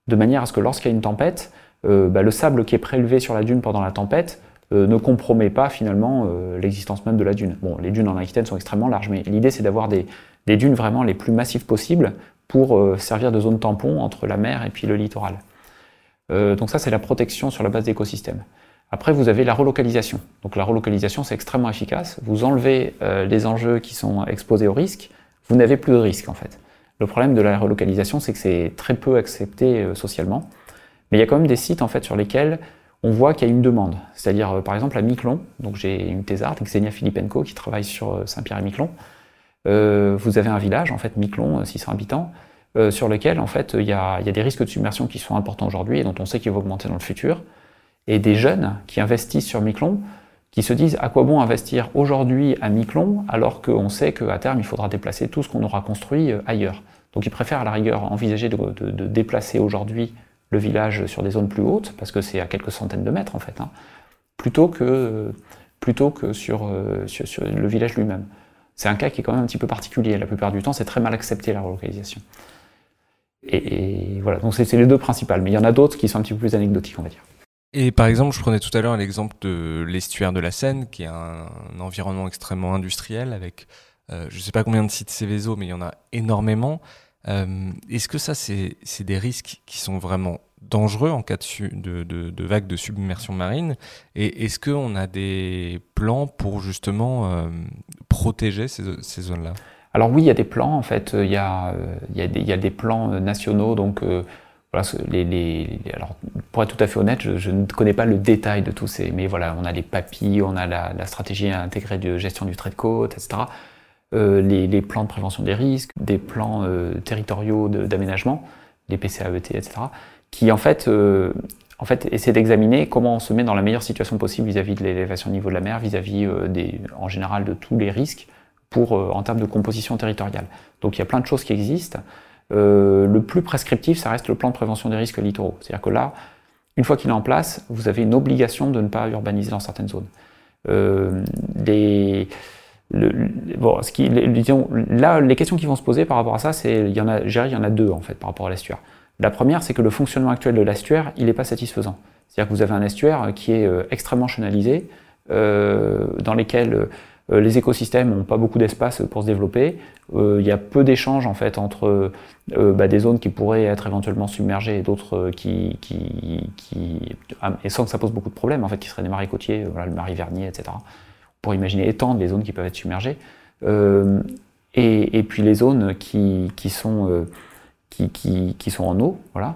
de 0.07 0.15
manière 0.15 0.43
à 0.43 0.45
ce 0.45 0.53
que 0.53 0.59
lorsqu'il 0.59 0.91
y 0.91 0.93
a 0.93 0.95
une 0.95 1.01
tempête, 1.01 1.51
bah, 1.85 2.21
le 2.21 2.31
sable 2.31 2.63
qui 2.63 2.75
est 2.75 2.79
prélevé 2.79 3.19
sur 3.19 3.33
la 3.33 3.43
dune 3.43 3.59
pendant 3.59 3.81
la 3.81 3.91
tempête 3.91 4.41
ne 4.71 4.95
compromet 4.95 5.49
pas 5.49 5.67
finalement 5.67 6.29
l'existence 6.61 7.05
même 7.05 7.17
de 7.17 7.25
la 7.25 7.33
dune. 7.33 7.57
Bon, 7.61 7.77
les 7.77 7.91
dunes 7.91 8.07
en 8.07 8.15
Aquitaine 8.15 8.45
sont 8.45 8.55
extrêmement 8.55 8.87
larges, 8.87 9.09
mais 9.09 9.21
l'idée 9.23 9.51
c'est 9.51 9.63
d'avoir 9.63 9.89
des, 9.89 10.05
des 10.47 10.57
dunes 10.57 10.73
vraiment 10.73 11.03
les 11.03 11.13
plus 11.13 11.31
massives 11.31 11.65
possibles 11.65 12.13
pour 12.47 12.77
euh, 12.77 12.97
servir 12.97 13.31
de 13.31 13.39
zone 13.39 13.59
tampon 13.59 13.99
entre 13.99 14.27
la 14.27 14.37
mer 14.37 14.65
et 14.65 14.69
puis 14.69 14.87
le 14.87 14.95
littoral. 14.95 15.39
Euh, 16.31 16.55
donc 16.55 16.69
ça, 16.69 16.79
c'est 16.79 16.91
la 16.91 16.99
protection 16.99 17.49
sur 17.49 17.63
la 17.63 17.69
base 17.69 17.85
d'écosystèmes. 17.85 18.43
Après, 18.91 19.11
vous 19.11 19.27
avez 19.27 19.43
la 19.43 19.53
relocalisation. 19.53 20.19
Donc 20.43 20.55
la 20.55 20.63
relocalisation, 20.63 21.23
c'est 21.23 21.33
extrêmement 21.33 21.69
efficace. 21.69 22.19
Vous 22.23 22.43
enlevez 22.43 22.95
euh, 23.01 23.25
les 23.25 23.45
enjeux 23.45 23.79
qui 23.79 23.95
sont 23.95 24.25
exposés 24.25 24.67
au 24.67 24.73
risque, 24.73 25.09
vous 25.49 25.55
n'avez 25.55 25.77
plus 25.77 25.93
de 25.93 25.97
risque 25.97 26.29
en 26.29 26.33
fait. 26.33 26.59
Le 26.99 27.07
problème 27.07 27.33
de 27.33 27.41
la 27.41 27.57
relocalisation, 27.57 28.19
c'est 28.19 28.33
que 28.33 28.39
c'est 28.39 28.73
très 28.77 28.93
peu 28.93 29.17
accepté 29.17 29.93
socialement. 29.95 30.47
Mais 31.11 31.17
il 31.17 31.21
y 31.21 31.23
a 31.23 31.27
quand 31.27 31.37
même 31.37 31.47
des 31.47 31.55
sites 31.55 31.81
en 31.81 31.87
fait 31.87 32.03
sur 32.03 32.15
lesquels 32.15 32.59
on 33.01 33.09
voit 33.09 33.33
qu'il 33.33 33.47
y 33.47 33.51
a 33.51 33.53
une 33.53 33.63
demande. 33.63 33.95
C'est-à-dire, 34.13 34.61
par 34.63 34.75
exemple, 34.75 34.97
à 34.97 35.01
Miquelon, 35.01 35.41
donc 35.59 35.75
j'ai 35.75 36.07
une 36.07 36.23
thésarde, 36.23 36.59
Xenia 36.61 36.91
Filipenko, 36.91 37.43
qui 37.43 37.55
travaille 37.55 37.83
sur 37.83 38.21
Saint-Pierre 38.29 38.59
et 38.59 38.61
Miquelon. 38.61 38.89
Euh, 39.67 40.15
vous 40.17 40.37
avez 40.37 40.49
un 40.49 40.57
village, 40.57 40.91
en 40.91 40.97
fait, 40.97 41.17
Miquelon, 41.17 41.63
600 41.63 41.91
euh, 41.91 41.93
habitants, 41.93 42.31
euh, 42.75 42.91
sur 42.91 43.07
lequel, 43.07 43.39
en 43.39 43.47
fait, 43.47 43.75
il 43.77 43.85
y, 43.85 43.93
a, 43.93 44.21
des 44.21 44.41
risques 44.41 44.63
de 44.63 44.69
submersion 44.69 45.07
qui 45.07 45.19
sont 45.19 45.35
importants 45.35 45.67
aujourd'hui 45.67 45.99
et 45.99 46.03
dont 46.03 46.15
on 46.19 46.25
sait 46.25 46.39
qu'ils 46.39 46.51
vont 46.51 46.59
augmenter 46.59 46.87
dans 46.87 46.95
le 46.95 46.99
futur. 46.99 47.41
Et 48.07 48.19
des 48.19 48.35
jeunes 48.35 48.75
qui 48.87 48.99
investissent 48.99 49.47
sur 49.47 49.61
Miquelon, 49.61 49.99
qui 50.51 50.63
se 50.63 50.73
disent 50.73 50.97
à 50.99 51.09
quoi 51.09 51.23
bon 51.23 51.39
investir 51.39 51.89
aujourd'hui 51.95 52.57
à 52.61 52.69
Miquelon 52.69 53.25
alors 53.27 53.61
qu'on 53.61 53.89
sait 53.89 54.13
qu'à 54.13 54.37
terme 54.37 54.59
il 54.59 54.65
faudra 54.65 54.87
déplacer 54.87 55.27
tout 55.27 55.41
ce 55.41 55.49
qu'on 55.49 55.63
aura 55.63 55.81
construit 55.81 56.31
ailleurs? 56.45 56.83
Donc 57.13 57.25
ils 57.25 57.31
préfèrent 57.31 57.61
à 57.61 57.63
la 57.63 57.71
rigueur 57.71 58.11
envisager 58.11 58.49
de, 58.49 59.07
déplacer 59.07 59.57
aujourd'hui 59.57 60.13
le 60.49 60.59
village 60.59 61.05
sur 61.05 61.23
des 61.23 61.31
zones 61.31 61.47
plus 61.47 61.63
hautes, 61.63 61.95
parce 61.97 62.11
que 62.11 62.21
c'est 62.21 62.39
à 62.39 62.45
quelques 62.45 62.71
centaines 62.71 63.03
de 63.03 63.09
mètres 63.09 63.35
en 63.35 63.39
fait, 63.39 63.61
hein, 63.61 63.69
plutôt 64.37 64.67
que, 64.67 65.31
plutôt 65.79 66.11
que 66.11 66.33
sur, 66.33 66.69
sur 67.07 67.45
le 67.45 67.67
village 67.67 67.95
lui-même. 67.95 68.25
C'est 68.75 68.89
un 68.89 68.95
cas 68.95 69.09
qui 69.09 69.21
est 69.21 69.23
quand 69.23 69.33
même 69.33 69.43
un 69.43 69.47
petit 69.47 69.57
peu 69.57 69.67
particulier. 69.67 70.17
La 70.17 70.25
plupart 70.25 70.51
du 70.51 70.61
temps, 70.61 70.73
c'est 70.73 70.85
très 70.85 71.01
mal 71.01 71.13
accepté 71.13 71.53
la 71.53 71.61
relocalisation. 71.61 72.21
Et, 73.45 74.19
voilà, 74.21 74.39
donc 74.39 74.53
c'est 74.53 74.71
les 74.73 74.85
deux 74.85 74.97
principales. 74.97 75.41
Mais 75.41 75.51
il 75.51 75.53
y 75.53 75.57
en 75.57 75.63
a 75.63 75.71
d'autres 75.71 75.97
qui 75.97 76.07
sont 76.07 76.19
un 76.19 76.21
petit 76.21 76.33
peu 76.33 76.39
plus 76.39 76.55
anecdotiques, 76.55 76.97
on 76.97 77.03
va 77.03 77.09
dire. 77.09 77.23
Et 77.73 77.91
par 77.91 78.05
exemple, 78.05 78.35
je 78.35 78.39
prenais 78.39 78.59
tout 78.59 78.75
à 78.77 78.81
l'heure 78.81 78.95
l'exemple 78.97 79.35
de 79.41 79.83
l'estuaire 79.87 80.31
de 80.31 80.39
la 80.39 80.51
Seine, 80.51 80.87
qui 80.89 81.03
est 81.03 81.07
un, 81.07 81.47
environnement 81.79 82.27
extrêmement 82.27 82.75
industriel 82.75 83.33
avec, 83.33 83.67
euh, 84.11 84.27
je 84.29 84.37
ne 84.37 84.41
sais 84.41 84.51
pas 84.51 84.63
combien 84.63 84.83
de 84.83 84.91
sites 84.91 85.09
Céveso, 85.09 85.55
mais 85.55 85.65
il 85.65 85.69
y 85.69 85.73
en 85.73 85.81
a 85.81 85.91
énormément. 86.11 86.81
Euh, 87.27 87.71
est-ce 87.89 88.07
que 88.07 88.19
ça, 88.19 88.35
c'est 88.35 89.03
des 89.03 89.17
risques 89.17 89.61
qui 89.65 89.79
sont 89.79 89.97
vraiment 89.97 90.39
dangereux 90.69 91.09
en 91.09 91.21
cas 91.21 91.37
de, 91.37 92.03
de, 92.03 92.29
de, 92.29 92.43
vagues 92.43 92.67
de 92.67 92.75
submersion 92.75 93.33
marine 93.33 93.75
Et 94.15 94.45
est-ce 94.45 94.59
qu'on 94.59 94.95
a 94.95 95.07
des 95.07 95.79
plans 95.95 96.27
pour 96.27 96.61
justement 96.61 97.31
euh, 97.31 97.47
protéger 98.09 98.67
ces, 98.67 99.21
zones-là? 99.21 99.53
Alors 99.93 100.11
oui, 100.11 100.23
il 100.23 100.25
y 100.25 100.29
a 100.29 100.33
des 100.33 100.43
plans 100.43 100.73
en 100.73 100.81
fait. 100.81 101.11
Il 101.13 101.29
y 101.29 101.37
a, 101.37 101.75
des, 102.57 102.69
plans 102.71 103.07
nationaux. 103.19 103.75
Donc 103.75 104.01
euh, 104.03 104.23
alors, 104.73 106.15
pour 106.51 106.63
être 106.63 106.75
tout 106.75 106.83
à 106.83 106.87
fait 106.87 106.97
honnête, 106.97 107.21
je, 107.21 107.51
ne 107.51 107.65
connais 107.65 107.93
pas 107.93 108.05
le 108.05 108.17
détail 108.17 108.63
de 108.63 108.71
tous 108.71 108.87
ces. 108.87 109.11
Mais 109.11 109.27
voilà, 109.27 109.55
on 109.59 109.65
a 109.65 109.71
les 109.71 109.83
papilles, 109.83 110.41
on 110.41 110.55
a 110.55 110.65
la, 110.65 111.05
stratégie 111.05 111.51
intégrée 111.51 111.99
de 111.99 112.17
gestion 112.17 112.45
du 112.45 112.55
trait 112.55 112.71
de 112.71 112.75
côte, 112.75 113.13
etc. 113.13 113.43
Euh, 114.15 114.41
les, 114.41 114.67
les, 114.67 114.81
plans 114.81 115.03
de 115.03 115.09
prévention 115.09 115.43
des 115.43 115.53
risques, 115.53 115.91
des 115.99 116.17
plans 116.17 116.67
territoriaux 117.03 117.69
d'aménagement, 117.69 118.43
les 118.89 118.97
PCAET, 118.97 119.51
etc 119.51 119.89
qui 120.33 120.51
en 120.51 120.57
fait, 120.57 120.87
euh, 120.87 121.31
en 121.77 121.85
fait 121.85 122.11
essaie 122.11 122.33
d'examiner 122.33 122.89
comment 122.89 123.15
on 123.15 123.19
se 123.19 123.33
met 123.33 123.43
dans 123.43 123.53
la 123.53 123.61
meilleure 123.61 123.83
situation 123.83 124.17
possible 124.17 124.47
vis-à-vis 124.47 124.73
de 124.73 124.83
l'élévation 124.83 125.29
au 125.29 125.33
niveau 125.33 125.49
de 125.49 125.53
la 125.53 125.61
mer, 125.61 125.77
vis-à-vis 125.77 126.25
euh, 126.25 126.47
des, 126.47 126.81
en 126.99 127.07
général 127.07 127.45
de 127.45 127.53
tous 127.53 127.77
les 127.77 127.91
risques 127.91 128.27
pour, 128.71 128.97
euh, 128.97 129.11
en 129.13 129.21
termes 129.21 129.39
de 129.39 129.45
composition 129.45 129.95
territoriale. 129.95 130.45
Donc 130.81 130.97
il 130.97 130.99
y 130.99 131.01
a 131.03 131.05
plein 131.05 131.19
de 131.19 131.27
choses 131.27 131.43
qui 131.43 131.53
existent. 131.53 131.99
le 132.49 133.19
plus 133.19 133.43
prescriptif, 133.43 133.99
ça 133.99 134.09
reste 134.09 134.27
le 134.27 134.33
plan 134.33 134.49
de 134.49 134.55
prévention 134.55 134.89
des 134.89 134.95
risques 134.95 135.19
littoraux. 135.19 135.55
C'est-à-dire 135.61 135.81
que 135.81 135.91
là, 135.91 136.13
une 136.77 136.83
fois 136.83 136.97
qu'il 136.97 137.11
est 137.11 137.13
en 137.13 137.21
place, 137.21 137.63
vous 137.69 137.87
avez 137.87 138.01
une 138.01 138.15
obligation 138.15 138.71
de 138.71 138.81
ne 138.81 138.87
pas 138.87 139.07
urbaniser 139.09 139.51
dans 139.51 139.59
certaines 139.59 139.89
zones. 139.89 140.07
les, 141.65 142.27
bon, 142.91 143.83
ce 143.83 143.91
qui, 143.91 144.09
disons, 144.09 144.67
là, 144.89 145.21
les 145.21 145.35
questions 145.35 145.57
qui 145.57 145.67
vont 145.67 145.75
se 145.75 145.83
poser 145.83 146.05
par 146.05 146.17
rapport 146.17 146.33
à 146.33 146.39
ça, 146.39 146.53
c'est, 146.53 146.89
il 146.89 146.97
y 146.97 147.01
en 147.01 147.07
a, 147.07 147.19
il 147.21 147.51
y 147.51 147.55
en 147.55 147.63
a 147.63 147.69
deux 147.69 147.91
en 147.91 148.01
fait 148.01 148.15
par 148.15 148.29
rapport 148.31 148.47
à 148.47 148.49
l'estuaire. 148.49 148.79
La 149.19 149.29
première, 149.29 149.63
c'est 149.63 149.73
que 149.73 149.81
le 149.81 149.89
fonctionnement 149.89 150.31
actuel 150.31 150.55
de 150.55 150.61
l'estuaire, 150.61 151.11
il 151.17 151.25
n'est 151.25 151.33
pas 151.33 151.43
satisfaisant. 151.43 151.97
C'est-à-dire 152.27 152.49
que 152.49 152.55
vous 152.55 152.61
avez 152.63 152.73
un 152.73 152.81
estuaire 152.81 153.31
qui 153.35 153.51
est 153.51 153.65
euh, 153.65 153.83
extrêmement 153.91 154.27
chenalisé, 154.27 154.89
euh, 155.29 156.07
dans 156.19 156.33
lequel 156.33 156.87
euh, 157.31 157.39
les 157.39 157.57
écosystèmes 157.57 158.09
n'ont 158.09 158.23
pas 158.23 158.37
beaucoup 158.37 158.57
d'espace 158.57 159.03
pour 159.09 159.21
se 159.21 159.27
développer. 159.27 159.77
il 160.13 160.41
y 160.41 160.51
a 160.51 160.57
peu 160.57 160.83
d'échanges 160.83 161.25
en 161.25 161.33
fait 161.33 161.57
entre 161.57 162.11
bah, 162.57 162.89
des 162.89 162.99
zones 162.99 163.19
qui 163.19 163.29
pourraient 163.29 163.63
être 163.63 163.87
éventuellement 163.87 164.27
submergées 164.27 164.79
et 164.79 164.81
d'autres 164.81 165.29
qui, 165.29 165.79
ah, 167.41 167.53
et 167.63 167.69
sans 167.69 167.85
que 167.85 167.89
ça 167.89 167.97
pose 167.97 168.11
beaucoup 168.11 168.29
de 168.29 168.35
problèmes 168.35 168.65
en 168.65 168.67
fait, 168.67 168.77
qui 168.77 168.89
seraient 168.89 169.03
des 169.03 169.09
marais 169.09 169.27
côtiers, 169.27 169.63
le 169.63 169.91
marais 169.91 170.13
Vernier, 170.13 170.47
etc. 170.47 170.63
Pour 171.41 171.55
imaginer 171.55 171.87
étendre 171.87 172.19
les 172.19 172.27
zones 172.27 172.43
qui 172.43 172.51
peuvent 172.51 172.65
être 172.65 172.75
submergées. 172.75 173.17
Et, 174.75 175.23
puis 175.23 175.43
les 175.43 175.53
zones 175.53 175.95
qui 175.95 176.69
sont 176.69 177.25
qui, 178.11 178.71
sont 178.71 178.85
en 178.85 178.99
eau. 178.99 179.17
Voilà. 179.33 179.55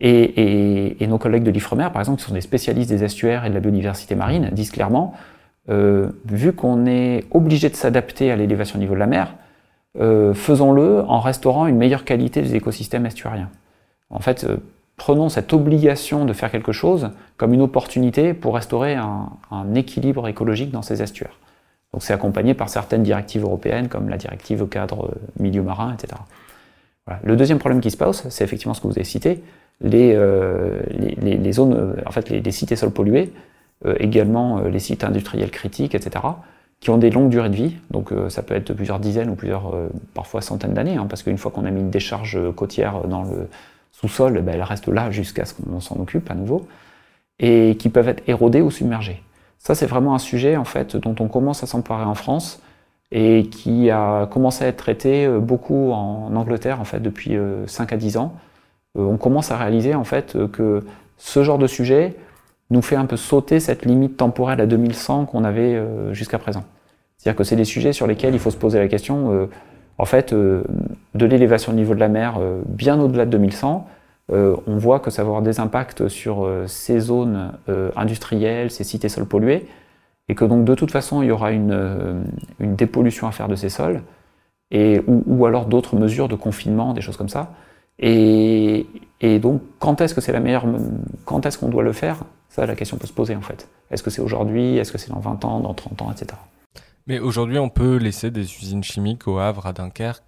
Et, 0.00 1.06
nos 1.08 1.18
collègues 1.18 1.42
de 1.42 1.50
l'IFREMER, 1.50 1.88
par 1.92 2.00
exemple, 2.00 2.20
qui 2.20 2.26
sont 2.26 2.34
des 2.34 2.40
spécialistes 2.40 2.90
des 2.90 3.04
estuaires 3.04 3.44
et 3.44 3.48
de 3.48 3.54
la 3.54 3.60
biodiversité 3.60 4.14
marine, 4.14 4.50
disent 4.52 4.70
clairement, 4.70 5.14
euh, 5.70 6.10
vu 6.24 6.52
qu'on 6.52 6.86
est 6.86 7.24
obligé 7.30 7.68
de 7.68 7.76
s'adapter 7.76 8.30
à 8.30 8.36
l'élévation 8.36 8.78
au 8.78 8.80
niveau 8.80 8.94
de 8.94 9.00
la 9.00 9.06
mer, 9.06 9.34
euh, 10.00 10.34
faisons-le 10.34 11.02
en 11.02 11.20
restaurant 11.20 11.66
une 11.66 11.76
meilleure 11.76 12.04
qualité 12.04 12.42
des 12.42 12.54
écosystèmes 12.54 13.06
estuariens. 13.06 13.50
En 14.10 14.20
fait, 14.20 14.44
euh, 14.44 14.58
prenons 14.96 15.28
cette 15.28 15.52
obligation 15.52 16.24
de 16.24 16.32
faire 16.32 16.50
quelque 16.50 16.72
chose 16.72 17.10
comme 17.36 17.52
une 17.52 17.62
opportunité 17.62 18.34
pour 18.34 18.54
restaurer 18.54 18.94
un, 18.94 19.30
un 19.50 19.74
équilibre 19.74 20.28
écologique 20.28 20.70
dans 20.70 20.82
ces 20.82 21.02
estuaires. 21.02 21.38
Donc 21.92 22.02
c'est 22.02 22.12
accompagné 22.12 22.54
par 22.54 22.68
certaines 22.68 23.02
directives 23.02 23.42
européennes 23.42 23.88
comme 23.88 24.08
la 24.08 24.16
directive 24.18 24.66
cadre 24.68 25.14
milieu 25.38 25.62
marin, 25.62 25.94
etc. 25.94 26.20
Le 27.22 27.36
deuxième 27.36 27.58
problème 27.58 27.80
qui 27.80 27.90
se 27.90 27.96
pose, 27.96 28.24
c'est 28.28 28.44
effectivement 28.44 28.74
ce 28.74 28.80
que 28.80 28.86
vous 28.86 28.94
avez 28.94 29.04
cité, 29.04 29.42
les, 29.80 30.14
euh, 30.14 30.80
zones, 31.52 31.74
euh, 31.74 32.02
en 32.06 32.10
fait, 32.10 32.30
les, 32.30 32.50
sites 32.50 32.74
sols 32.74 32.90
pollués, 32.90 33.32
euh, 33.86 33.94
également 33.98 34.60
les 34.62 34.78
sites 34.78 35.04
industriels 35.04 35.50
critiques, 35.50 35.94
etc., 35.94 36.24
qui 36.80 36.90
ont 36.90 36.98
des 36.98 37.10
longues 37.10 37.30
durées 37.30 37.48
de 37.48 37.56
vie, 37.56 37.76
donc 37.90 38.12
ça 38.28 38.42
peut 38.42 38.54
être 38.54 38.72
plusieurs 38.72 39.00
dizaines 39.00 39.30
ou 39.30 39.34
plusieurs, 39.34 39.74
parfois 40.14 40.40
centaines 40.40 40.74
d'années, 40.74 40.96
hein, 40.96 41.06
parce 41.08 41.24
qu'une 41.24 41.36
fois 41.36 41.50
qu'on 41.50 41.64
a 41.64 41.72
mis 41.72 41.80
une 41.80 41.90
décharge 41.90 42.38
côtière 42.54 43.08
dans 43.08 43.24
le 43.24 43.48
sous-sol, 43.90 44.36
eh 44.38 44.42
ben, 44.42 44.54
elle 44.54 44.62
reste 44.62 44.86
là 44.86 45.10
jusqu'à 45.10 45.44
ce 45.44 45.54
qu'on 45.54 45.80
s'en 45.80 45.96
occupe 45.96 46.30
à 46.30 46.36
nouveau, 46.36 46.68
et 47.40 47.76
qui 47.80 47.88
peuvent 47.88 48.08
être 48.08 48.22
érodées 48.28 48.60
ou 48.60 48.70
submergées. 48.70 49.20
Ça, 49.58 49.74
c'est 49.74 49.86
vraiment 49.86 50.14
un 50.14 50.20
sujet 50.20 50.56
en 50.56 50.64
fait 50.64 50.96
dont 50.96 51.16
on 51.18 51.26
commence 51.26 51.64
à 51.64 51.66
s'emparer 51.66 52.04
en 52.04 52.14
France 52.14 52.62
et 53.10 53.44
qui 53.50 53.90
a 53.90 54.26
commencé 54.26 54.64
à 54.64 54.68
être 54.68 54.76
traité 54.76 55.26
euh, 55.26 55.38
beaucoup 55.38 55.92
en 55.92 56.34
Angleterre 56.34 56.80
en 56.80 56.84
fait 56.84 57.00
depuis 57.00 57.36
5 57.66 57.92
euh, 57.92 57.94
à 57.94 57.98
10 57.98 58.16
ans. 58.18 58.34
Euh, 58.98 59.02
on 59.02 59.16
commence 59.16 59.50
à 59.50 59.56
réaliser 59.56 59.94
en 59.94 60.04
fait 60.04 60.36
que 60.52 60.84
ce 61.16 61.42
genre 61.42 61.58
de 61.58 61.66
sujet 61.66 62.14
nous 62.70 62.82
fait 62.82 62.96
un 62.96 63.06
peu 63.06 63.16
sauter 63.16 63.60
cette 63.60 63.86
limite 63.86 64.16
temporelle 64.16 64.60
à 64.60 64.66
2100 64.66 65.26
qu'on 65.26 65.42
avait 65.42 65.82
jusqu'à 66.12 66.38
présent. 66.38 66.64
C'est-à-dire 67.16 67.38
que 67.38 67.44
c'est 67.44 67.56
des 67.56 67.64
sujets 67.64 67.94
sur 67.94 68.06
lesquels 68.06 68.34
il 68.34 68.38
faut 68.38 68.50
se 68.50 68.58
poser 68.58 68.78
la 68.78 68.88
question, 68.88 69.48
en 69.96 70.04
fait, 70.04 70.34
de 70.34 70.66
l'élévation 71.14 71.72
du 71.72 71.78
niveau 71.78 71.94
de 71.94 72.00
la 72.00 72.08
mer 72.08 72.38
bien 72.66 73.00
au-delà 73.00 73.24
de 73.24 73.30
2100. 73.30 73.88
on 74.30 74.76
voit 74.76 75.00
que 75.00 75.10
ça 75.10 75.22
va 75.22 75.28
avoir 75.28 75.42
des 75.42 75.60
impacts 75.60 76.08
sur 76.08 76.46
ces 76.66 77.00
zones 77.00 77.52
industrielles, 77.96 78.70
ces 78.70 78.96
et 79.02 79.08
sols 79.08 79.24
pollués, 79.24 79.66
et 80.28 80.34
que 80.34 80.44
donc 80.44 80.64
de 80.64 80.74
toute 80.74 80.90
façon 80.90 81.22
il 81.22 81.28
y 81.28 81.30
aura 81.30 81.52
une, 81.52 81.72
euh, 81.72 82.22
une 82.60 82.76
dépollution 82.76 83.26
à 83.26 83.32
faire 83.32 83.48
de 83.48 83.54
ces 83.54 83.68
sols, 83.68 84.02
et, 84.70 85.00
ou, 85.06 85.46
alors 85.46 85.64
d'autres 85.64 85.96
mesures 85.96 86.28
de 86.28 86.34
confinement, 86.34 86.92
des 86.92 87.00
choses 87.00 87.16
comme 87.16 87.30
ça. 87.30 87.52
Et, 87.98 88.86
et 89.20 89.38
donc 89.38 89.62
quand 89.78 90.00
est-ce 90.00 90.14
que 90.14 90.20
c'est 90.20 90.32
la 90.32 90.40
meilleure, 90.40 90.66
quand 91.24 91.46
est-ce 91.46 91.58
qu'on 91.58 91.68
doit 91.68 91.82
le 91.82 91.92
faire? 91.92 92.18
Ça, 92.48 92.66
la 92.66 92.74
question 92.74 92.96
peut 92.96 93.06
se 93.06 93.12
poser 93.12 93.34
en 93.34 93.40
fait. 93.40 93.68
Est-ce 93.90 94.02
que 94.02 94.10
c'est 94.10 94.22
aujourd'hui? 94.22 94.76
Est-ce 94.76 94.92
que 94.92 94.98
c'est 94.98 95.10
dans 95.10 95.20
20 95.20 95.44
ans, 95.44 95.60
dans 95.60 95.74
30 95.74 96.02
ans, 96.02 96.12
etc. 96.12 96.38
Mais 97.06 97.18
aujourd'hui, 97.18 97.58
on 97.58 97.70
peut 97.70 97.96
laisser 97.96 98.30
des 98.30 98.42
usines 98.42 98.84
chimiques 98.84 99.26
au 99.26 99.38
Havre, 99.38 99.66
à 99.66 99.72
Dunkerque, 99.72 100.22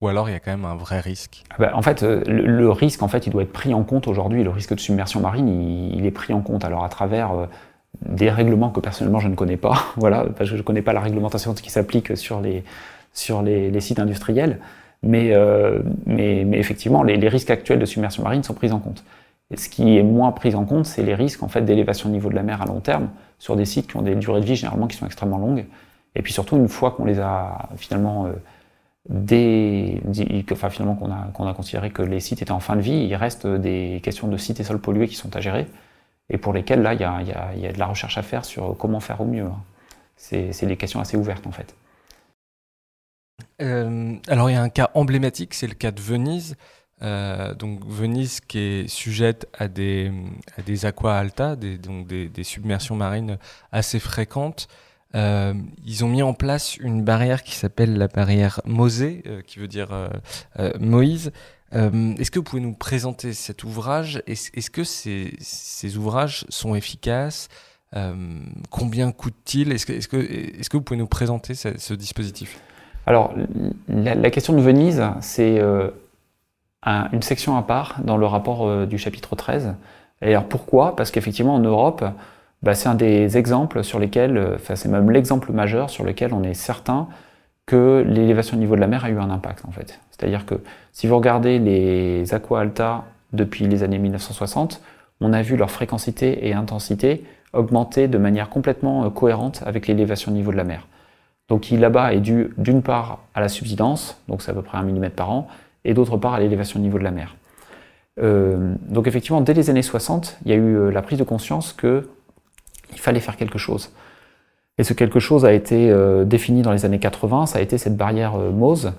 ou 0.00 0.08
alors 0.08 0.28
il 0.28 0.32
y 0.32 0.34
a 0.34 0.40
quand 0.40 0.50
même 0.50 0.64
un 0.64 0.76
vrai 0.76 1.00
risque? 1.00 1.44
Ah 1.50 1.56
bah, 1.58 1.72
En 1.74 1.82
fait, 1.82 2.02
euh, 2.02 2.22
le, 2.26 2.70
risque, 2.70 3.02
en 3.02 3.08
fait, 3.08 3.26
il 3.26 3.30
doit 3.30 3.42
être 3.42 3.52
pris 3.52 3.74
en 3.74 3.82
compte 3.82 4.06
aujourd'hui. 4.06 4.44
Le 4.44 4.50
risque 4.50 4.74
de 4.74 4.80
submersion 4.80 5.20
marine, 5.20 5.48
il, 5.48 5.94
il, 5.98 6.06
est 6.06 6.10
pris 6.10 6.32
en 6.32 6.40
compte. 6.40 6.64
Alors 6.64 6.84
à 6.84 6.88
travers 6.88 7.32
euh, 7.32 7.46
des 8.02 8.30
règlements 8.30 8.70
que 8.70 8.80
personnellement 8.80 9.20
je 9.20 9.28
ne 9.28 9.34
connais 9.34 9.56
pas, 9.56 9.84
voilà, 9.96 10.24
parce 10.24 10.50
que 10.50 10.56
je 10.56 10.60
ne 10.60 10.62
connais 10.62 10.82
pas 10.82 10.92
la 10.92 11.00
réglementation 11.00 11.54
qui 11.54 11.70
s'applique 11.70 12.16
sur 12.16 12.40
les, 12.40 12.64
sur 13.12 13.42
les, 13.42 13.80
sites 13.80 13.98
industriels, 13.98 14.58
mais, 15.02 15.32
euh, 15.32 15.80
mais, 16.06 16.44
mais, 16.44 16.58
effectivement, 16.58 17.02
les, 17.02 17.28
risques 17.28 17.50
actuels 17.50 17.78
de 17.78 17.86
submersion 17.86 18.22
marine 18.22 18.42
sont 18.42 18.54
pris 18.54 18.72
en 18.72 18.78
compte. 18.78 19.04
Et 19.50 19.56
ce 19.56 19.68
qui 19.68 19.96
est 19.96 20.02
moins 20.02 20.32
pris 20.32 20.54
en 20.54 20.64
compte, 20.64 20.86
c'est 20.86 21.02
les 21.02 21.14
risques 21.14 21.42
en 21.42 21.48
fait 21.48 21.62
d'élévation 21.62 22.10
du 22.10 22.14
niveau 22.16 22.28
de 22.28 22.34
la 22.34 22.42
mer 22.42 22.60
à 22.60 22.66
long 22.66 22.80
terme 22.80 23.08
sur 23.38 23.56
des 23.56 23.64
sites 23.64 23.86
qui 23.88 23.96
ont 23.96 24.02
des 24.02 24.14
durées 24.14 24.40
de 24.40 24.44
vie 24.44 24.56
généralement 24.56 24.86
qui 24.86 24.96
sont 24.96 25.06
extrêmement 25.06 25.38
longues. 25.38 25.64
Et 26.14 26.22
puis 26.22 26.32
surtout, 26.32 26.56
une 26.56 26.68
fois 26.68 26.90
qu'on 26.90 27.06
les 27.06 27.18
a 27.18 27.68
finalement 27.76 28.26
euh, 28.26 28.32
des, 29.08 30.02
finalement 30.70 30.96
qu'on 30.96 31.10
a, 31.10 31.28
qu'on 31.32 31.46
a 31.46 31.54
considéré 31.54 31.90
que 31.90 32.02
les 32.02 32.20
sites 32.20 32.42
étaient 32.42 32.50
en 32.50 32.60
fin 32.60 32.76
de 32.76 32.82
vie, 32.82 33.06
il 33.08 33.14
reste 33.14 33.46
des 33.46 34.00
questions 34.02 34.28
de 34.28 34.36
sites 34.36 34.60
et 34.60 34.64
sols 34.64 34.80
pollués 34.80 35.08
qui 35.08 35.16
sont 35.16 35.34
à 35.34 35.40
gérer 35.40 35.66
et 36.30 36.38
pour 36.38 36.52
lesquels 36.52 36.82
là, 36.82 36.94
il 36.94 37.00
y 37.00 37.04
a, 37.04 37.72
de 37.72 37.78
la 37.78 37.86
recherche 37.86 38.18
à 38.18 38.22
faire 38.22 38.44
sur 38.44 38.76
comment 38.76 39.00
faire 39.00 39.20
au 39.20 39.24
mieux. 39.24 39.46
Hein. 39.46 39.62
C'est 40.16 40.66
des 40.66 40.76
questions 40.76 41.00
assez 41.00 41.16
ouvertes 41.16 41.46
en 41.46 41.52
fait. 41.52 41.74
Euh, 43.60 44.14
alors 44.28 44.50
il 44.50 44.54
y 44.54 44.56
a 44.56 44.62
un 44.62 44.68
cas 44.68 44.90
emblématique, 44.94 45.54
c'est 45.54 45.66
le 45.66 45.74
cas 45.74 45.90
de 45.90 46.00
Venise. 46.00 46.56
Euh, 47.00 47.54
donc 47.54 47.86
Venise 47.86 48.40
qui 48.40 48.58
est 48.58 48.88
sujette 48.88 49.46
à 49.56 49.68
des, 49.68 50.12
aqua 50.82 51.16
alta, 51.16 51.54
des, 51.54 51.78
donc 51.78 52.08
des, 52.08 52.44
submersions 52.44 52.96
marines 52.96 53.38
assez 53.70 54.00
fréquentes. 54.00 54.68
Euh, 55.14 55.54
ils 55.84 56.04
ont 56.04 56.08
mis 56.08 56.22
en 56.22 56.34
place 56.34 56.76
une 56.76 57.02
barrière 57.02 57.42
qui 57.42 57.54
s'appelle 57.54 57.96
la 57.96 58.08
barrière 58.08 58.60
Mosée, 58.64 59.22
qui 59.46 59.60
veut 59.60 59.68
dire 59.68 60.10
Moïse, 60.80 61.32
euh, 61.74 62.14
est-ce 62.18 62.30
que 62.30 62.38
vous 62.38 62.44
pouvez 62.44 62.62
nous 62.62 62.72
présenter 62.72 63.32
cet 63.32 63.64
ouvrage? 63.64 64.22
Est-ce 64.26 64.70
que 64.70 64.84
ces, 64.84 65.96
ouvrages 65.96 66.44
sont 66.48 66.74
efficaces? 66.74 67.48
Euh, 67.96 68.14
Combien 68.70 69.12
coûtent-ils? 69.12 69.72
Est-ce 69.72 69.86
que, 69.86 69.92
est 69.92 70.08
que, 70.08 70.16
est 70.16 70.68
que, 70.68 70.76
vous 70.76 70.82
pouvez 70.82 70.98
nous 70.98 71.06
présenter 71.06 71.54
ce, 71.54 71.94
dispositif? 71.94 72.60
Alors, 73.06 73.34
la, 73.88 74.30
question 74.30 74.54
de 74.54 74.60
Venise, 74.60 75.02
c'est 75.20 75.58
euh, 75.58 75.90
une 76.84 77.22
section 77.22 77.56
à 77.56 77.62
part 77.62 77.96
dans 78.02 78.16
le 78.16 78.26
rapport 78.26 78.86
du 78.86 78.98
chapitre 78.98 79.36
13. 79.36 79.74
Et 80.22 80.30
alors 80.30 80.44
pourquoi? 80.44 80.96
Parce 80.96 81.10
qu'effectivement, 81.10 81.54
en 81.54 81.60
Europe, 81.60 82.04
bah, 82.62 82.74
c'est 82.74 82.88
un 82.88 82.94
des 82.94 83.36
exemples 83.38 83.84
sur 83.84 83.98
lesquels, 83.98 84.54
enfin, 84.56 84.74
c'est 84.74 84.88
même 84.88 85.10
l'exemple 85.10 85.52
majeur 85.52 85.90
sur 85.90 86.04
lequel 86.04 86.32
on 86.34 86.42
est 86.42 86.54
certain 86.54 87.08
que 87.68 88.02
l'élévation 88.08 88.56
du 88.56 88.60
niveau 88.62 88.76
de 88.76 88.80
la 88.80 88.86
mer 88.86 89.04
a 89.04 89.10
eu 89.10 89.18
un 89.18 89.28
impact 89.28 89.66
en 89.66 89.70
fait. 89.70 90.00
C'est-à-dire 90.10 90.46
que 90.46 90.54
si 90.92 91.06
vous 91.06 91.14
regardez 91.14 91.58
les 91.58 92.32
aqua 92.32 92.60
alta 92.60 93.04
depuis 93.34 93.66
les 93.66 93.82
années 93.82 93.98
1960, 93.98 94.80
on 95.20 95.34
a 95.34 95.42
vu 95.42 95.56
leur 95.56 95.70
fréquencité 95.70 96.48
et 96.48 96.54
intensité 96.54 97.24
augmenter 97.52 98.08
de 98.08 98.16
manière 98.16 98.48
complètement 98.48 99.04
euh, 99.04 99.10
cohérente 99.10 99.62
avec 99.66 99.86
l'élévation 99.86 100.32
du 100.32 100.38
niveau 100.38 100.50
de 100.50 100.56
la 100.56 100.64
mer. 100.64 100.86
Donc 101.48 101.62
qui 101.62 101.76
là-bas 101.76 102.14
est 102.14 102.20
dû 102.20 102.54
d'une 102.56 102.82
part 102.82 103.18
à 103.34 103.40
la 103.40 103.48
subsidence, 103.48 104.18
donc 104.28 104.40
c'est 104.40 104.50
à 104.50 104.54
peu 104.54 104.62
près 104.62 104.78
un 104.78 104.82
millimètre 104.82 105.16
par 105.16 105.30
an, 105.30 105.46
et 105.84 105.92
d'autre 105.92 106.16
part 106.16 106.34
à 106.34 106.40
l'élévation 106.40 106.80
du 106.80 106.84
niveau 106.84 106.98
de 106.98 107.04
la 107.04 107.10
mer. 107.10 107.36
Euh, 108.22 108.74
donc 108.88 109.06
effectivement, 109.06 109.42
dès 109.42 109.52
les 109.54 109.68
années 109.68 109.82
60, 109.82 110.38
il 110.44 110.50
y 110.50 110.54
a 110.54 110.56
eu 110.56 110.76
euh, 110.76 110.90
la 110.90 111.02
prise 111.02 111.18
de 111.18 111.24
conscience 111.24 111.74
qu'il 111.74 112.02
fallait 112.96 113.20
faire 113.20 113.36
quelque 113.36 113.58
chose. 113.58 113.92
Et 114.78 114.84
ce 114.84 114.94
quelque 114.94 115.18
chose 115.18 115.44
a 115.44 115.52
été 115.52 115.90
euh, 115.90 116.24
défini 116.24 116.62
dans 116.62 116.72
les 116.72 116.84
années 116.84 117.00
80, 117.00 117.46
ça 117.46 117.58
a 117.58 117.62
été 117.62 117.78
cette 117.78 117.96
barrière 117.96 118.36
euh, 118.36 118.52
MOSE, 118.52 118.92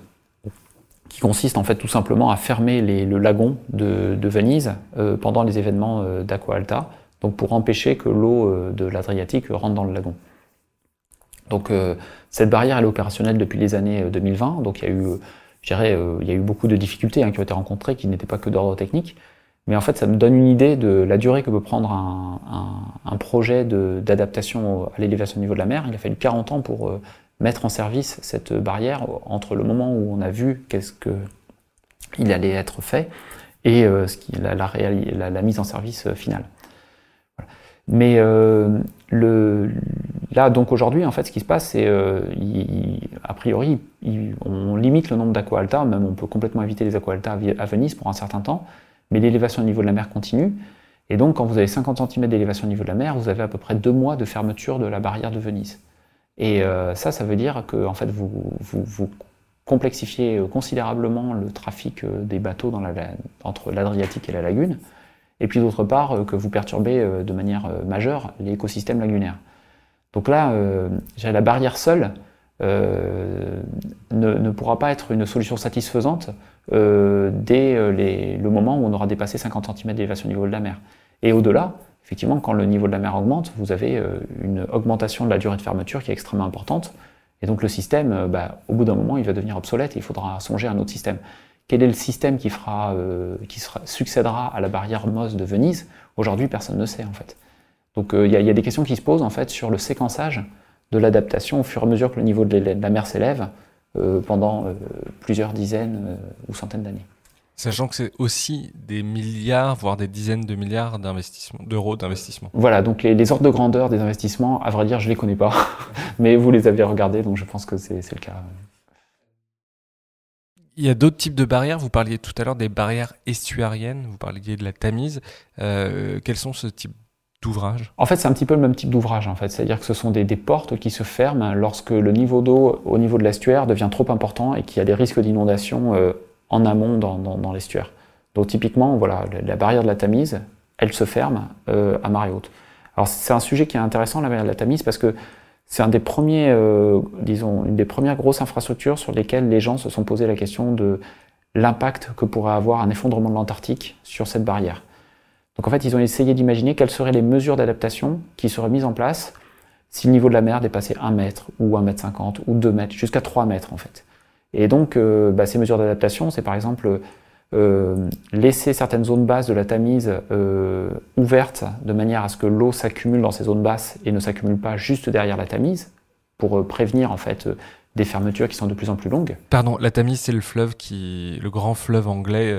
qui 1.08 1.20
consiste 1.20 1.56
en 1.56 1.64
fait 1.64 1.74
tout 1.74 1.88
simplement 1.88 2.30
à 2.30 2.36
fermer 2.36 2.82
le 2.82 3.18
lagon 3.18 3.56
de, 3.70 4.16
Venise 4.22 4.74
euh, 4.96 5.16
pendant 5.16 5.42
les 5.42 5.58
événements 5.58 6.04
d'Aqua 6.22 6.56
Alta, 6.56 6.90
donc 7.20 7.34
pour 7.34 7.52
empêcher 7.52 7.96
que 7.96 8.08
l'eau 8.08 8.70
de 8.70 8.84
l'Adriatique 8.84 9.46
rentre 9.50 9.74
dans 9.74 9.84
le 9.84 9.92
lagon. 9.92 10.14
Donc 11.48 11.72
cette 12.30 12.48
barrière 12.48 12.78
est 12.78 12.84
opérationnelle 12.84 13.38
depuis 13.38 13.58
les 13.58 13.74
années 13.74 14.02
2020, 14.04 14.62
donc 14.62 14.78
il 14.78 14.84
y 14.84 14.86
a 14.86 14.90
eu, 14.90 15.04
je 15.62 15.74
il 16.22 16.28
y 16.28 16.30
a 16.30 16.34
eu 16.34 16.38
beaucoup 16.38 16.68
de 16.68 16.76
difficultés 16.76 17.24
hein, 17.24 17.32
qui 17.32 17.40
ont 17.40 17.42
été 17.42 17.52
rencontrées, 17.52 17.96
qui 17.96 18.06
n'étaient 18.06 18.26
pas 18.26 18.38
que 18.38 18.48
d'ordre 18.48 18.76
technique, 18.76 19.16
mais 19.66 19.76
en 19.76 19.80
fait, 19.80 19.96
ça 19.96 20.06
me 20.06 20.16
donne 20.16 20.34
une 20.34 20.48
idée 20.48 20.76
de 20.76 20.88
la 20.88 21.18
durée 21.18 21.42
que 21.42 21.50
peut 21.50 21.60
prendre 21.60 21.92
un, 21.92 23.16
projet 23.18 23.64
d'adaptation 23.64 24.86
à 24.96 25.00
l'élévation 25.00 25.36
du 25.36 25.42
niveau 25.42 25.54
de 25.54 25.58
la 25.58 25.66
mer. 25.66 25.84
Il 25.86 25.94
a 25.94 25.98
fallu 25.98 26.16
40 26.16 26.52
ans 26.52 26.60
pour 26.62 26.88
euh, 26.88 27.00
mettre 27.38 27.64
en 27.66 27.68
service 27.68 28.18
cette 28.22 28.52
barrière 28.52 29.06
entre 29.26 29.54
le 29.54 29.62
moment 29.62 29.92
où 29.92 30.12
on 30.12 30.20
a 30.22 30.30
vu 30.30 30.64
qu'est-ce 30.68 30.92
que 30.92 31.10
il 32.18 32.32
allait 32.32 32.50
être 32.50 32.82
fait 32.82 33.10
et 33.64 33.84
euh, 33.84 34.06
la, 34.40 35.42
mise 35.42 35.58
en 35.58 35.64
service 35.64 36.06
euh, 36.06 36.14
finale. 36.14 36.44
Mais 37.86 38.16
là, 40.32 40.50
donc 40.50 40.72
aujourd'hui, 40.72 41.04
en 41.04 41.10
fait, 41.10 41.24
ce 41.24 41.32
qui 41.32 41.40
se 41.40 41.44
passe, 41.44 41.70
c'est 41.70 41.88
a 41.88 43.34
priori, 43.34 43.80
on 44.44 44.76
limite 44.76 45.10
le 45.10 45.16
nombre 45.16 45.32
d'aqua 45.32 45.84
même 45.84 46.06
on 46.06 46.14
peut 46.14 46.26
complètement 46.26 46.62
éviter 46.62 46.84
les 46.84 46.96
aqua 46.96 47.16
à 47.24 47.66
Venise 47.66 47.94
pour 47.94 48.06
un 48.06 48.12
certain 48.12 48.40
temps 48.40 48.66
mais 49.10 49.20
l'élévation 49.20 49.62
au 49.62 49.66
niveau 49.66 49.80
de 49.82 49.86
la 49.86 49.92
mer 49.92 50.08
continue. 50.10 50.52
Et 51.10 51.16
donc, 51.16 51.36
quand 51.36 51.44
vous 51.44 51.58
avez 51.58 51.66
50 51.66 52.12
cm 52.12 52.28
d'élévation 52.28 52.66
au 52.66 52.68
niveau 52.68 52.84
de 52.84 52.88
la 52.88 52.94
mer, 52.94 53.16
vous 53.16 53.28
avez 53.28 53.42
à 53.42 53.48
peu 53.48 53.58
près 53.58 53.74
deux 53.74 53.92
mois 53.92 54.16
de 54.16 54.24
fermeture 54.24 54.78
de 54.78 54.86
la 54.86 55.00
barrière 55.00 55.32
de 55.32 55.40
Venise. 55.40 55.80
Et 56.38 56.62
euh, 56.62 56.94
ça, 56.94 57.12
ça 57.12 57.24
veut 57.24 57.36
dire 57.36 57.64
que 57.66 57.84
en 57.84 57.94
fait, 57.94 58.06
vous, 58.06 59.10
complexifiez 59.66 60.38
euh, 60.38 60.46
considérablement 60.46 61.34
le 61.34 61.52
trafic 61.52 62.02
euh, 62.02 62.22
des 62.22 62.38
bateaux 62.38 62.72
entre 63.44 63.72
l'Adriatique 63.72 64.28
et 64.28 64.32
la 64.32 64.40
lagune. 64.40 64.78
Et 65.40 65.48
puis 65.48 65.60
d'autre 65.60 65.84
part, 65.84 66.26
que 66.26 66.36
vous 66.36 66.50
perturbez 66.50 67.02
de 67.24 67.32
manière 67.32 67.70
majeure 67.86 68.34
l'écosystème 68.40 69.00
lagunaire. 69.00 69.38
Donc 70.12 70.28
là, 70.28 70.52
la 71.22 71.40
barrière 71.40 71.78
seule 71.78 72.12
ne, 72.60 73.62
ne, 74.10 74.50
pourra 74.50 74.78
pas 74.78 74.90
être 74.90 75.12
une 75.12 75.26
solution 75.26 75.56
satisfaisante 75.56 76.30
euh, 76.72 77.30
dès 77.32 77.74
euh, 77.74 77.90
le 77.90 78.50
moment 78.50 78.78
où 78.78 78.86
on 78.86 78.92
aura 78.92 79.06
dépassé 79.06 79.38
50 79.38 79.78
cm 79.78 79.94
d'élévation 79.94 80.28
au 80.28 80.32
niveau 80.32 80.46
de 80.46 80.52
la 80.52 80.60
mer. 80.60 80.78
Et 81.22 81.32
au-delà, 81.32 81.74
effectivement, 82.04 82.38
quand 82.38 82.52
le 82.52 82.64
niveau 82.64 82.86
de 82.86 82.92
la 82.92 82.98
mer 82.98 83.16
augmente, 83.16 83.52
vous 83.56 83.72
avez 83.72 83.98
euh, 83.98 84.20
une 84.42 84.66
augmentation 84.72 85.24
de 85.24 85.30
la 85.30 85.38
durée 85.38 85.56
de 85.56 85.62
fermeture 85.62 86.02
qui 86.02 86.10
est 86.10 86.14
extrêmement 86.14 86.44
importante. 86.44 86.94
Et 87.42 87.46
donc 87.46 87.62
le 87.62 87.68
système, 87.68 88.26
bah, 88.28 88.60
au 88.68 88.74
bout 88.74 88.84
d'un 88.84 88.94
moment, 88.94 89.16
il 89.16 89.24
va 89.24 89.32
devenir 89.32 89.56
obsolète 89.56 89.96
et 89.96 89.98
il 89.98 90.02
faudra 90.02 90.38
songer 90.40 90.68
à 90.68 90.72
un 90.72 90.78
autre 90.78 90.90
système. 90.90 91.16
Quel 91.66 91.82
est 91.82 91.86
le 91.86 91.94
système 91.94 92.36
qui, 92.36 92.50
fera, 92.50 92.94
qui 93.48 93.62
succédera 93.86 94.54
à 94.54 94.60
la 94.60 94.68
barrière 94.68 95.06
MOS 95.06 95.36
de 95.36 95.44
Venise? 95.44 95.88
Aujourd'hui, 96.18 96.48
personne 96.48 96.76
ne 96.76 96.84
sait 96.84 97.04
en 97.04 97.14
fait. 97.14 97.38
Donc 97.94 98.10
il 98.12 98.26
y, 98.26 98.32
y, 98.32 98.50
a 98.50 98.52
des 98.52 98.60
questions 98.60 98.82
qui 98.82 98.94
se 98.94 99.00
posent 99.00 99.22
en 99.22 99.30
fait 99.30 99.48
sur 99.48 99.70
le 99.70 99.78
séquençage 99.78 100.44
de 100.92 100.98
l'adaptation 100.98 101.60
au 101.60 101.62
fur 101.62 101.82
et 101.82 101.84
à 101.84 101.88
mesure 101.88 102.10
que 102.12 102.16
le 102.16 102.24
niveau 102.24 102.44
de 102.44 102.58
la 102.58 102.90
mer 102.90 103.06
s'élève. 103.06 103.48
Euh, 103.96 104.20
pendant 104.20 104.66
euh, 104.66 104.74
plusieurs 105.18 105.52
dizaines 105.52 106.06
euh, 106.10 106.16
ou 106.46 106.54
centaines 106.54 106.84
d'années. 106.84 107.04
Sachant 107.56 107.88
que 107.88 107.96
c'est 107.96 108.12
aussi 108.18 108.72
des 108.86 109.02
milliards, 109.02 109.74
voire 109.74 109.96
des 109.96 110.06
dizaines 110.06 110.42
de 110.42 110.54
milliards 110.54 111.00
d'euros 111.66 111.96
d'investissement. 111.96 112.50
Voilà, 112.52 112.82
donc 112.82 113.02
les, 113.02 113.32
ordres 113.32 113.42
de 113.42 113.50
grandeur 113.50 113.88
des 113.88 113.98
investissements, 113.98 114.62
à 114.62 114.70
vrai 114.70 114.86
dire, 114.86 115.00
je 115.00 115.06
ne 115.06 115.08
les 115.08 115.16
connais 115.16 115.34
pas, 115.34 115.52
mais 116.20 116.36
vous 116.36 116.52
les 116.52 116.68
avez 116.68 116.84
regardés, 116.84 117.22
donc 117.22 117.36
je 117.36 117.44
pense 117.44 117.66
que 117.66 117.76
c'est 117.78 117.96
le 117.96 118.20
cas. 118.20 118.44
Il 120.76 120.86
y 120.86 120.88
a 120.88 120.94
d'autres 120.94 121.16
types 121.16 121.34
de 121.34 121.44
barrières. 121.44 121.80
Vous 121.80 121.90
parliez 121.90 122.18
tout 122.18 122.32
à 122.40 122.44
l'heure 122.44 122.54
des 122.54 122.68
barrières 122.68 123.14
estuariennes, 123.26 124.06
vous 124.08 124.18
parliez 124.18 124.56
de 124.56 124.62
la 124.62 124.72
Tamise. 124.72 125.20
Euh, 125.58 126.20
quels 126.24 126.36
sont 126.36 126.52
ce 126.52 126.68
type 126.68 126.94
En 127.96 128.04
fait, 128.04 128.16
c'est 128.16 128.28
un 128.28 128.32
petit 128.32 128.44
peu 128.44 128.54
le 128.54 128.60
même 128.60 128.74
type 128.74 128.90
d'ouvrage. 128.90 129.26
En 129.26 129.34
fait, 129.34 129.48
c'est-à-dire 129.48 129.78
que 129.78 129.86
ce 129.86 129.94
sont 129.94 130.10
des, 130.10 130.24
portes 130.36 130.78
qui 130.78 130.90
se 130.90 131.02
ferment 131.02 131.54
lorsque 131.54 131.90
le 131.90 132.12
niveau 132.12 132.42
d'eau 132.42 132.82
au 132.84 132.98
niveau 132.98 133.16
de 133.16 133.24
l'estuaire 133.24 133.66
devient 133.66 133.88
trop 133.90 134.10
important 134.10 134.54
et 134.54 134.62
qu'il 134.62 134.76
y 134.76 134.80
a 134.80 134.84
des 134.84 134.94
risques 134.94 135.20
d'inondation 135.20 135.94
euh, 135.94 136.12
en 136.50 136.66
amont 136.66 136.98
dans, 136.98 137.52
l'estuaire. 137.52 137.92
Donc 138.34 138.48
typiquement, 138.48 138.96
voilà, 138.96 139.24
la 139.42 139.56
barrière 139.56 139.82
de 139.82 139.86
la 139.86 139.96
Tamise, 139.96 140.42
elle 140.76 140.92
se 140.92 141.04
ferme 141.04 141.48
euh, 141.68 141.98
à 142.02 142.10
marée 142.10 142.30
haute. 142.30 142.50
Alors 142.96 143.08
c'est 143.08 143.32
un 143.32 143.40
sujet 143.40 143.66
qui 143.66 143.76
est 143.76 143.80
intéressant, 143.80 144.20
la 144.20 144.28
barrière 144.28 144.44
de 144.44 144.50
la 144.50 144.54
Tamise, 144.54 144.82
parce 144.82 144.98
que 144.98 145.14
c'est 145.64 145.82
un 145.82 145.88
des 145.88 146.00
premiers, 146.00 146.50
euh, 146.50 147.00
disons, 147.22 147.64
une 147.64 147.76
des 147.76 147.84
premières 147.84 148.16
grosses 148.16 148.42
infrastructures 148.42 148.98
sur 148.98 149.12
lesquelles 149.12 149.48
les 149.48 149.60
gens 149.60 149.78
se 149.78 149.88
sont 149.88 150.04
posé 150.04 150.26
la 150.26 150.34
question 150.34 150.72
de 150.72 151.00
l'impact 151.54 152.10
que 152.16 152.24
pourrait 152.26 152.52
avoir 152.52 152.82
un 152.82 152.90
effondrement 152.90 153.30
de 153.30 153.34
l'Antarctique 153.34 153.96
sur 154.02 154.26
cette 154.26 154.44
barrière. 154.44 154.82
Donc 155.56 155.66
en 155.66 155.70
fait, 155.70 155.84
ils 155.84 155.94
ont 155.96 155.98
essayé 155.98 156.34
d'imaginer 156.34 156.74
quelles 156.74 156.90
seraient 156.90 157.12
les 157.12 157.22
mesures 157.22 157.56
d'adaptation 157.56 158.20
qui 158.36 158.48
seraient 158.48 158.70
mises 158.70 158.84
en 158.84 158.92
place 158.92 159.34
si 159.90 160.06
le 160.06 160.12
niveau 160.12 160.28
de 160.28 160.34
la 160.34 160.40
mer 160.40 160.60
dépassait 160.60 160.96
1 161.00 161.10
mètre, 161.10 161.46
ou 161.58 161.76
1 161.76 161.82
mètre 161.82 162.00
50, 162.00 162.42
ou 162.46 162.54
2 162.54 162.70
mètres, 162.70 162.94
jusqu'à 162.94 163.20
3 163.20 163.44
mètres 163.44 163.72
en 163.72 163.76
fait. 163.76 164.04
Et 164.52 164.68
donc, 164.68 164.96
euh, 164.96 165.32
bah, 165.32 165.46
ces 165.46 165.58
mesures 165.58 165.78
d'adaptation, 165.78 166.30
c'est 166.30 166.42
par 166.42 166.54
exemple 166.54 167.00
euh, 167.54 168.08
laisser 168.32 168.72
certaines 168.72 169.04
zones 169.04 169.26
basses 169.26 169.48
de 169.48 169.52
la 169.52 169.64
Tamise 169.64 170.12
euh, 170.30 170.90
ouvertes 171.16 171.64
de 171.84 171.92
manière 171.92 172.22
à 172.22 172.28
ce 172.28 172.36
que 172.36 172.46
l'eau 172.46 172.70
s'accumule 172.70 173.20
dans 173.20 173.32
ces 173.32 173.44
zones 173.44 173.62
basses 173.62 173.98
et 174.04 174.12
ne 174.12 174.20
s'accumule 174.20 174.58
pas 174.58 174.76
juste 174.76 175.10
derrière 175.10 175.36
la 175.36 175.46
Tamise, 175.46 175.92
pour 176.38 176.66
prévenir 176.66 177.12
en 177.12 177.16
fait 177.16 177.48
des 177.96 178.04
fermetures 178.04 178.48
qui 178.48 178.54
sont 178.54 178.66
de 178.66 178.74
plus 178.74 178.88
en 178.88 178.96
plus 178.96 179.10
longues. 179.10 179.36
Pardon, 179.50 179.76
la 179.78 179.90
Tamise, 179.90 180.20
c'est 180.20 180.32
le 180.32 180.40
fleuve 180.40 180.76
qui, 180.76 181.38
le 181.42 181.50
grand 181.50 181.74
fleuve 181.74 182.06
anglais 182.08 182.54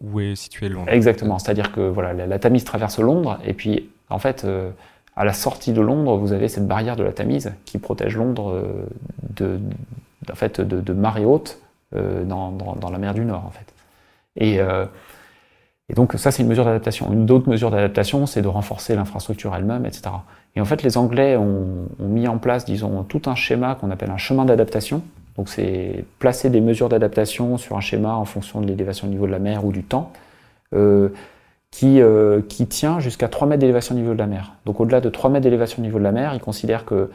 où 0.00 0.20
est 0.20 0.34
situé 0.34 0.68
Londres. 0.68 0.90
Exactement, 0.90 1.38
c'est-à-dire 1.38 1.70
que 1.70 1.80
voilà, 1.80 2.26
la, 2.26 2.38
Tamise 2.38 2.64
traverse 2.64 2.98
Londres 2.98 3.38
et 3.44 3.54
puis 3.54 3.88
en 4.10 4.18
fait, 4.18 4.44
à 5.14 5.24
la 5.24 5.32
sortie 5.32 5.72
de 5.72 5.80
Londres, 5.80 6.16
vous 6.16 6.32
avez 6.32 6.48
cette 6.48 6.66
barrière 6.66 6.96
de 6.96 7.04
la 7.04 7.12
Tamise 7.12 7.52
qui 7.64 7.78
protège 7.78 8.16
Londres 8.16 8.60
de, 9.36 9.60
en 10.30 10.34
fait, 10.34 10.60
de, 10.60 10.92
marée 10.92 11.24
haute 11.24 11.58
euh, 11.94 12.24
dans, 12.24 12.90
la 12.90 12.98
mer 12.98 13.14
du 13.14 13.24
Nord. 13.24 13.44
En 13.44 13.50
fait. 13.50 13.74
Euh, 14.40 14.86
et, 15.88 15.94
donc 15.94 16.14
ça, 16.14 16.30
c'est 16.30 16.42
une 16.42 16.48
mesure 16.48 16.64
d'adaptation. 16.64 17.12
Une 17.12 17.30
autre 17.30 17.48
mesure 17.48 17.70
d'adaptation, 17.70 18.26
c'est 18.26 18.42
de 18.42 18.48
renforcer 18.48 18.94
l'infrastructure 18.94 19.54
elle-même, 19.54 19.86
etc. 19.86 20.10
Et 20.54 20.60
en 20.60 20.64
fait, 20.64 20.82
les 20.82 20.98
Anglais 20.98 21.36
ont, 21.36 21.88
mis 21.98 22.28
en 22.28 22.38
place, 22.38 22.64
disons, 22.64 23.02
tout 23.04 23.22
un 23.26 23.34
schéma 23.34 23.74
qu'on 23.74 23.90
appelle 23.90 24.10
un 24.10 24.18
chemin 24.18 24.44
d'adaptation. 24.44 25.02
Donc 25.36 25.48
c'est 25.48 26.04
placer 26.18 26.50
des 26.50 26.60
mesures 26.60 26.90
d'adaptation 26.90 27.56
sur 27.56 27.76
un 27.76 27.80
schéma 27.80 28.14
en 28.14 28.26
fonction 28.26 28.60
de 28.60 28.66
l'élévation 28.66 29.06
du 29.06 29.14
niveau 29.14 29.26
de 29.26 29.32
la 29.32 29.38
mer 29.38 29.64
ou 29.64 29.72
du 29.72 29.82
temps, 29.82 30.12
euh, 30.74 31.08
qui, 31.70 32.02
qui 32.50 32.66
tient 32.66 33.00
jusqu'à 33.00 33.28
3 33.28 33.48
mètres 33.48 33.60
d'élévation 33.60 33.94
au 33.94 33.98
niveau 33.98 34.12
de 34.12 34.18
la 34.18 34.26
mer. 34.26 34.52
Donc 34.66 34.78
au-delà 34.78 35.00
de 35.00 35.08
3 35.08 35.30
mètres 35.30 35.44
d'élévation 35.44 35.78
au 35.78 35.86
niveau 35.86 35.98
de 35.98 36.04
la 36.04 36.12
mer, 36.12 36.34
ils 36.34 36.40
considèrent 36.40 36.84
que 36.84 37.08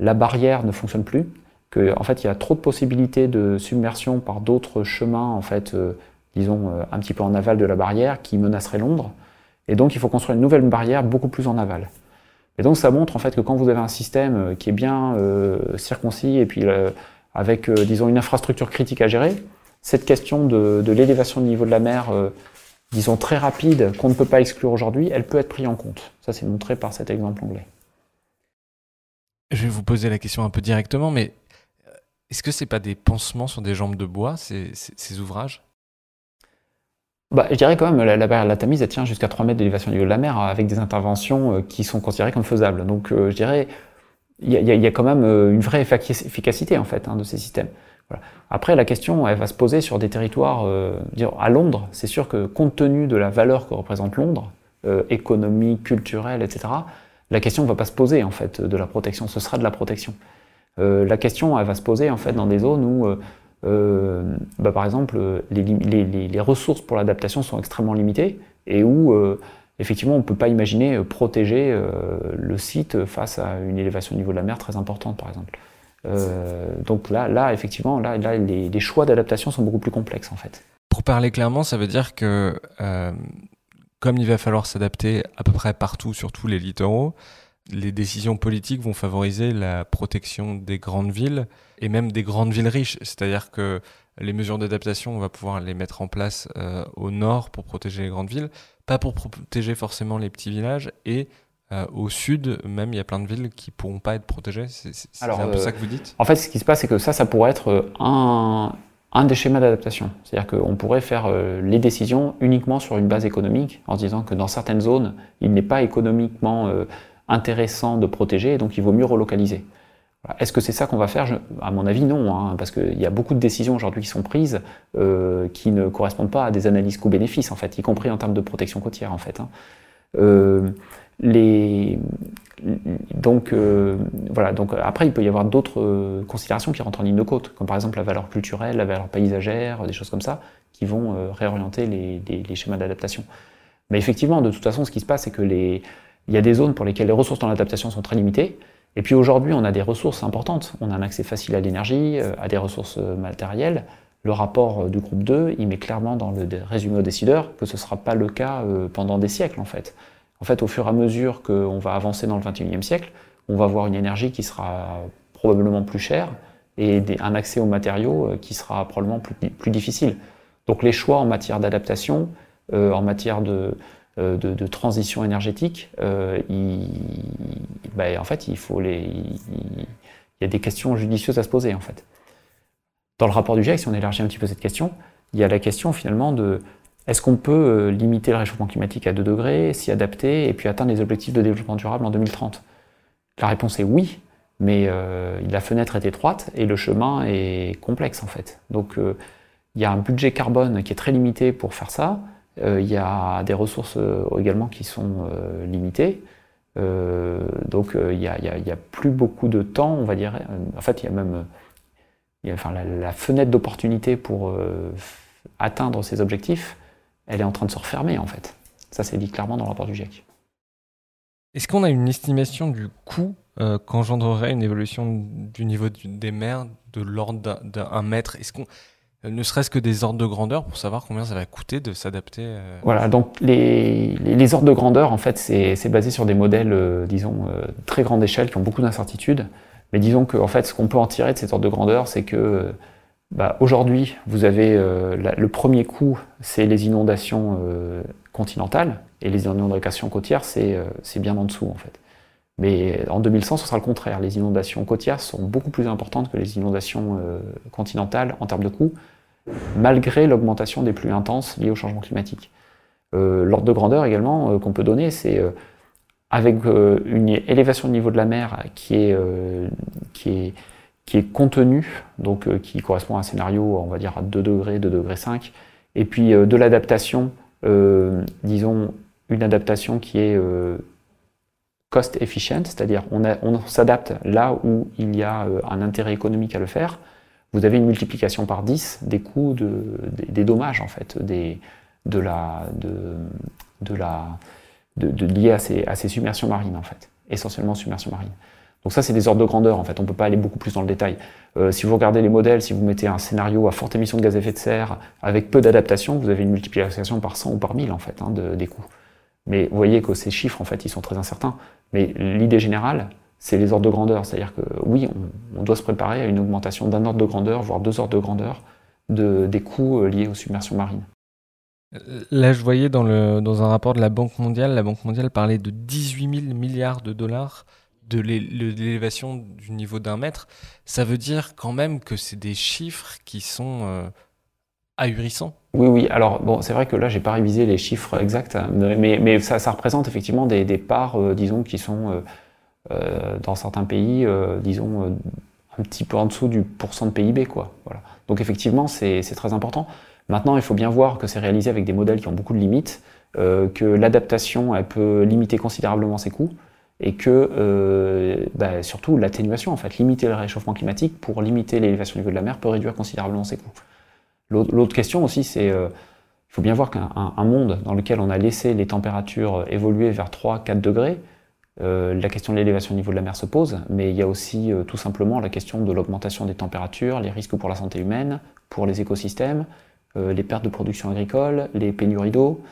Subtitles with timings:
[0.00, 1.26] la barrière ne fonctionne plus,
[1.70, 5.42] qu'en en fait il y a trop de possibilités de submersion par d'autres chemins en
[5.42, 5.92] fait euh,
[6.34, 9.12] disons euh, un petit peu en aval de la barrière qui menaceraient Londres
[9.68, 11.88] et donc il faut construire une nouvelle barrière beaucoup plus en aval
[12.58, 14.72] et donc ça montre en fait que quand vous avez un système euh, qui est
[14.72, 15.16] bien
[15.76, 16.64] circoncis et puis
[17.34, 19.34] avec disons une infrastructure critique à gérer
[19.82, 22.12] cette question de, de l'élévation du niveau de la mer
[22.92, 26.12] disons très rapide qu'on ne peut pas exclure aujourd'hui elle peut être prise en compte.
[26.20, 27.66] Ça c'est montré par cet exemple anglais.
[29.50, 31.32] Je vais vous poser la question un peu directement, mais
[32.30, 34.72] est-ce que c'est pas des pansements sur des jambes de bois, ces,
[35.18, 35.62] ouvrages?
[37.30, 39.58] Bah, je dirais quand même, la, barrière de la Tamise, elle tient jusqu'à 3 mètres
[39.58, 42.84] d'élévation du niveau de la mer, avec des interventions euh, qui sont considérées comme faisables.
[42.86, 43.68] Donc, euh, je dirais,
[44.40, 47.68] il y, a quand même euh, une vraie efficacité, en fait, hein, de ces systèmes.
[48.50, 50.66] Après, la question, elle va se poser sur des territoires,
[51.38, 54.50] à Londres, c'est sûr que compte tenu de la valeur que représente Londres,
[55.10, 56.66] économique, culturelle, etc.,
[57.30, 59.62] la question ne va pas se poser, en fait, de la protection, ce sera de
[59.62, 60.12] la protection.
[60.80, 63.16] Euh, la question elle va se poser en fait dans des zones où,
[63.64, 69.14] euh, euh, bah, par exemple, les, ressources pour l'adaptation sont extrêmement limitées et où
[69.78, 71.78] effectivement on ne peut pas imaginer protéger
[72.36, 75.58] le site face à une élévation au niveau de la mer très importante, par exemple.
[76.84, 80.64] donc là, là, effectivement, là, là les, choix d'adaptation sont beaucoup plus complexes en fait.
[80.88, 82.58] Pour parler clairement, ça veut dire que
[84.00, 87.14] comme il va falloir s'adapter à peu près partout, sur tous les littoraux,
[87.72, 91.46] les décisions politiques vont favoriser la protection des grandes villes
[91.78, 92.98] et même des grandes villes riches.
[93.02, 93.80] C'est-à-dire que
[94.18, 98.02] les mesures d'adaptation, on va pouvoir les mettre en place euh, au nord pour protéger
[98.02, 98.50] les grandes villes,
[98.86, 101.28] pas pour protéger forcément les petits villages et
[101.72, 104.66] euh, au sud, même, il y a plein de villes qui pourront pas être protégées.
[104.68, 106.16] C'est un peu ça que vous dites?
[106.18, 108.74] En fait, ce qui se passe, c'est que ça, ça pourrait être un,
[109.12, 110.10] un des schémas d'adaptation.
[110.24, 114.22] C'est-à-dire qu'on pourrait faire euh, les décisions uniquement sur une base économique, en se disant
[114.22, 116.68] que dans certaines zones, il n'est pas économiquement
[117.30, 119.64] intéressant de protéger, et donc il vaut mieux relocaliser.
[120.38, 121.40] Est-ce que c'est ça qu'on va faire?
[121.62, 124.22] À mon avis, non, hein, parce qu'il y a beaucoup de décisions aujourd'hui qui sont
[124.22, 124.60] prises
[124.98, 128.34] euh, qui ne correspondent pas à des analyses coûts-bénéfices, en fait, y compris en termes
[128.34, 129.40] de protection côtière, en fait.
[129.40, 129.48] Hein.
[130.18, 130.68] Euh.
[133.14, 133.96] Donc, euh,
[134.30, 134.52] voilà.
[134.52, 137.66] Donc, après, il peut y avoir d'autres considérations qui rentrent en ligne de côte, comme
[137.66, 141.86] par exemple la valeur culturelle, la valeur paysagère, des choses comme ça, qui vont réorienter
[141.86, 143.24] les, les schémas d'adaptation.
[143.88, 145.82] Mais effectivement, de toute façon, ce qui se passe, c'est que les,
[146.28, 148.58] il y a des zones pour lesquelles les ressources dans l'adaptation sont très limitées.
[148.96, 150.72] Et puis aujourd'hui, on a des ressources importantes.
[150.80, 153.84] On a un accès facile à l'énergie, euh, à des ressources euh, matérielles.
[154.22, 157.66] Le rapport euh, du groupe 2, il met clairement dans le résumé aux décideurs que
[157.66, 159.94] ce ne sera pas le cas pendant des siècles en fait.
[160.40, 163.12] En fait, au fur et à mesure qu'on va avancer dans le 21e siècle,
[163.48, 165.00] on va avoir une énergie qui sera
[165.34, 166.28] probablement plus chère
[166.78, 170.16] et un accès aux matériaux qui sera probablement plus, plus difficile.
[170.66, 172.28] Donc les choix en matière d'adaptation,
[172.72, 173.76] en matière de,
[174.18, 176.40] euh, de, transition énergétique, euh,
[177.94, 179.86] ben, en fait, il faut les, il,
[180.40, 182.04] y a des questions judicieuses à se poser, en fait.
[183.18, 184.90] Dans le rapport du GIEC, si on élargit un petit peu cette question,
[185.32, 186.60] il y a la question finalement de
[187.06, 190.90] est-ce qu'on peut limiter le réchauffement climatique à 2 degrés, s'y adapter et puis atteindre
[190.90, 192.64] les objectifs de développement durable en 2030
[193.38, 194.18] La réponse est oui,
[194.58, 198.60] mais la fenêtre est étroite et le chemin est complexe en fait.
[198.70, 198.96] Donc
[199.74, 202.20] il y a un budget carbone qui est très limité pour faire ça.
[202.62, 203.98] Il y a des ressources
[204.38, 205.28] également qui sont
[205.66, 206.22] limitées.
[206.76, 210.38] donc il n'y a, plus beaucoup de temps, on va dire.
[210.76, 211.44] En fait, il y a même
[212.48, 214.90] enfin, la, fenêtre d'opportunité pour euh,
[215.58, 216.76] atteindre ces objectifs,
[217.26, 218.56] elle est en train de se refermer en fait.
[218.90, 220.24] Ça, c'est dit clairement dans le rapport du GIEC.
[221.54, 226.66] Est-ce qu'on a une estimation du coût euh, qu'engendrerait une évolution du niveau des mers
[226.92, 228.36] de l'ordre d'un mètre?
[228.36, 228.64] Euh,
[229.24, 232.56] ne serait-ce que des ordres de grandeur pour savoir combien ça va coûter de s'adapter
[232.82, 237.46] Voilà, donc les, les, ordres de grandeur, en fait, c'est basé sur des modèles, disons,
[237.86, 239.46] très grande échelle qui ont beaucoup d'incertitudes.
[239.92, 242.08] Mais disons que en fait, ce qu'on peut en tirer de cette ordre de grandeur,
[242.08, 242.72] c'est que
[243.30, 248.02] bah, aujourd'hui, vous avez euh, le premier coup, c'est les inondations euh,
[248.32, 251.98] continentales, et les inondations côtières, euh, c'est bien en dessous en fait.
[252.60, 254.20] Mais en 2100, ce sera le contraire.
[254.20, 257.18] Les inondations côtières sont beaucoup plus importantes que les inondations
[257.72, 258.92] continentales en termes de coûts,
[259.76, 262.50] malgré l'augmentation des pluies intenses liées au changement climatique.
[263.12, 265.42] L'ordre de grandeur également qu'on peut donner, c'est
[266.30, 269.68] avec euh, une élévation du niveau de la mer qui est, euh,
[270.12, 270.54] qui est,
[271.04, 274.42] qui est contenue, donc euh, qui correspond à un scénario, on va dire, à 2
[274.42, 275.52] degrés, 2 degrés 5,
[275.96, 277.32] et puis de l'adaptation,
[278.44, 278.94] disons,
[279.28, 280.38] une adaptation qui est
[281.90, 286.66] cost efficient, c'est-à-dire on, s'adapte là où il y a un intérêt économique à le
[286.66, 286.98] faire,
[287.52, 292.68] vous avez une multiplication par 10 des coûts de, des, dommages en fait, de la,
[292.74, 293.16] de,
[293.82, 294.38] de la,
[294.96, 298.30] de, à ces, à ces submersions marines, en fait, essentiellement submersions marines.
[298.84, 300.58] Donc ça, c'est des ordres de grandeur, en fait, on ne peut pas aller beaucoup
[300.58, 301.16] plus dans le détail.
[301.56, 304.22] Euh, si vous regardez les modèles, si vous mettez un scénario à forte émission de
[304.22, 307.58] gaz à effet de serre, avec peu d'adaptation, vous avez une multiplication par 100 ou
[307.58, 308.84] par 1000, en fait, hein, des coûts.
[309.46, 311.56] Mais vous voyez que ces chiffres, en fait, ils sont très incertains.
[311.92, 314.24] Mais l'idée générale, c'est les ordres de grandeur.
[314.26, 315.08] C'est-à-dire que oui,
[315.56, 318.22] on, doit se préparer à une augmentation d'un ordre de grandeur, voire deux ordres de
[318.22, 318.62] grandeur,
[319.08, 321.04] de, des coûts euh, liés aux submersions marines.
[322.30, 325.70] Là, je voyais dans, un rapport de la Banque mondiale, la Banque mondiale parlait de
[325.70, 327.66] 18 000 milliards de dollars
[328.06, 330.46] de l'élévation du niveau d'un mètre.
[330.84, 334.08] Ça veut dire quand même que c'est des chiffres qui sont euh,
[335.74, 336.08] Oui, oui.
[336.10, 340.46] Alors, c'est vrai que là, j'ai pas révisé les chiffres exacts, mais, ça, représente effectivement
[340.46, 342.22] des, parts, euh, disons, qui sont
[342.90, 344.26] euh, dans certains pays,
[344.62, 345.16] disons,
[345.78, 347.72] un petit peu en dessous du pourcent de PIB, quoi.
[348.28, 349.86] Donc, effectivement, c'est très important.
[350.30, 352.58] Maintenant, il faut bien voir que c'est réalisé avec des modèles qui ont beaucoup de
[352.58, 353.02] limites,
[353.36, 356.50] euh, que l'adaptation elle peut limiter considérablement ses coûts,
[357.00, 362.14] et que euh, bah, surtout l'atténuation, en fait, limiter le réchauffement climatique pour limiter l'élévation
[362.14, 363.72] du niveau de la mer peut réduire considérablement ses coûts.
[364.50, 368.38] L'autre question aussi, c'est euh, il faut bien voir qu'un monde dans lequel on a
[368.38, 371.20] laissé les températures évoluer vers 3-4 degrés,
[371.78, 374.26] la question de l'élévation du niveau de la mer se pose, mais il y a
[374.26, 378.40] aussi tout simplement la question de l'augmentation des températures, les risques pour la santé humaine,
[378.68, 379.64] pour les écosystèmes,
[380.16, 382.62] euh, les pertes de production agricole, les pénuries d'eau,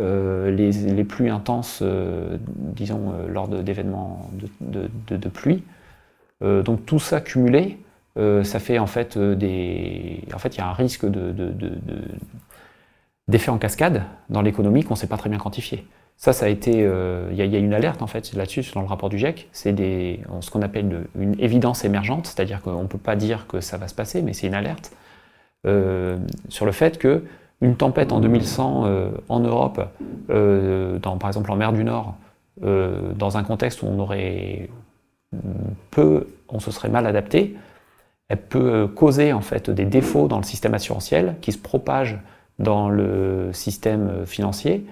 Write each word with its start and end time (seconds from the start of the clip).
euh, 0.00 0.50
les, 0.50 1.04
pluies 1.04 1.28
intenses, 1.28 1.78
euh, 1.82 2.38
disons, 2.46 3.12
lors 3.28 3.46
d'événements 3.48 4.30
de, 4.60 5.28
pluie. 5.28 5.62
donc 6.40 6.86
tout 6.86 6.98
ça 6.98 7.20
cumulé, 7.20 7.78
ça 8.42 8.58
fait 8.58 8.78
en 8.78 8.86
fait 8.86 9.16
des. 9.18 10.24
En 10.34 10.38
fait, 10.38 10.56
il 10.56 10.58
y 10.58 10.60
a 10.60 10.68
un 10.68 10.72
risque 10.72 11.06
d'effet 13.28 13.50
en 13.50 13.58
cascade 13.58 14.02
dans 14.28 14.42
l'économie 14.42 14.82
qu'on 14.82 14.94
ne 14.94 14.98
sait 14.98 15.06
pas 15.06 15.16
très 15.16 15.30
bien 15.30 15.38
quantifier. 15.38 15.86
Ça, 16.16 16.32
ça 16.32 16.46
a 16.46 16.48
été. 16.48 16.72
Il 16.72 17.36
y, 17.36 17.42
a 17.42 17.58
une 17.58 17.74
alerte 17.74 18.02
en 18.02 18.08
fait 18.08 18.32
là-dessus 18.34 18.64
dans 18.74 18.80
le 18.80 18.88
rapport 18.88 19.08
du 19.08 19.18
GIEC. 19.18 19.48
C'est 19.52 19.72
ce 20.40 20.50
qu'on 20.50 20.62
appelle 20.62 21.06
une 21.18 21.38
évidence 21.38 21.84
émergente, 21.84 22.26
c'est-à-dire 22.26 22.60
qu'on 22.60 22.82
ne 22.82 22.88
peut 22.88 22.98
pas 22.98 23.14
dire 23.14 23.46
que 23.46 23.60
ça 23.60 23.76
va 23.76 23.86
se 23.86 23.94
passer, 23.94 24.22
mais 24.22 24.32
c'est 24.32 24.48
une 24.48 24.54
alerte. 24.54 24.92
Euh, 25.66 26.16
sur 26.48 26.66
le 26.66 26.72
fait 26.72 26.98
que 26.98 27.24
une 27.60 27.74
tempête 27.74 28.12
en 28.12 28.20
2100 28.20 28.84
euh, 28.86 29.10
en 29.28 29.40
Europe, 29.40 29.80
euh, 30.30 30.98
par 31.00 31.26
exemple 31.26 31.50
en 31.50 31.56
mer 31.56 31.72
du 31.72 31.84
Nord, 31.84 32.14
dans 32.60 33.36
un 33.36 33.44
contexte 33.44 33.82
où 33.82 33.86
on 33.86 34.00
aurait 34.00 34.68
peu, 35.92 36.26
on 36.48 36.58
se 36.58 36.72
serait 36.72 36.88
mal 36.88 37.06
adapté, 37.06 37.54
elle 38.28 38.42
peut 38.42 38.88
causer 38.88 39.32
en 39.32 39.40
fait 39.40 39.70
des 39.70 39.84
défauts 39.84 40.28
dans 40.28 40.38
le 40.38 40.44
système 40.44 40.74
assurantiel 40.74 41.36
qui 41.40 41.52
se 41.52 41.58
propagent 41.58 42.18
dans 42.58 42.90
le 42.90 43.50
système 43.52 44.26
financier 44.26 44.84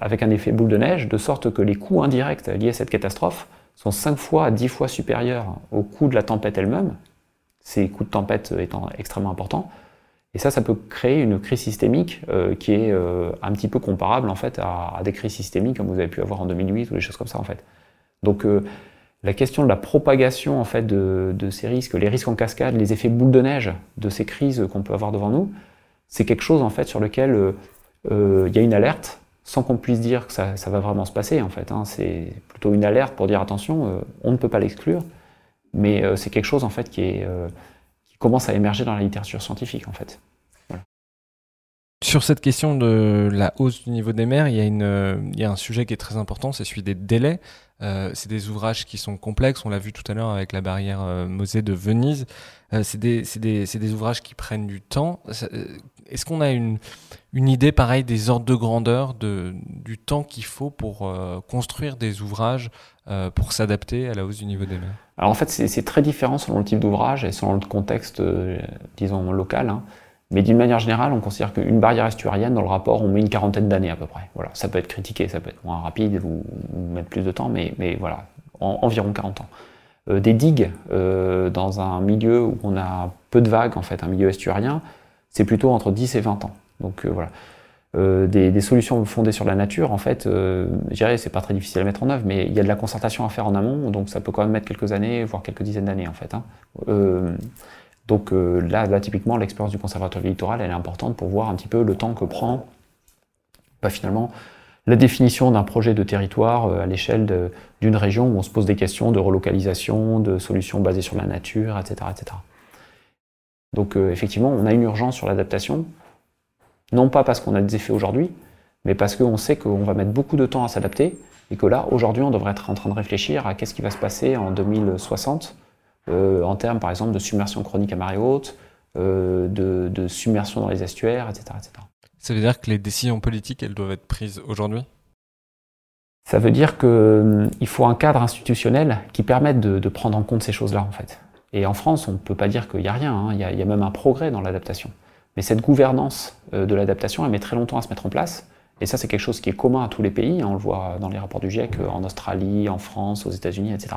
avec 0.00 0.22
un 0.22 0.28
effet 0.28 0.52
boule 0.52 0.68
de 0.68 0.76
neige, 0.76 1.08
de 1.08 1.16
sorte 1.16 1.50
que 1.54 1.62
les 1.62 1.74
coûts 1.74 2.02
indirects 2.02 2.46
liés 2.48 2.68
à 2.68 2.72
cette 2.74 2.90
catastrophe 2.90 3.48
sont 3.76 3.92
5 3.92 4.16
fois 4.16 4.46
à 4.46 4.50
10 4.50 4.68
fois 4.68 4.88
supérieurs 4.88 5.56
aux 5.70 5.82
coûts 5.82 6.08
de 6.08 6.14
la 6.16 6.24
tempête 6.24 6.58
elle-même, 6.58 6.96
ces 7.60 7.88
coups 7.88 8.08
de 8.08 8.12
tempête 8.12 8.52
étant 8.58 8.88
extrêmement 8.98 9.30
importants. 9.30 9.70
Et 10.34 10.38
ça, 10.38 10.50
ça 10.50 10.62
peut 10.62 10.74
créer 10.74 11.22
une 11.22 11.38
crise 11.38 11.60
systémique 11.60 12.20
euh, 12.28 12.54
qui 12.54 12.72
est 12.72 12.90
euh, 12.90 13.30
un 13.40 13.52
petit 13.52 13.68
peu 13.68 13.78
comparable 13.78 14.28
en 14.28 14.34
fait 14.34 14.58
à, 14.58 15.00
des 15.04 15.12
crises 15.12 15.32
systémiques 15.32 15.76
comme 15.76 15.86
vous 15.86 15.98
avez 15.98 16.08
pu 16.08 16.20
avoir 16.20 16.40
en 16.40 16.46
2008 16.46 16.90
ou 16.90 16.94
des 16.94 17.00
choses 17.00 17.16
comme 17.16 17.28
ça 17.28 17.38
en 17.38 17.44
fait. 17.44 17.64
Donc 18.22 18.44
euh, 18.44 18.64
la 19.22 19.34
question 19.34 19.62
de 19.62 19.68
la 19.68 19.76
propagation 19.76 20.60
en 20.60 20.64
fait 20.64 20.86
de, 20.86 21.50
ces 21.50 21.68
risques, 21.68 21.94
les 21.94 22.08
risques 22.08 22.28
en 22.28 22.34
cascade, 22.34 22.76
les 22.76 22.92
effets 22.92 23.08
boule 23.08 23.30
de 23.30 23.42
neige 23.42 23.72
de 23.96 24.08
ces 24.08 24.24
crises 24.24 24.66
qu'on 24.72 24.82
peut 24.82 24.94
avoir 24.94 25.12
devant 25.12 25.30
nous, 25.30 25.52
c'est 26.08 26.24
quelque 26.24 26.42
chose 26.42 26.62
en 26.62 26.70
fait 26.70 26.84
sur 26.84 27.00
lequel 27.00 27.54
il 28.08 28.54
y 28.54 28.58
a 28.58 28.62
une 28.62 28.74
alerte 28.74 29.20
sans 29.44 29.62
qu'on 29.62 29.76
puisse 29.76 30.00
dire 30.00 30.26
que 30.26 30.32
ça, 30.32 30.54
va 30.66 30.78
vraiment 30.78 31.04
se 31.04 31.12
passer 31.12 31.42
en 31.42 31.48
fait. 31.48 31.72
Hein. 31.72 31.84
C'est 31.84 32.32
plutôt 32.48 32.72
une 32.74 32.84
alerte 32.84 33.14
pour 33.14 33.26
dire 33.26 33.40
attention, 33.40 34.02
on 34.22 34.30
ne 34.30 34.36
peut 34.36 34.48
pas 34.48 34.60
l'exclure 34.60 35.02
mais 35.72 36.04
euh, 36.04 36.16
c'est 36.16 36.30
quelque 36.30 36.44
chose 36.44 36.64
en 36.64 36.70
fait 36.70 36.90
qui, 36.90 37.22
euh, 37.22 37.48
commence 38.18 38.48
à 38.48 38.54
émerger 38.54 38.84
dans 38.84 38.94
la 38.94 39.00
littérature 39.00 39.40
scientifique 39.40 39.86
en 39.86 39.92
fait. 39.92 40.20
Sur 42.02 42.22
cette 42.22 42.40
question 42.40 42.76
de 42.76 43.28
la 43.32 43.54
hausse 43.58 43.84
du 43.84 43.90
niveau 43.90 44.12
des 44.12 44.26
mers, 44.26 44.48
il 44.48 44.54
y 44.54 44.60
a, 44.60 44.84
euh, 44.84 45.20
il 45.32 45.38
y 45.38 45.44
a 45.44 45.50
un 45.50 45.56
sujet 45.56 45.84
qui 45.84 45.94
est 45.94 45.98
très 45.98 46.16
important, 46.16 46.52
c'est 46.52 46.64
celui 46.64 46.82
des 46.82 46.94
délais. 46.94 47.40
C'est 47.80 48.28
des 48.28 48.48
ouvrages 48.48 48.84
qui 48.86 48.98
sont 48.98 49.16
complexes, 49.16 49.64
on 49.64 49.68
l'a 49.68 49.78
vu 49.78 49.92
tout 49.92 50.02
à 50.10 50.14
l'heure 50.14 50.30
avec 50.30 50.52
la 50.52 50.60
barrière 50.60 51.00
Mosée 51.28 51.62
de 51.62 51.72
Venise. 51.72 52.26
c'est 52.82 52.98
des, 52.98 53.92
ouvrages 53.92 54.22
qui 54.22 54.34
prennent 54.34 54.66
du 54.66 54.80
temps. 54.80 55.20
est-ce 56.08 56.24
qu'on 56.24 56.40
a 56.40 56.50
une, 56.50 56.78
idée 57.32 57.72
pareille 57.72 58.04
des 58.04 58.30
ordres 58.30 58.46
de 58.46 58.54
grandeur 58.54 59.14
de, 59.14 59.54
du 59.66 59.98
temps 59.98 60.24
qu'il 60.24 60.44
faut 60.44 60.70
pour 60.70 61.06
euh, 61.06 61.40
construire 61.48 61.96
des 61.96 62.20
ouvrages 62.22 62.70
euh, 63.08 63.30
pour 63.30 63.52
s'adapter 63.52 64.08
à 64.08 64.14
la 64.14 64.24
hausse 64.24 64.38
du 64.38 64.46
niveau 64.46 64.64
des 64.64 64.78
mers? 64.78 64.94
Alors 65.16 65.30
en 65.30 65.34
fait, 65.34 65.48
c'est 65.48 65.84
très 65.84 66.02
différent 66.02 66.38
selon 66.38 66.58
le 66.58 66.64
type 66.64 66.80
d'ouvrage 66.80 67.24
et 67.24 67.32
selon 67.32 67.54
le 67.54 67.60
contexte, 67.60 68.20
euh, 68.20 68.58
disons, 68.96 69.32
local. 69.32 69.68
Hein. 69.68 69.82
Mais 70.30 70.42
d'une 70.42 70.58
manière 70.58 70.78
générale, 70.78 71.12
on 71.12 71.20
considère 71.20 71.52
qu'une 71.52 71.80
barrière 71.80 72.06
estuarienne, 72.06 72.54
dans 72.54 72.62
le 72.62 72.68
rapport, 72.68 73.02
on 73.02 73.08
met 73.08 73.20
une 73.20 73.30
quarantaine 73.30 73.68
d'années 73.68 73.90
à 73.90 73.96
peu 73.96 74.06
près. 74.06 74.28
Voilà, 74.34 74.50
ça 74.52 74.68
peut 74.68 74.78
être 74.78 74.88
critiqué, 74.88 75.26
ça 75.28 75.40
peut 75.40 75.50
être 75.50 75.64
moins 75.64 75.80
rapide 75.80 76.20
ou, 76.22 76.42
mettre 76.92 77.08
plus 77.08 77.22
de 77.22 77.30
temps, 77.30 77.48
mais, 77.48 77.96
voilà, 77.98 78.26
environ 78.60 79.12
40 79.12 79.40
ans. 79.40 79.46
des 80.20 80.34
digues 80.34 80.70
dans 80.90 81.80
un 81.80 82.00
milieu 82.02 82.42
où 82.42 82.58
on 82.62 82.76
a 82.76 83.10
peu 83.30 83.40
de 83.40 83.48
vagues, 83.48 83.78
en 83.78 83.82
fait, 83.82 84.04
un 84.04 84.08
milieu 84.08 84.28
estuarien, 84.28 84.82
c'est 85.30 85.44
plutôt 85.44 85.70
entre 85.70 85.90
10 85.90 86.16
et 86.16 86.20
20 86.20 86.44
ans. 86.44 86.50
Donc 86.80 87.04
euh, 87.04 87.10
voilà. 87.10 87.30
Euh, 87.96 88.26
des, 88.26 88.60
solutions 88.60 89.02
fondées 89.06 89.32
sur 89.32 89.46
la 89.46 89.54
nature, 89.54 89.92
en 89.92 89.98
fait, 89.98 90.26
euh, 90.26 90.68
je 90.90 90.96
dirais, 90.96 91.16
c'est 91.16 91.30
pas 91.30 91.40
très 91.40 91.54
difficile 91.54 91.80
à 91.80 91.84
mettre 91.84 92.02
en 92.02 92.10
œuvre, 92.10 92.22
mais 92.26 92.44
il 92.46 92.52
y 92.52 92.60
a 92.60 92.62
de 92.62 92.68
la 92.68 92.76
concertation 92.76 93.24
à 93.24 93.30
faire 93.30 93.46
en 93.46 93.54
amont, 93.54 93.90
donc 93.90 94.10
ça 94.10 94.20
peut 94.20 94.30
quand 94.30 94.42
même 94.42 94.50
mettre 94.50 94.68
quelques 94.68 94.92
années, 94.92 95.24
voire 95.24 95.42
quelques 95.42 95.62
dizaines 95.62 95.86
d'années, 95.86 96.06
en 96.06 96.12
fait. 96.12 96.34
Hein. 96.34 96.42
Donc 98.08 98.30
là, 98.32 98.86
là, 98.86 99.00
typiquement, 99.00 99.36
l'expérience 99.36 99.70
du 99.70 99.78
conservatoire 99.78 100.24
littoral, 100.24 100.60
elle 100.60 100.70
est 100.70 100.74
importante 100.74 101.16
pour 101.16 101.28
voir 101.28 101.50
un 101.50 101.54
petit 101.54 101.68
peu 101.68 101.82
le 101.82 101.94
temps 101.94 102.14
que 102.14 102.24
prend, 102.24 102.66
bah, 103.82 103.90
finalement, 103.90 104.32
la 104.86 104.96
définition 104.96 105.50
d'un 105.50 105.62
projet 105.62 105.92
de 105.92 106.02
territoire 106.02 106.72
à 106.72 106.86
l'échelle 106.86 107.50
d'une 107.82 107.96
région 107.96 108.26
où 108.26 108.38
on 108.38 108.42
se 108.42 108.48
pose 108.48 108.64
des 108.64 108.76
questions 108.76 109.12
de 109.12 109.18
relocalisation, 109.18 110.20
de 110.20 110.38
solutions 110.38 110.80
basées 110.80 111.02
sur 111.02 111.16
la 111.16 111.26
nature, 111.26 111.78
etc. 111.78 111.96
etc. 112.10 112.36
Donc 113.74 113.96
effectivement, 113.96 114.48
on 114.48 114.64
a 114.64 114.72
une 114.72 114.82
urgence 114.82 115.14
sur 115.14 115.28
l'adaptation, 115.28 115.84
non 116.92 117.10
pas 117.10 117.24
parce 117.24 117.40
qu'on 117.40 117.54
a 117.54 117.60
des 117.60 117.76
effets 117.76 117.92
aujourd'hui, 117.92 118.30
mais 118.84 118.94
parce 118.94 119.16
qu'on 119.16 119.36
sait 119.36 119.56
qu'on 119.56 119.84
va 119.84 119.94
mettre 119.94 120.10
beaucoup 120.10 120.36
de 120.36 120.46
temps 120.46 120.64
à 120.64 120.68
s'adapter 120.68 121.18
et 121.50 121.56
que 121.56 121.66
là, 121.66 121.86
aujourd'hui, 121.90 122.22
on 122.22 122.30
devrait 122.30 122.52
être 122.52 122.70
en 122.70 122.74
train 122.74 122.90
de 122.90 122.94
réfléchir 122.94 123.46
à 123.46 123.54
qu'est-ce 123.54 123.74
qui 123.74 123.82
va 123.82 123.90
se 123.90 123.98
passer 123.98 124.36
en 124.36 124.50
2060 124.50 125.54
euh, 126.10 126.42
en 126.42 126.56
termes, 126.56 126.80
par 126.80 126.90
exemple, 126.90 127.12
de 127.12 127.18
submersion 127.18 127.62
chronique 127.62 127.92
à 127.92 127.96
marée 127.96 128.16
haute, 128.16 128.56
euh, 128.96 129.48
de, 129.48 130.08
submersion 130.08 130.60
dans 130.60 130.68
les 130.68 130.82
estuaires, 130.82 131.28
etc., 131.28 131.44
etc. 131.56 131.72
Ça 132.18 132.34
veut 132.34 132.40
dire 132.40 132.60
que 132.60 132.70
les 132.70 132.78
décisions 132.78 133.20
politiques, 133.20 133.62
elles 133.62 133.74
doivent 133.74 133.92
être 133.92 134.06
prises 134.06 134.42
aujourd'hui? 134.46 134.84
Ça 136.24 136.38
veut 136.38 136.50
dire 136.50 136.78
qu'il 136.78 136.88
hum, 136.88 137.50
faut 137.66 137.86
un 137.86 137.94
cadre 137.94 138.22
institutionnel 138.22 138.98
qui 139.12 139.22
permette 139.22 139.60
de, 139.60 139.88
prendre 139.88 140.18
en 140.18 140.22
compte 140.22 140.42
ces 140.42 140.52
choses-là, 140.52 140.82
en 140.82 140.90
fait. 140.90 141.20
Et 141.52 141.64
en 141.64 141.74
France, 141.74 142.08
on 142.08 142.12
ne 142.12 142.18
peut 142.18 142.34
pas 142.34 142.48
dire 142.48 142.68
qu'il 142.68 142.80
n'y 142.80 142.88
a 142.88 142.92
rien, 142.92 143.14
hein. 143.14 143.32
il, 143.32 143.40
y 143.40 143.62
a, 143.62 143.64
même 143.64 143.82
un 143.82 143.90
progrès 143.90 144.30
dans 144.30 144.40
l'adaptation. 144.40 144.90
Mais 145.36 145.42
cette 145.42 145.60
gouvernance 145.60 146.36
euh, 146.52 146.66
de 146.66 146.74
l'adaptation, 146.74 147.24
elle 147.24 147.30
met 147.30 147.38
très 147.38 147.56
longtemps 147.56 147.78
à 147.78 147.82
se 147.82 147.88
mettre 147.88 148.06
en 148.06 148.10
place. 148.10 148.48
Et 148.80 148.86
ça, 148.86 148.96
c'est 148.96 149.08
quelque 149.08 149.20
chose 149.20 149.40
qui 149.40 149.50
est 149.50 149.56
commun 149.56 149.84
à 149.84 149.88
tous 149.88 150.02
les 150.02 150.10
pays. 150.10 150.42
Hein. 150.42 150.48
On 150.48 150.52
le 150.52 150.58
voit 150.58 150.96
dans 151.00 151.08
les 151.08 151.18
rapports 151.18 151.40
du 151.40 151.50
GIEC, 151.50 151.78
en 151.88 152.02
Australie, 152.04 152.68
en 152.68 152.78
France, 152.78 153.26
aux 153.26 153.30
États-Unis, 153.30 153.72
etc. 153.72 153.94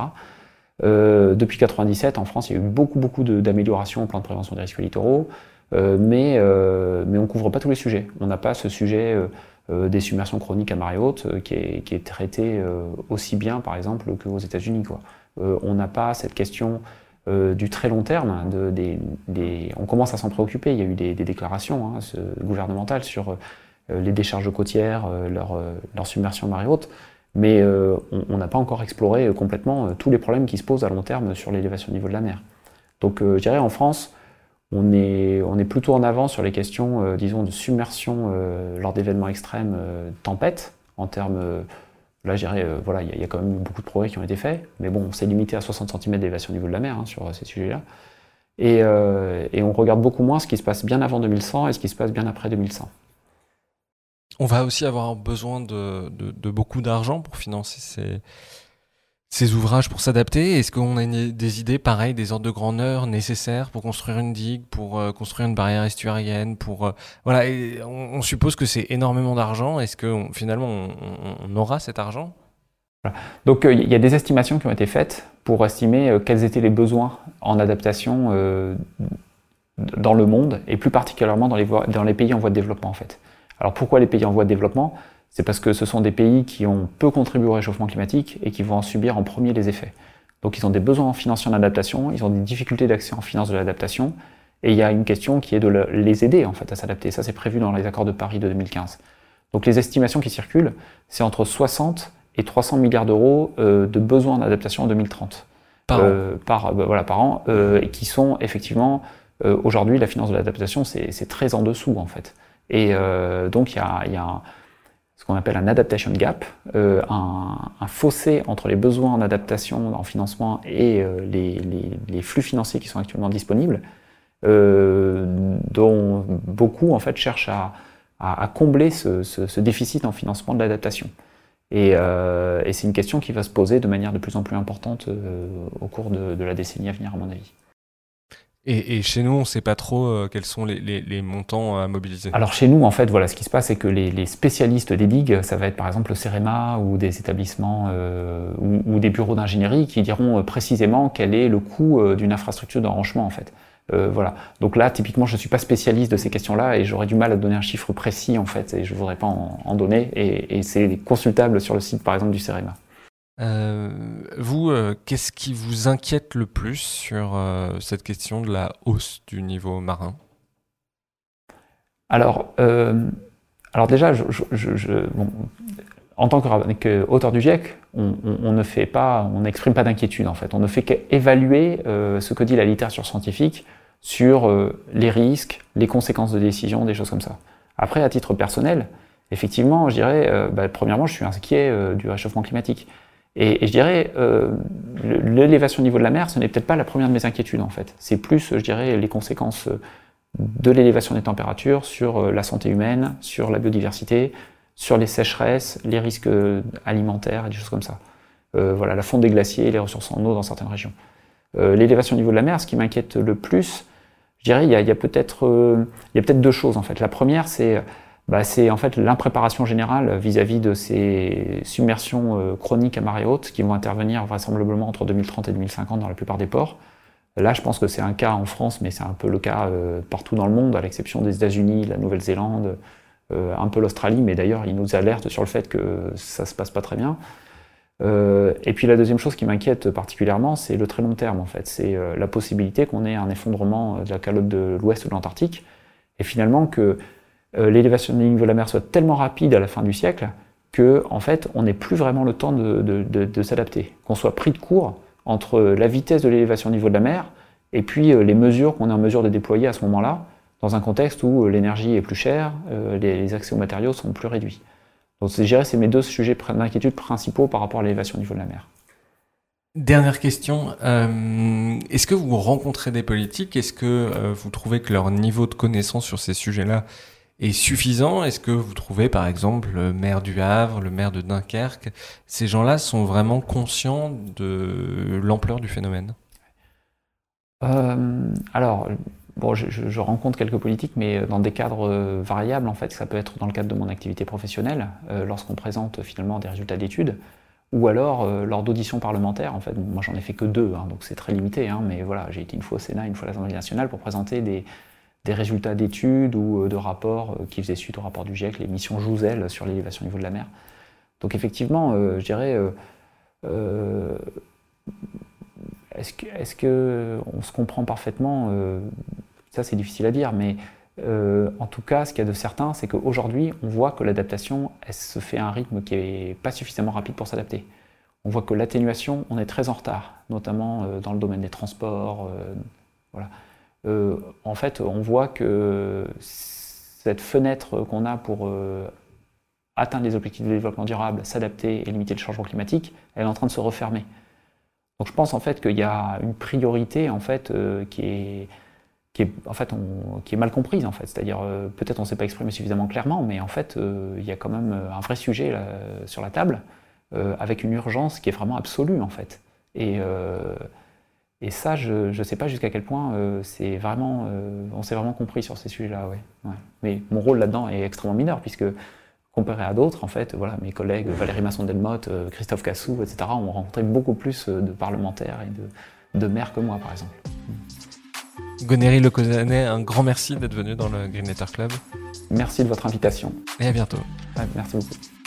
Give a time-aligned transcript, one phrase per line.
[0.83, 4.23] Euh, depuis 1997, en France, il y a eu beaucoup, beaucoup d'améliorations au plan de
[4.23, 5.27] prévention des risques littoraux,
[5.73, 8.07] mais, mais on ne couvre pas tous les sujets.
[8.19, 9.15] On n'a pas ce sujet
[9.69, 12.61] des submersions chroniques à marée haute qui est, traité
[13.09, 14.83] aussi bien, par exemple, qu'aux États-Unis.
[15.37, 16.81] on n'a pas cette question
[17.27, 18.49] euh, du très long terme.
[18.71, 20.71] Des, on commence à s'en préoccuper.
[20.71, 21.99] Il y a eu des, déclarations hein,
[22.43, 23.37] gouvernementales sur
[23.91, 25.61] euh, les décharges côtières, euh, leur,
[25.95, 26.89] leur, submersion marée haute,
[27.33, 31.01] mais on n'a pas encore exploré complètement tous les problèmes qui se posent à long
[31.01, 32.41] terme sur l'élévation du niveau de la mer.
[32.99, 34.13] Donc je dirais en France,
[34.73, 38.31] on est, plutôt en avant sur les questions, disons, de submersion
[38.79, 39.77] lors d'événements extrêmes,
[40.23, 41.63] tempêtes, en termes
[42.23, 44.23] Là, je dirais, euh, voilà, il y, a quand même beaucoup de progrès qui ont
[44.23, 46.79] été faits, mais bon, on s'est limité à 60 cm d'élévation au niveau de la
[46.79, 47.81] mer hein, sur euh, ces sujets-là.
[48.61, 51.79] Euh, et, on regarde beaucoup moins ce qui se passe bien avant 2100 et ce
[51.79, 52.89] qui se passe bien après 2100.
[54.39, 58.21] On va aussi avoir besoin de beaucoup d'argent pour financer
[59.31, 63.69] ces, ouvrages pour s'adapter Est-ce qu'on a des idées pareilles, des ordres de grandeur nécessaires
[63.69, 66.91] pour construire une digue, pour euh, construire une barrière estuarienne, pour euh,
[67.23, 67.43] voilà
[67.85, 69.79] on, suppose que c'est énormément d'argent.
[69.79, 70.89] Est-ce que finalement
[71.43, 72.33] on, aura cet argent?
[73.45, 76.61] Donc euh, il y a des estimations qui ont été faites pour estimer quels étaient
[76.61, 78.29] les besoins en adaptation
[79.77, 82.89] dans le monde et plus particulièrement dans les, dans les pays en voie de développement
[82.89, 83.19] en fait.
[83.61, 84.95] Alors pourquoi les pays en voie de développement?
[85.29, 88.51] C'est parce que ce sont des pays qui ont peu contribué au réchauffement climatique et
[88.51, 89.93] qui vont en subir en premier les effets.
[90.41, 93.49] Donc ils ont des besoins financiers en adaptation, ils ont des difficultés d'accès en finance
[93.49, 94.13] de l'adaptation,
[94.63, 97.11] et il y a une question qui est de les aider en fait à s'adapter.
[97.11, 98.97] Ça c'est prévu dans les accords de Paris de 2015.
[99.53, 100.73] Donc les estimations qui circulent,
[101.07, 105.45] c'est entre 60 et 300 milliards d'euros euh, de besoins en adaptation en 2030.
[105.85, 106.39] Par euh, an.
[106.45, 109.03] Par, voilà, par an, euh, et qui sont effectivement,
[109.63, 112.33] aujourd'hui, la finance de l'adaptation, c'est très en dessous en fait.
[112.69, 112.93] Et
[113.51, 114.41] donc il y a,
[115.21, 116.43] ce qu'on appelle un adaptation gap,
[116.73, 122.79] euh, un, fossé entre les besoins en adaptation, en financement et euh, les, flux financiers
[122.79, 123.81] qui sont actuellement disponibles,
[124.45, 131.07] euh, dont beaucoup en fait cherchent à, combler ce, déficit en financement de l'adaptation.
[131.69, 131.93] Et,
[132.71, 135.07] c'est une question qui va se poser de manière de plus en plus importante
[135.79, 137.53] au cours de la décennie à venir, à mon avis.
[138.67, 142.29] Et, chez nous, on ne sait pas trop euh, quels sont les, montants à mobiliser.
[142.31, 145.07] Alors chez nous, en fait, voilà, ce qui se passe, c'est que les, spécialistes des
[145.07, 149.33] ligues, ça va être par exemple le CEREMA ou des établissements euh, ou, des bureaux
[149.33, 153.51] d'ingénierie qui diront euh, précisément quel est le coût d'une infrastructure d'enranchement, en fait.
[153.91, 154.35] voilà.
[154.59, 157.31] Donc là, typiquement, je ne suis pas spécialiste de ces questions-là et j'aurais du mal
[157.31, 160.11] à donner un chiffre précis, en fait, et je ne voudrais pas en, donner.
[160.13, 162.75] Et, et c'est consultable sur le site, par exemple, du CEREMA.
[163.41, 163.89] Euh,
[164.37, 169.23] vous, euh, qu'est-ce qui vous inquiète le plus sur euh, cette question de la hausse
[169.25, 170.15] du niveau marin?
[172.09, 174.11] Alors, alors déjà,
[176.17, 180.53] en tant qu'auteur du GIEC, on, ne fait pas, on n'exprime pas d'inquiétude en fait.
[180.53, 183.65] On ne fait qu'évaluer ce que dit la littérature scientifique
[184.01, 187.37] sur les risques, les conséquences de décision, des choses comme ça.
[187.77, 188.87] Après, à titre personnel,
[189.31, 192.89] effectivement, je dirais, bah, premièrement, je suis inquiet du réchauffement climatique.
[193.35, 194.51] Et, je dirais, euh,
[195.03, 197.61] l'élévation au niveau de la mer, ce n'est peut-être pas la première de mes inquiétudes
[197.61, 197.93] en fait.
[197.97, 199.69] C'est plus, je dirais, les conséquences
[200.37, 204.31] de l'élévation des températures sur la santé humaine, sur la biodiversité,
[204.75, 206.29] sur les sécheresses, les risques
[206.85, 207.99] alimentaires et des choses comme ça.
[208.53, 210.93] voilà, la fonte des glaciers et les ressources en eau dans certaines régions.
[211.57, 213.85] L'élévation du niveau de la mer, ce qui m'inquiète le plus,
[214.39, 216.99] je dirais, il y a, peut-être peut deux choses en fait.
[216.99, 217.83] La première, c'est
[218.27, 223.51] bah, c'est en fait l'impréparation générale vis-à-vis de ces submersions euh, chroniques à marée haute
[223.51, 226.77] qui vont intervenir vraisemblablement entre 2030 et 2050 dans la plupart des ports.
[227.37, 229.67] Là, je pense que c'est un cas en France, mais c'est un peu le cas
[229.67, 232.77] euh, partout dans le monde, à l'exception des États-Unis, la Nouvelle-Zélande,
[233.31, 236.53] euh, un peu l'Australie, mais d'ailleurs, ils nous alertent sur le fait que ça se
[236.53, 237.17] passe pas très bien.
[238.01, 241.67] et puis la deuxième chose qui m'inquiète particulièrement, c'est le très long terme en fait.
[241.67, 245.63] C'est la possibilité qu'on ait un effondrement de la calotte de l'ouest de l'Antarctique,
[246.17, 246.97] et finalement que
[247.53, 250.29] l'élévation du niveau de la mer soit tellement rapide à la fin du siècle
[250.71, 254.57] que en fait, on n'ait plus vraiment le temps de, s'adapter, qu'on soit pris de
[254.57, 257.25] court entre la vitesse de l'élévation du niveau de la mer
[257.73, 260.25] et puis euh, les mesures qu'on est en mesure de déployer à ce moment-là,
[260.61, 262.53] dans un contexte où euh, l'énergie est plus chère,
[262.99, 264.61] les, accès aux matériaux sont plus réduits.
[265.21, 268.45] Donc, c'est mes deux sujets d'inquiétude principaux par rapport à l'élévation du niveau de la
[268.45, 268.67] mer.
[269.75, 270.71] Dernière question,
[271.91, 273.55] est-ce que vous rencontrez des politiques?
[273.55, 276.85] Est-ce que vous trouvez que leur niveau de connaissance sur ces sujets-là
[277.41, 278.23] est suffisant?
[278.23, 281.91] Est-ce que vous trouvez, par exemple, le maire du Havre, le maire de Dunkerque,
[282.27, 286.13] ces gens-là sont vraiment conscients de l'ampleur du phénomène?
[287.63, 288.89] Euh, Alors,
[289.53, 292.91] je, rencontre quelques politiques, mais dans des cadres euh, variables, en fait.
[292.91, 296.47] Ça peut être dans le cadre de mon activité professionnelle, euh, lorsqu'on présente finalement des
[296.47, 297.17] résultats d'études,
[297.71, 299.55] ou alors lors d'auditions parlementaires.
[299.55, 301.69] En fait, moi, j'en ai fait que deux, hein, donc c'est très limité.
[301.69, 303.99] Hein, mais voilà, j'ai été une fois au Sénat, une fois à l'Assemblée nationale pour
[303.99, 304.65] présenter des
[305.25, 308.59] des résultats d'études ou euh, de rapports euh, qui faisaient suite au rapport du GIEC,
[308.59, 310.47] les missions Jouzel sur l'élévation du niveau de la mer.
[311.19, 312.57] Donc effectivement, euh, je dirais,
[315.95, 318.51] est-ce est que on se comprend parfaitement
[319.51, 320.55] Ça, c'est difficile à dire, mais
[321.59, 324.71] en tout cas, ce qu'il y a de certain, c'est qu'aujourd'hui, on voit que l'adaptation,
[324.81, 327.65] elle se fait à un rythme qui n'est pas suffisamment rapide pour s'adapter.
[328.23, 332.31] On voit que l'atténuation, on est très en retard, notamment dans le domaine des transports.
[333.13, 333.29] voilà.
[333.87, 338.87] Euh, en fait, on voit que cette fenêtre qu'on a pour euh,
[339.75, 343.33] atteindre les objectifs de développement durable, s'adapter et limiter le changement climatique, elle est en
[343.33, 344.05] train de se refermer.
[344.99, 348.47] Donc je pense en fait qu'il y a une priorité en fait euh, qui
[349.17, 350.87] est mal comprise.
[350.99, 351.39] C'est-à-dire
[351.75, 353.79] peut-être on ne s'est pas exprimé suffisamment clairement, mais en fait
[354.17, 355.55] il y a quand même un vrai sujet
[356.05, 356.61] sur la table
[357.11, 359.41] avec une urgence qui est vraiment absolue en fait.
[361.41, 364.93] Et ça, je ne sais pas jusqu'à quel point euh, c'est vraiment, euh, on s'est
[364.93, 366.07] vraiment compris sur ces sujets-là.
[366.07, 366.51] Ouais.
[366.83, 368.63] Mais mon rôle là-dedans est extrêmement mineur, puisque
[369.31, 373.51] comparé à d'autres, en fait, voilà, mes collègues Valérie Masson-Delmotte, euh, Christophe Cassou, etc., ont
[373.51, 375.49] rencontré beaucoup plus de parlementaires et
[376.17, 377.15] de, de maires que moi, par exemple.
[378.63, 381.71] Gonéry Lecosanet, un grand merci d'être venu dans le Green Letter Club.
[382.29, 383.33] Merci de votre invitation.
[383.59, 383.97] Et à bientôt.
[384.55, 385.20] merci beaucoup.